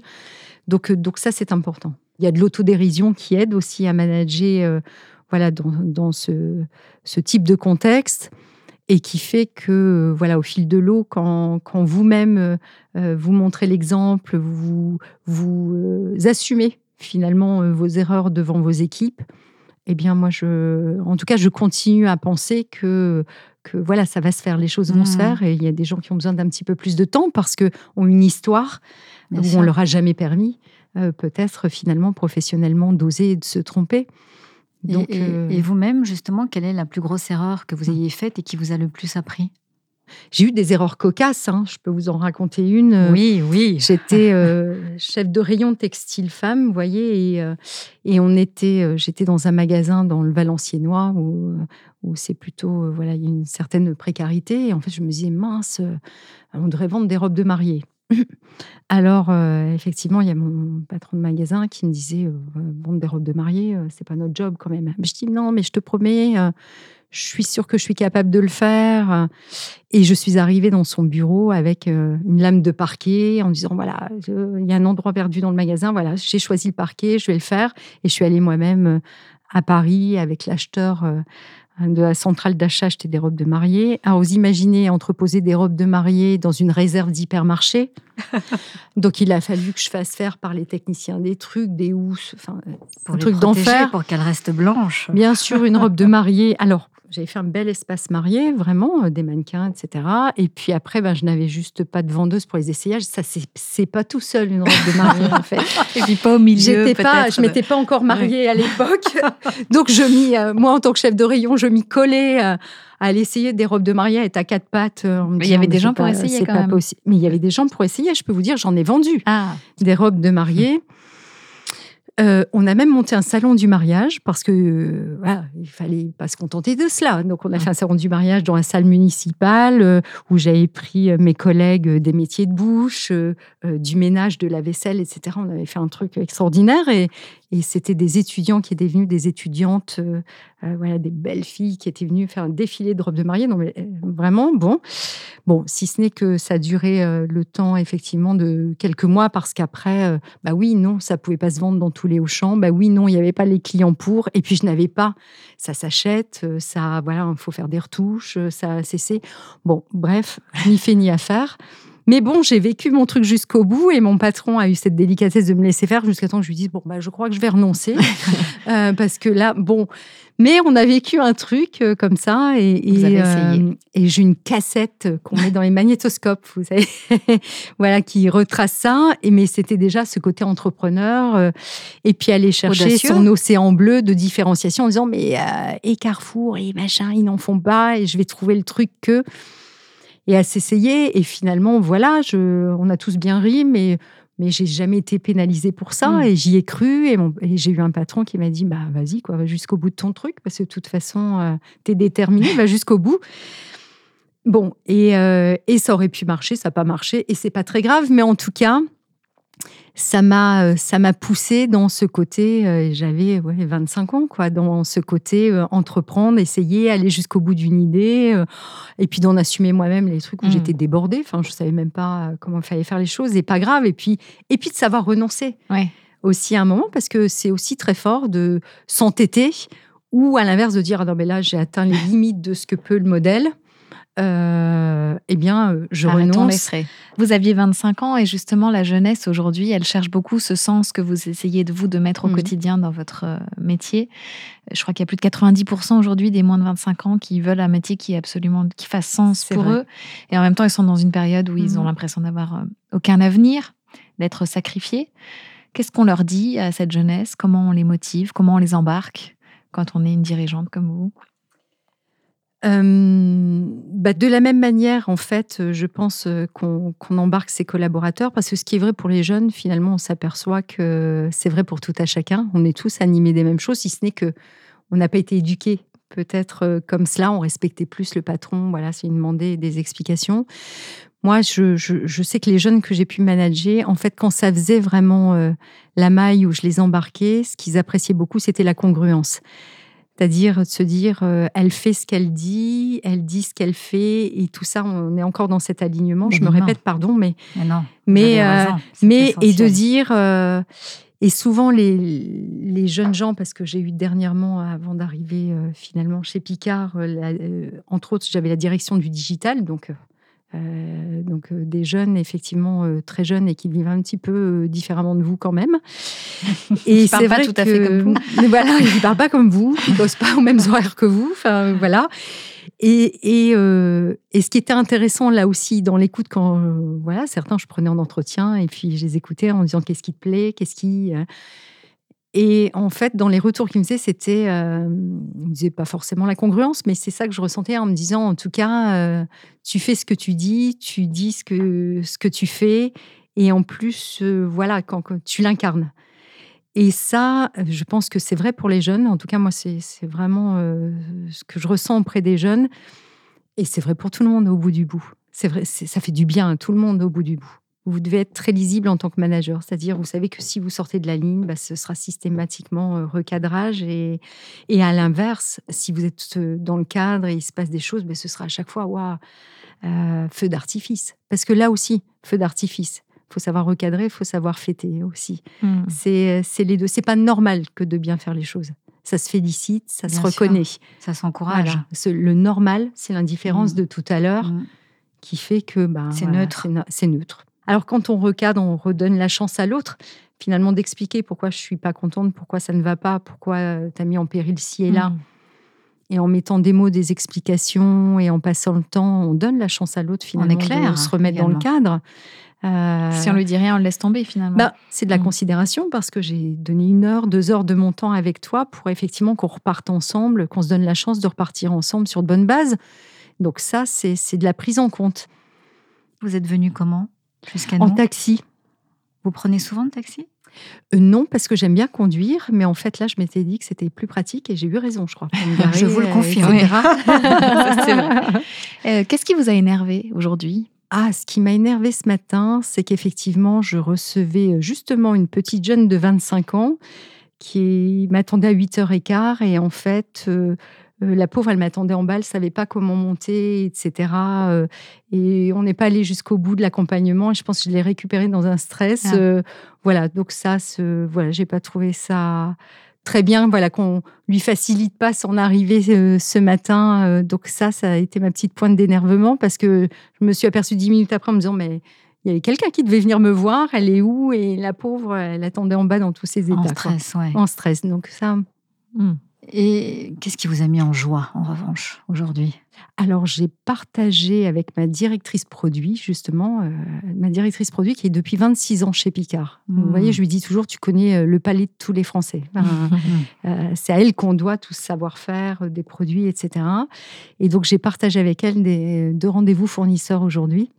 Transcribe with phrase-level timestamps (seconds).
[0.67, 1.93] Donc, donc ça, c'est important.
[2.21, 4.79] Il y a de l'autodérision qui aide aussi à manager euh,
[5.29, 6.63] voilà, dans, ce,
[7.03, 8.31] ce, type de contexte
[8.89, 12.57] et qui fait que, voilà, au fil de l'eau, quand, quand vous-même
[12.97, 19.21] euh, vous montrez l'exemple, vous, vous assumez finalement vos erreurs devant vos équipes,
[19.87, 23.25] eh bien, moi, je, en tout cas, je continue à penser que,
[23.63, 25.19] que voilà, ça va se faire, les choses vont se mmh.
[25.19, 25.43] faire.
[25.43, 27.29] Et il y a des gens qui ont besoin d'un petit peu plus de temps
[27.31, 28.81] parce qu'ils ont une histoire
[29.31, 30.59] où on leur a jamais permis.
[30.97, 34.07] Euh, peut-être finalement professionnellement d'oser de se tromper.
[34.83, 38.39] Donc, euh, et, vous-même, justement, quelle est la plus grosse erreur que vous ayez faite
[38.39, 39.51] et qui vous a le plus appris?
[40.31, 41.63] J'ai eu des erreurs cocasses, hein.
[41.65, 42.93] je peux vous en raconter une.
[42.93, 43.77] Euh, oui, oui.
[43.79, 44.33] J'étais
[44.97, 47.53] chef de rayon textile femme, vous voyez, et,
[48.03, 51.55] et on était, j'étais dans un magasin dans le Valenciennois où,
[52.03, 54.67] où c'est plutôt, voilà, il y a une certaine précarité.
[54.67, 55.79] Et en fait, je me disais, mince,
[56.53, 57.85] on devrait vendre des robes de mariée.
[58.89, 62.33] Alors, euh, effectivement, il y a mon patron de magasin qui me disait euh,
[62.83, 64.93] vendre des robes de mariée, euh, c'est pas notre job quand même.
[65.01, 66.33] je dis non, mais je te promets,
[67.09, 69.27] je suis sûre que je suis capable de le faire.
[69.91, 74.09] Et je suis arrivée dans son bureau avec une lame de parquet en disant voilà,
[74.27, 77.27] il y a un endroit perdu dans le magasin, voilà, j'ai choisi le parquet, je
[77.27, 77.73] vais le faire.
[78.03, 79.01] Et je suis allée moi-même
[79.49, 81.05] à Paris avec l'acheteur
[81.87, 83.99] de la centrale d'achat acheter des robes de mariée.
[84.03, 87.91] à vous imaginez entreposer des robes de mariée dans une réserve d'hypermarché.
[88.97, 92.35] Donc il a fallu que je fasse faire par les techniciens des trucs, des housses,
[92.35, 92.59] enfin
[93.05, 95.09] pour un truc d'enfer pour qu'elle reste blanche.
[95.11, 96.55] Bien sûr, une robe de mariée.
[96.59, 100.05] Alors j'avais fait un bel espace marié, vraiment, euh, des mannequins, etc.
[100.37, 103.03] Et puis après, ben, je n'avais juste pas de vendeuse pour les essayages.
[103.03, 103.21] Ça,
[103.53, 105.59] c'est pas tout seul une robe de mariée, en fait.
[105.97, 109.05] Et puis pas au milieu, pas, Je m'étais pas encore mariée à l'époque.
[109.71, 112.55] Donc, je m'y, euh, moi, en tant que chef de rayon, je m'y collais euh,
[113.01, 115.05] à aller essayer des robes de mariée à être à quatre pattes.
[115.05, 116.79] il y avait des gens pour essayer quand même.
[117.05, 118.15] Mais il y avait des gens pour essayer.
[118.15, 119.55] Je peux vous dire, j'en ai vendu ah.
[119.81, 120.81] des robes de mariée.
[122.19, 126.11] Euh, on a même monté un salon du mariage parce que euh, voilà, il fallait
[126.17, 127.23] pas se contenter de cela.
[127.23, 130.67] Donc on a fait un salon du mariage dans la salle municipale euh, où j'avais
[130.67, 133.11] pris mes collègues des métiers de bouche,
[133.63, 135.37] du ménage, de la vaisselle, etc.
[135.39, 137.07] On avait fait un truc extraordinaire et,
[137.51, 140.21] et c'était des étudiants qui étaient venus, des étudiantes, euh,
[140.63, 143.47] euh, voilà, des belles filles qui étaient venues faire un défilé de robes de mariée.
[143.47, 144.79] Non, mais euh, vraiment, bon.
[145.47, 150.19] Bon, si ce n'est que ça durait le temps, effectivement, de quelques mois, parce qu'après,
[150.43, 152.57] bah oui, non, ça pouvait pas se vendre dans tous les Auchan.
[152.57, 154.29] Bah oui, non, il n'y avait pas les clients pour.
[154.35, 155.15] Et puis, je n'avais pas.
[155.57, 159.19] Ça s'achète, ça, voilà, il faut faire des retouches, ça a cessé.
[159.65, 161.57] Bon, bref, ni fait ni à faire.
[162.07, 165.45] Mais bon, j'ai vécu mon truc jusqu'au bout et mon patron a eu cette délicatesse
[165.45, 167.35] de me laisser faire jusqu'à temps que je lui dise bon bah je crois que
[167.35, 167.95] je vais renoncer
[168.67, 169.87] euh, parce que là bon.
[170.39, 175.07] Mais on a vécu un truc euh, comme ça et, euh, et j'ai une cassette
[175.21, 176.87] qu'on met dans les magnétoscopes, vous savez,
[177.77, 179.11] voilà qui retrace ça.
[179.21, 181.51] Et mais c'était déjà ce côté entrepreneur
[182.03, 185.37] et puis aller chercher son océan bleu de différenciation en disant mais
[185.83, 189.23] et Carrefour et machin ils n'en font pas et je vais trouver le truc que
[190.27, 191.17] et à s'essayer.
[191.17, 193.97] Et finalement, voilà, je, on a tous bien ri, mais
[194.41, 196.21] mais j'ai jamais été pénalisée pour ça mm.
[196.23, 197.17] et j'y ai cru et,
[197.57, 200.13] j'ai eu un patron qui m'a dit bah vas-y quoi va jusqu'au bout de ton
[200.13, 203.19] truc parce que de toute façon euh, tu es déterminé va jusqu'au bout
[204.45, 207.63] bon et, euh, et, ça aurait pu marcher ça n'a pas marché et c'est pas
[207.63, 208.81] très grave mais en tout cas
[209.95, 214.49] ça m'a euh, ça m'a poussé dans ce côté euh, j'avais ouais, 25 ans quoi
[214.49, 218.41] dans ce côté euh, entreprendre essayer aller jusqu'au bout d'une idée
[218.97, 220.51] et puis d'en assumer moi-même les trucs où mmh.
[220.51, 221.21] j'étais débordée.
[221.21, 223.93] Enfin je savais même pas comment il fallait faire les choses et pas grave et
[223.93, 224.17] puis
[224.49, 225.57] et puis de savoir renoncer
[226.23, 229.51] aussi à un moment parce que c'est aussi très fort de s'entêter
[230.11, 232.65] ou à l'inverse de dire ah non mais là j'ai atteint les limites de ce
[232.65, 233.49] que peut le modèle
[234.19, 236.71] euh, eh bien, euh, je renonce.
[237.17, 241.01] Vous aviez 25 ans et justement, la jeunesse aujourd'hui, elle cherche beaucoup ce sens que
[241.01, 242.35] vous essayez de vous de mettre au mmh.
[242.35, 244.09] quotidien dans votre euh, métier.
[244.73, 247.39] Je crois qu'il y a plus de 90% aujourd'hui des moins de 25 ans qui
[247.39, 249.85] veulent un métier qui est absolument qui fasse sens pour eux.
[250.29, 251.85] Et en même temps, ils sont dans une période où ils ont mmh.
[251.85, 253.73] l'impression d'avoir aucun avenir,
[254.19, 255.09] d'être sacrifiés.
[255.73, 257.35] Qu'est-ce qu'on leur dit à cette jeunesse?
[257.35, 258.33] Comment on les motive?
[258.33, 259.37] Comment on les embarque?
[259.71, 261.13] Quand on est une dirigeante comme vous?
[262.63, 267.65] Euh, bah de la même manière, en fait, euh, je pense euh, qu'on embarque ses
[267.65, 271.49] collaborateurs parce que ce qui est vrai pour les jeunes, finalement, on s'aperçoit que c'est
[271.49, 272.49] vrai pour tout à chacun.
[272.53, 274.33] On est tous animés des mêmes choses, si ce n'est que
[274.91, 277.31] on n'a pas été éduqués peut-être comme cela.
[277.31, 278.69] On respectait plus le patron.
[278.69, 280.45] Voilà, c'est une des explications.
[281.23, 281.77] Moi, je,
[282.23, 285.53] sais que les jeunes que j'ai pu manager, en fait, quand ça faisait vraiment
[285.95, 289.39] la maille où je les embarquais, ce qu'ils appréciaient beaucoup, c'était la congruence.
[290.17, 294.25] C'est-à-dire de se dire, euh, elle fait ce qu'elle dit, elle dit ce qu'elle fait,
[294.25, 296.29] et tout ça, on est encore dans cet alignement.
[296.29, 298.65] je me répète, pardon, mais mais, non, mais, euh,
[299.01, 300.61] mais et de dire, euh,
[301.21, 306.39] et souvent les, les, jeunes gens, parce que j'ai eu dernièrement, avant d'arriver finalement chez
[306.39, 306.97] Picard,
[307.87, 309.91] entre autres, j'avais la direction du digital, donc
[310.53, 314.67] euh, donc euh, des jeunes effectivement euh, très jeunes et qui vivent un petit peu
[314.67, 315.77] différemment de vous quand même.
[316.85, 318.13] Et c'est pas tout à fait comme vous.
[318.49, 321.29] voilà, ils ne parlent pas comme vous, ils bossent pas aux mêmes horaires que vous.
[321.31, 322.09] Enfin voilà.
[322.83, 326.59] Et, et, et, ce qui était intéressant là aussi dans l'écoute, quand
[327.03, 330.13] voilà, certains je prenais en entretien et puis je les écoutais en disant qu'est-ce qui
[330.13, 331.13] te plaît, qu'est-ce qui
[332.33, 334.87] et en fait, dans les retours qu'il me faisaient, c'était, euh,
[335.35, 337.93] il me disait pas forcément la congruence, mais c'est ça que je ressentais en me
[337.93, 339.25] disant, en tout cas, euh,
[339.63, 342.93] tu fais ce que tu dis, tu dis ce que, ce que tu fais,
[343.35, 345.91] et en plus, euh, voilà, quand, tu l'incarnes.
[346.73, 349.07] Et ça, je pense que c'est vrai pour les jeunes.
[349.07, 350.55] En tout cas, moi, c'est vraiment
[351.29, 352.69] ce que je ressens auprès des jeunes.
[353.57, 355.03] Et c'est vrai pour tout le monde au bout du bout.
[355.33, 357.99] C'est vrai, ça fait du bien à tout le monde au bout du bout vous
[357.99, 359.63] devez être très lisible en tant que manager.
[359.63, 363.05] C'est-à-dire, vous savez que si vous sortez de la ligne, bah, ce sera systématiquement euh,
[363.05, 363.81] recadrage.
[363.81, 364.19] Et,
[364.69, 367.79] et à l'inverse, si vous êtes euh, dans le cadre et il se passe des
[367.79, 369.17] choses, bah, ce sera à chaque fois waouh,
[369.83, 371.15] euh, feu d'artifice.
[371.29, 373.01] Parce que là aussi, feu d'artifice.
[373.29, 375.41] Il faut savoir recadrer, il faut savoir fêter aussi.
[375.63, 375.83] Hmm.
[375.87, 376.87] C'est les deux.
[376.87, 378.71] C'est pas normal que de bien faire les choses.
[379.03, 380.63] Ça se félicite, ça se reconnaît.
[380.99, 381.79] Ça s'encourage.
[382.05, 383.77] Le normal, c'est l'indifférence hmm.
[383.77, 384.65] de tout à l'heure hmm.
[385.21, 386.67] qui fait que bah, c'est neutre.
[386.89, 387.45] C'est neutre.
[387.67, 389.97] Alors quand on recadre, on redonne la chance à l'autre,
[390.39, 394.01] finalement d'expliquer pourquoi je suis pas contente, pourquoi ça ne va pas, pourquoi euh, tu
[394.01, 395.09] as mis en péril ci et là.
[395.09, 395.19] Mm.
[396.13, 399.69] Et en mettant des mots, des explications et en passant le temps, on donne la
[399.69, 402.01] chance à l'autre finalement de se remettre dans le cadre.
[402.65, 404.57] Euh, si on lui dit rien, on le laisse tomber finalement.
[404.57, 405.23] Bah, c'est de la mm.
[405.23, 408.89] considération parce que j'ai donné une heure, deux heures de mon temps avec toi pour
[408.89, 412.45] effectivement qu'on reparte ensemble, qu'on se donne la chance de repartir ensemble sur de bonnes
[412.45, 412.75] bases.
[413.39, 415.27] Donc ça, c'est de la prise en compte.
[416.21, 417.07] Vous êtes venu comment?
[417.79, 418.43] En taxi.
[419.23, 420.27] Vous prenez souvent le taxi?
[420.93, 423.65] Euh, non, parce que j'aime bien conduire, mais en fait là, je m'étais dit que
[423.65, 425.29] c'était plus pratique et j'ai eu raison, je crois.
[425.73, 426.57] je vous le euh, confirme.
[428.87, 430.67] Euh, qu'est-ce qui vous a énervé aujourd'hui?
[430.89, 435.87] Ah, ce qui m'a énervé ce matin, c'est qu'effectivement, je recevais justement une petite jeune
[435.87, 436.77] de 25 ans
[437.37, 440.55] qui m'attendait à 8h15 et en fait, euh,
[441.01, 444.09] la pauvre, elle m'attendait en bas, elle savait pas comment monter, etc.
[444.13, 444.67] Euh,
[445.11, 447.33] et on n'est pas allé jusqu'au bout de l'accompagnement.
[447.33, 449.07] Je pense que je l'ai récupéré dans un stress.
[449.11, 449.15] Ah.
[449.15, 449.41] Euh,
[449.83, 452.55] voilà, donc ça, ce, voilà, j'ai pas trouvé ça
[453.03, 453.49] très bien.
[453.49, 455.81] Voilà, qu'on lui facilite pas son arrivée
[456.19, 457.23] ce matin.
[457.23, 459.87] donc ça, ça a été ma petite pointe d'énervement parce que
[460.19, 461.81] je me suis aperçue dix minutes après en me disant, mais
[462.23, 463.69] il y avait quelqu'un qui devait venir me voir.
[463.73, 464.31] Elle est où?
[464.33, 466.59] Et la pauvre, elle attendait en bas dans tous ses états.
[466.59, 467.31] En stress, ouais.
[467.33, 467.81] En stress.
[467.81, 468.37] Donc ça.
[468.93, 469.13] Hmm.
[469.51, 472.59] Et qu'est-ce qui vous a mis en joie, en revanche, aujourd'hui?
[472.97, 476.69] Alors, j'ai partagé avec ma directrice produit, justement, euh,
[477.15, 479.61] ma directrice produit qui est depuis 26 ans chez Picard.
[479.67, 479.89] Vous hmm.
[479.89, 482.43] voyez, je lui dis toujours, tu connais euh, le palais de tous les Français.
[483.45, 486.63] Euh, c'est à elle qu'on doit tout savoir-faire des produits, etc.
[487.39, 490.69] Et donc, j'ai partagé avec elle des, deux rendez-vous fournisseurs aujourd'hui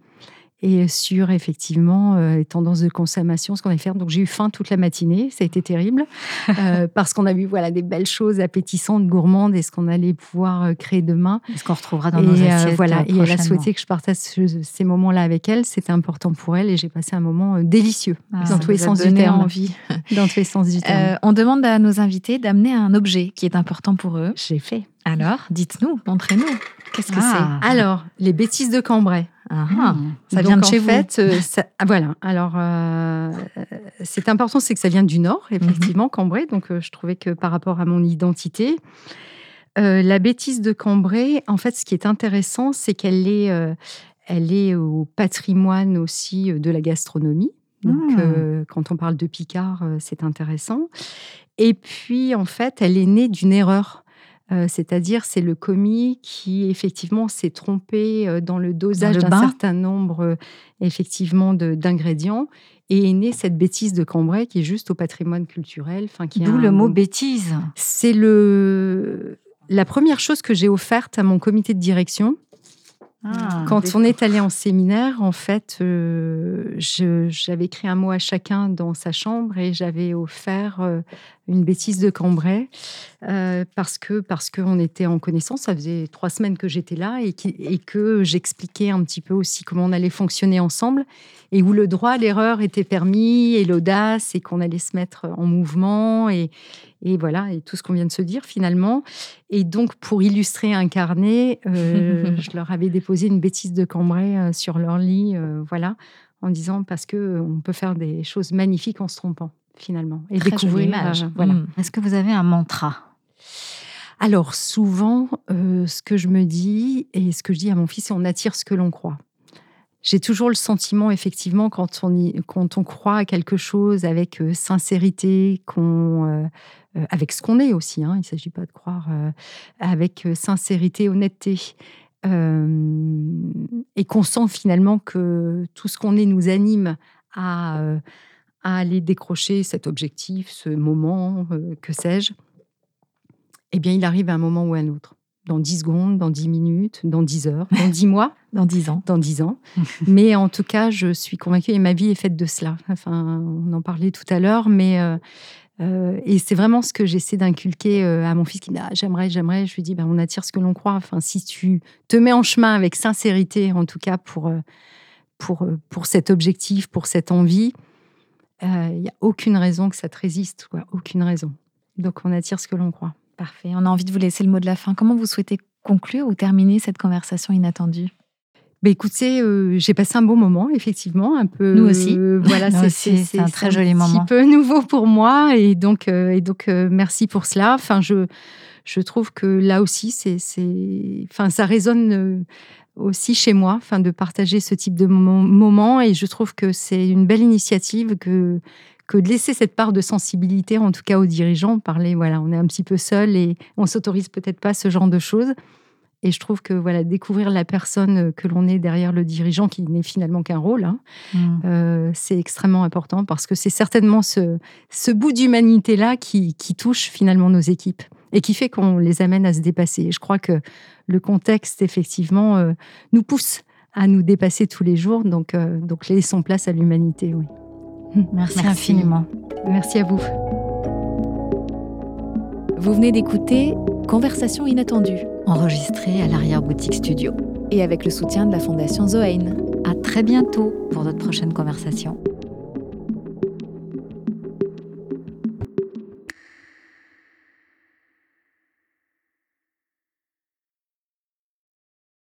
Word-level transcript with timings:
et 0.62 0.86
sur 0.88 1.30
effectivement 1.30 2.14
euh, 2.14 2.36
les 2.36 2.44
tendances 2.44 2.80
de 2.80 2.88
consommation, 2.88 3.56
ce 3.56 3.62
qu'on 3.62 3.70
a 3.70 3.76
fait. 3.76 3.92
Donc 3.92 4.10
j'ai 4.10 4.20
eu 4.20 4.26
faim 4.26 4.48
toute 4.48 4.70
la 4.70 4.76
matinée, 4.76 5.28
ça 5.30 5.42
a 5.42 5.44
été 5.44 5.60
terrible 5.60 6.06
euh, 6.58 6.86
parce 6.92 7.12
qu'on 7.12 7.26
a 7.26 7.32
vu 7.32 7.46
voilà 7.46 7.70
des 7.70 7.82
belles 7.82 8.06
choses 8.06 8.40
appétissantes, 8.40 9.06
gourmandes 9.06 9.54
et 9.54 9.62
ce 9.62 9.70
qu'on 9.70 9.88
allait 9.88 10.14
pouvoir 10.14 10.62
euh, 10.62 10.74
créer 10.74 11.02
demain. 11.02 11.40
Ce 11.56 11.64
qu'on 11.64 11.74
retrouvera 11.74 12.10
dans 12.10 12.22
nos 12.22 12.40
assiettes. 12.40 12.76
voilà, 12.76 13.04
et 13.06 13.16
elle 13.16 13.30
a 13.30 13.38
souhaité 13.38 13.74
que 13.74 13.80
je 13.80 13.86
partage 13.86 14.16
ces 14.16 14.84
moments-là 14.84 15.22
avec 15.22 15.48
elle. 15.48 15.64
C'était 15.64 15.92
important 15.92 16.32
pour 16.32 16.56
elle 16.56 16.70
et 16.70 16.76
j'ai 16.76 16.88
passé 16.88 17.16
un 17.16 17.20
moment 17.20 17.60
délicieux 17.62 18.16
ah, 18.32 18.44
dans 18.48 18.58
tous 18.58 18.70
les 18.70 18.78
sens 18.78 19.02
du 19.02 19.12
terme. 19.12 19.40
Envie. 19.40 19.74
dans 20.12 20.28
tous 20.28 20.36
les 20.36 20.44
sens 20.44 20.68
du 20.68 20.80
terme. 20.80 21.18
on 21.22 21.32
demande 21.32 21.64
à 21.64 21.78
nos 21.78 22.00
invités 22.00 22.38
d'amener 22.38 22.72
un 22.72 22.94
objet 22.94 23.32
qui 23.34 23.46
est 23.46 23.56
important 23.56 23.96
pour 23.96 24.16
eux. 24.16 24.32
J'ai 24.36 24.58
fait. 24.58 24.86
Alors, 25.04 25.40
dites-nous, 25.50 25.98
montrez-nous. 26.06 26.44
Qu'est-ce 26.92 27.10
que 27.10 27.18
ah. 27.20 27.58
c'est? 27.62 27.68
Alors, 27.68 28.04
les 28.18 28.32
bêtises 28.32 28.70
de 28.70 28.80
Cambrai. 28.80 29.28
Ah, 29.54 29.68
ah. 29.78 29.96
Ça 30.32 30.40
vient 30.40 30.56
de 30.56 30.64
chez 30.64 30.80
fait, 30.80 31.18
euh, 31.18 31.38
voilà. 31.86 32.14
Alors, 32.22 32.54
euh, 32.56 33.30
c'est 34.02 34.30
important, 34.30 34.60
c'est 34.60 34.72
que 34.72 34.80
ça 34.80 34.88
vient 34.88 35.02
du 35.02 35.18
Nord, 35.18 35.46
effectivement, 35.50 36.04
mhm. 36.04 36.10
Cambrai. 36.10 36.46
Donc, 36.46 36.70
euh, 36.70 36.80
je 36.80 36.90
trouvais 36.90 37.16
que 37.16 37.30
par 37.30 37.50
rapport 37.50 37.78
à 37.78 37.84
mon 37.84 38.02
identité, 38.02 38.78
la 39.76 40.18
bêtise 40.18 40.60
de 40.60 40.72
Cambrai, 40.72 41.44
en 41.48 41.56
fait, 41.58 41.76
ce 41.76 41.84
qui 41.84 41.94
est 41.94 42.06
intéressant, 42.06 42.72
c'est 42.72 42.94
qu'elle 42.94 43.26
est, 43.26 43.50
elle 44.26 44.52
est 44.52 44.74
au 44.74 45.06
patrimoine 45.16 45.96
aussi 45.96 46.52
de 46.52 46.70
la 46.70 46.82
gastronomie. 46.82 47.52
Donc, 47.82 48.12
mmh. 48.12 48.66
quand 48.68 48.92
on 48.92 48.96
parle 48.96 49.16
de 49.16 49.26
Picard, 49.26 49.82
c'est 49.98 50.24
intéressant. 50.24 50.88
Et 51.56 51.72
puis, 51.72 52.34
en 52.34 52.44
fait, 52.44 52.82
elle 52.82 52.98
est 52.98 53.06
née 53.06 53.28
d'une 53.28 53.52
erreur. 53.52 54.01
C'est-à-dire, 54.68 55.24
c'est 55.24 55.40
le 55.40 55.54
commis 55.54 56.18
qui 56.22 56.68
effectivement 56.70 57.28
s'est 57.28 57.50
trompé 57.50 58.40
dans 58.42 58.58
le 58.58 58.74
dosage 58.74 59.18
d'un 59.18 59.40
certain 59.40 59.72
nombre 59.72 60.36
effectivement 60.80 61.54
d'ingrédients 61.54 62.48
et 62.90 63.08
est 63.08 63.12
née 63.12 63.32
cette 63.32 63.56
bêtise 63.56 63.92
de 63.92 64.04
Cambrai 64.04 64.46
qui 64.46 64.60
est 64.60 64.64
juste 64.64 64.90
au 64.90 64.94
patrimoine 64.94 65.46
culturel. 65.46 66.08
D'où 66.36 66.58
le 66.58 66.70
mot 66.70 66.88
bêtise. 66.88 67.54
C'est 67.74 68.12
le 68.12 69.38
la 69.68 69.84
première 69.84 70.20
chose 70.20 70.42
que 70.42 70.54
j'ai 70.54 70.68
offerte 70.68 71.18
à 71.18 71.22
mon 71.22 71.38
comité 71.38 71.72
de 71.72 71.78
direction. 71.78 72.36
Ah, 73.24 73.64
Quand 73.68 73.94
on 73.94 74.02
est 74.02 74.22
allé 74.24 74.40
en 74.40 74.50
séminaire, 74.50 75.22
en 75.22 75.30
fait, 75.30 75.78
euh, 75.80 76.74
j'avais 76.78 77.66
écrit 77.66 77.86
un 77.86 77.94
mot 77.94 78.10
à 78.10 78.18
chacun 78.18 78.68
dans 78.68 78.94
sa 78.94 79.12
chambre 79.12 79.56
et 79.58 79.72
j'avais 79.72 80.12
offert 80.12 80.80
euh, 80.80 81.02
une 81.46 81.62
bêtise 81.62 82.00
de 82.00 82.10
Cambrai 82.10 82.68
euh, 83.28 83.64
parce 83.76 83.98
que 83.98 84.18
parce 84.18 84.50
qu'on 84.50 84.80
était 84.80 85.06
en 85.06 85.20
connaissance. 85.20 85.62
Ça 85.62 85.74
faisait 85.74 86.08
trois 86.10 86.30
semaines 86.30 86.58
que 86.58 86.66
j'étais 86.66 86.96
là 86.96 87.20
et, 87.22 87.32
et 87.60 87.78
que 87.78 88.24
j'expliquais 88.24 88.90
un 88.90 89.04
petit 89.04 89.20
peu 89.20 89.34
aussi 89.34 89.62
comment 89.62 89.84
on 89.84 89.92
allait 89.92 90.10
fonctionner 90.10 90.58
ensemble 90.58 91.04
et 91.52 91.62
où 91.62 91.72
le 91.72 91.86
droit 91.86 92.10
à 92.10 92.18
l'erreur 92.18 92.60
était 92.60 92.82
permis 92.82 93.54
et 93.54 93.64
l'audace 93.64 94.34
et 94.34 94.40
qu'on 94.40 94.60
allait 94.60 94.78
se 94.78 94.96
mettre 94.96 95.26
en 95.36 95.46
mouvement 95.46 96.28
et, 96.28 96.50
et 97.02 97.16
voilà, 97.16 97.52
et 97.52 97.60
tout 97.60 97.76
ce 97.76 97.82
qu'on 97.82 97.92
vient 97.92 98.06
de 98.06 98.12
se 98.12 98.22
dire 98.22 98.44
finalement. 98.44 99.02
Et 99.50 99.64
donc, 99.64 99.94
pour 99.96 100.22
illustrer 100.22 100.72
un 100.72 100.88
carnet, 100.88 101.60
euh, 101.66 102.36
je 102.38 102.50
leur 102.54 102.70
avais 102.70 102.88
déposé 102.88 103.26
une 103.26 103.40
bêtise 103.40 103.72
de 103.72 103.84
Cambrai 103.84 104.38
euh, 104.38 104.52
sur 104.52 104.78
leur 104.78 104.98
lit, 104.98 105.34
voilà, 105.68 105.96
en 106.40 106.50
disant 106.50 106.82
parce 106.84 107.06
que 107.06 107.40
on 107.40 107.60
peut 107.60 107.72
faire 107.72 107.94
des 107.94 108.24
choses 108.24 108.52
magnifiques 108.52 109.00
en 109.00 109.08
se 109.08 109.16
trompant 109.16 109.50
finalement 109.76 110.22
et 110.30 110.38
découvrir. 110.38 110.90
voilà. 111.34 111.54
Hmm. 111.54 111.66
Est-ce 111.78 111.90
que 111.90 112.00
vous 112.00 112.14
avez 112.14 112.32
un 112.32 112.42
mantra? 112.42 112.96
Alors 114.20 114.54
souvent, 114.54 115.28
ce 115.48 116.02
que 116.02 116.16
je 116.16 116.28
me 116.28 116.44
dis 116.44 117.08
et 117.12 117.32
ce 117.32 117.42
que 117.42 117.52
je 117.52 117.58
dis 117.58 117.70
à 117.70 117.74
mon 117.74 117.88
fils, 117.88 118.06
c'est 118.06 118.12
on 118.12 118.24
attire 118.24 118.54
ce 118.54 118.64
que 118.64 118.74
l'on 118.74 118.90
croit 118.90 119.18
j'ai 120.02 120.18
toujours 120.18 120.48
le 120.48 120.56
sentiment, 120.56 121.12
effectivement, 121.12 121.70
quand 121.70 122.02
on, 122.02 122.84
croit 122.84 123.18
à 123.18 123.24
quelque 123.24 123.56
chose 123.56 124.04
avec 124.04 124.40
euh, 124.40 124.52
sincérité, 124.52 125.62
qu'on, 125.64 126.24
euh, 126.26 126.46
euh, 126.96 127.06
avec 127.10 127.30
ce 127.30 127.40
qu'on 127.40 127.60
est 127.60 127.72
aussi, 127.72 128.02
hein, 128.02 128.14
il 128.16 128.18
ne 128.18 128.24
s'agit 128.24 128.50
pas 128.50 128.66
de 128.66 128.72
croire, 128.72 129.08
avec 129.78 130.26
sincérité, 130.34 131.08
honnêteté, 131.08 131.76
et 132.24 134.04
qu'on 134.04 134.22
sent 134.22 134.48
finalement 134.48 134.98
que 134.98 135.66
tout 135.74 135.88
ce 135.88 135.98
qu'on 135.98 136.16
est 136.16 136.26
nous 136.26 136.48
anime 136.48 136.96
à, 137.34 137.80
à 138.62 138.76
aller 138.76 139.00
décrocher 139.00 139.64
cet 139.64 139.88
objectif, 139.88 140.48
ce 140.48 140.68
moment, 140.68 141.46
que 141.80 141.92
sais-je, 141.92 142.32
eh 143.72 143.80
bien, 143.80 143.92
il 143.92 144.04
arrive 144.04 144.28
à 144.28 144.34
un 144.34 144.38
moment 144.38 144.64
ou 144.64 144.74
à 144.74 144.78
un 144.78 144.88
autre 144.88 145.16
dans 145.46 145.58
10 145.58 145.80
secondes, 145.80 146.18
dans 146.18 146.30
10 146.30 146.48
minutes, 146.48 147.00
dans 147.04 147.22
10 147.22 147.48
heures, 147.48 147.66
dans 147.70 147.88
10 147.88 148.06
mois, 148.06 148.34
dans 148.52 148.66
10 148.66 148.90
ans. 148.90 149.02
Dans 149.06 149.18
10 149.18 149.42
ans. 149.42 149.58
mais 150.06 150.36
en 150.36 150.48
tout 150.48 150.62
cas, 150.62 150.90
je 150.90 151.12
suis 151.12 151.36
convaincue 151.36 151.72
et 151.72 151.78
ma 151.78 151.92
vie 151.92 152.10
est 152.10 152.14
faite 152.14 152.36
de 152.36 152.46
cela. 152.46 152.76
Enfin, 152.88 153.42
on 153.44 153.72
en 153.72 153.82
parlait 153.82 154.10
tout 154.10 154.24
à 154.28 154.38
l'heure, 154.38 154.68
mais 154.68 155.00
euh, 155.00 155.18
euh, 155.80 156.20
et 156.24 156.38
c'est 156.38 156.54
vraiment 156.54 156.80
ce 156.82 156.92
que 156.92 157.06
j'essaie 157.06 157.36
d'inculquer 157.36 158.04
euh, 158.04 158.24
à 158.24 158.34
mon 158.34 158.44
fils 158.44 158.60
qui 158.60 158.70
dit 158.70 158.78
ah, 158.80 158.90
j'aimerais, 158.92 159.30
j'aimerais. 159.30 159.66
Je 159.66 159.74
lui 159.74 159.82
dis 159.82 159.94
ben, 159.94 160.06
on 160.08 160.18
attire 160.18 160.44
ce 160.44 160.52
que 160.52 160.60
l'on 160.60 160.74
croit. 160.74 160.94
Enfin, 160.94 161.20
si 161.20 161.44
tu 161.44 161.80
te 162.06 162.16
mets 162.16 162.32
en 162.32 162.42
chemin 162.42 162.74
avec 162.74 162.94
sincérité, 162.94 163.72
en 163.72 163.84
tout 163.84 163.98
cas 163.98 164.18
pour 164.18 164.52
pour 165.38 165.66
pour 165.88 166.06
cet 166.06 166.30
objectif, 166.30 166.86
pour 166.86 167.06
cette 167.06 167.32
envie, 167.32 167.72
il 168.62 169.00
n'y 169.00 169.08
a 169.08 169.14
aucune 169.20 169.56
raison 169.56 169.88
que 169.88 169.96
ça 169.96 170.08
te 170.08 170.16
résiste, 170.16 170.68
quoi. 170.70 170.84
Aucune 170.92 171.24
raison. 171.24 171.52
Donc 171.98 172.20
on 172.24 172.30
attire 172.30 172.60
ce 172.60 172.68
que 172.68 172.76
l'on 172.76 172.92
croit. 172.92 173.14
Parfait. 173.42 173.72
On 173.74 173.86
a 173.86 173.88
envie 173.88 174.04
de 174.04 174.12
vous 174.12 174.20
laisser 174.20 174.44
le 174.44 174.50
mot 174.50 174.60
de 174.60 174.66
la 174.66 174.76
fin. 174.76 174.94
Comment 174.94 175.16
vous 175.16 175.26
souhaitez 175.26 175.58
conclure 175.82 176.28
ou 176.28 176.34
terminer 176.34 176.78
cette 176.78 176.96
conversation 176.96 177.52
inattendue? 177.52 178.10
Bah 178.84 178.90
écoutez, 178.90 179.40
euh, 179.40 179.80
j'ai 179.80 179.94
passé 179.94 180.16
un 180.16 180.22
bon 180.22 180.36
moment, 180.36 180.70
effectivement, 180.70 181.36
un 181.36 181.46
peu. 181.46 181.74
Nous 181.74 181.90
aussi. 181.90 182.16
Euh, 182.16 182.38
voilà, 182.40 182.70
c'est 182.88 183.40
un 183.40 183.46
très 183.46 183.72
joli 183.72 183.94
moment. 183.94 184.20
Un 184.20 184.24
petit 184.24 184.28
peu 184.28 184.44
nouveau 184.44 184.82
pour 184.82 185.08
moi, 185.08 185.56
et 185.56 185.74
donc, 185.74 186.06
euh, 186.06 186.30
et 186.30 186.40
donc, 186.40 186.68
merci 186.68 187.26
pour 187.26 187.46
cela. 187.46 187.74
Enfin, 187.74 188.00
je, 188.00 188.26
je 188.84 189.00
trouve 189.00 189.32
que 189.32 189.46
là 189.46 189.82
aussi, 189.82 190.12
c'est, 190.12 190.36
enfin, 191.28 191.50
ça 191.50 191.66
résonne 191.66 192.44
aussi 192.94 193.34
chez 193.34 193.54
moi, 193.54 193.74
enfin, 193.76 193.98
de 193.98 194.12
partager 194.12 194.60
ce 194.60 194.76
type 194.76 194.94
de 194.94 195.06
moment, 195.06 196.00
et 196.00 196.14
je 196.14 196.26
trouve 196.26 196.54
que 196.54 196.70
c'est 196.70 197.08
une 197.08 197.26
belle 197.26 197.40
initiative 197.40 198.16
que 198.16 198.60
que 199.12 199.18
de 199.18 199.28
laisser 199.28 199.52
cette 199.52 199.76
part 199.76 199.92
de 199.92 200.00
sensibilité, 200.00 200.78
en 200.78 200.90
tout 200.90 201.02
cas 201.04 201.18
aux 201.18 201.26
dirigeants, 201.26 201.78
parler, 201.78 202.14
voilà, 202.14 202.40
on 202.40 202.50
est 202.50 202.56
un 202.56 202.66
petit 202.66 202.82
peu 202.82 202.96
seul 202.96 203.36
et 203.36 203.56
on 203.76 203.84
s'autorise 203.84 204.30
peut-être 204.30 204.58
pas 204.58 204.72
ce 204.72 204.88
genre 204.88 205.06
de 205.06 205.18
choses. 205.18 205.52
Et 206.22 206.32
je 206.32 206.40
trouve 206.40 206.62
que 206.62 206.72
voilà, 206.72 207.04
découvrir 207.04 207.50
la 207.50 207.66
personne 207.66 208.32
que 208.32 208.48
l'on 208.48 208.66
est 208.68 208.78
derrière 208.78 209.12
le 209.12 209.24
dirigeant, 209.24 209.68
qui 209.68 209.82
n'est 209.82 210.02
finalement 210.02 210.42
qu'un 210.42 210.56
rôle, 210.56 210.84
hein, 210.84 210.98
mmh. 211.34 211.60
euh, 211.66 212.10
c'est 212.14 212.38
extrêmement 212.38 212.84
important 212.84 213.26
parce 213.26 213.46
que 213.46 213.54
c'est 213.54 213.70
certainement 213.70 214.22
ce, 214.22 214.56
ce 214.88 215.10
bout 215.10 215.32
d'humanité-là 215.32 216.16
qui, 216.16 216.54
qui, 216.54 216.74
touche 216.74 217.10
finalement 217.10 217.50
nos 217.50 217.60
équipes 217.60 218.02
et 218.32 218.40
qui 218.40 218.54
fait 218.54 218.70
qu'on 218.70 218.96
les 218.96 219.20
amène 219.20 219.44
à 219.44 219.52
se 219.52 219.60
dépasser. 219.60 220.04
Et 220.04 220.12
je 220.12 220.20
crois 220.20 220.38
que 220.38 220.60
le 221.06 221.20
contexte, 221.20 221.82
effectivement, 221.82 222.56
euh, 222.56 222.72
nous 223.12 223.24
pousse 223.24 223.60
à 223.92 224.06
nous 224.06 224.22
dépasser 224.22 224.66
tous 224.66 224.84
les 224.84 224.96
jours. 224.96 225.22
Donc, 225.22 225.54
euh, 225.54 225.80
donc 225.80 226.08
laissons 226.08 226.42
place 226.42 226.66
à 226.66 226.72
l'humanité, 226.72 227.34
oui. 227.34 227.44
Merci, 228.32 228.66
infiniment. 228.66 229.24
Merci 229.66 229.98
à 229.98 230.04
vous. 230.04 230.20
Vous 232.78 232.92
venez 232.94 233.12
d'écouter 233.12 233.74
Conversation 234.08 234.66
inattendue, 234.66 235.20
enregistrée 235.46 236.20
à 236.20 236.26
l'arrière-boutique 236.26 236.94
studio. 236.94 237.32
Et 237.70 237.82
avec 237.82 238.04
le 238.04 238.10
soutien 238.10 238.44
de 238.46 238.52
la 238.52 238.58
Fondation 238.58 239.06
Zoein. 239.06 239.54
À 239.84 239.94
très 239.94 240.22
bientôt 240.22 240.74
pour 240.90 241.04
notre 241.04 241.18
prochaine 241.18 241.52
conversation. 241.52 242.18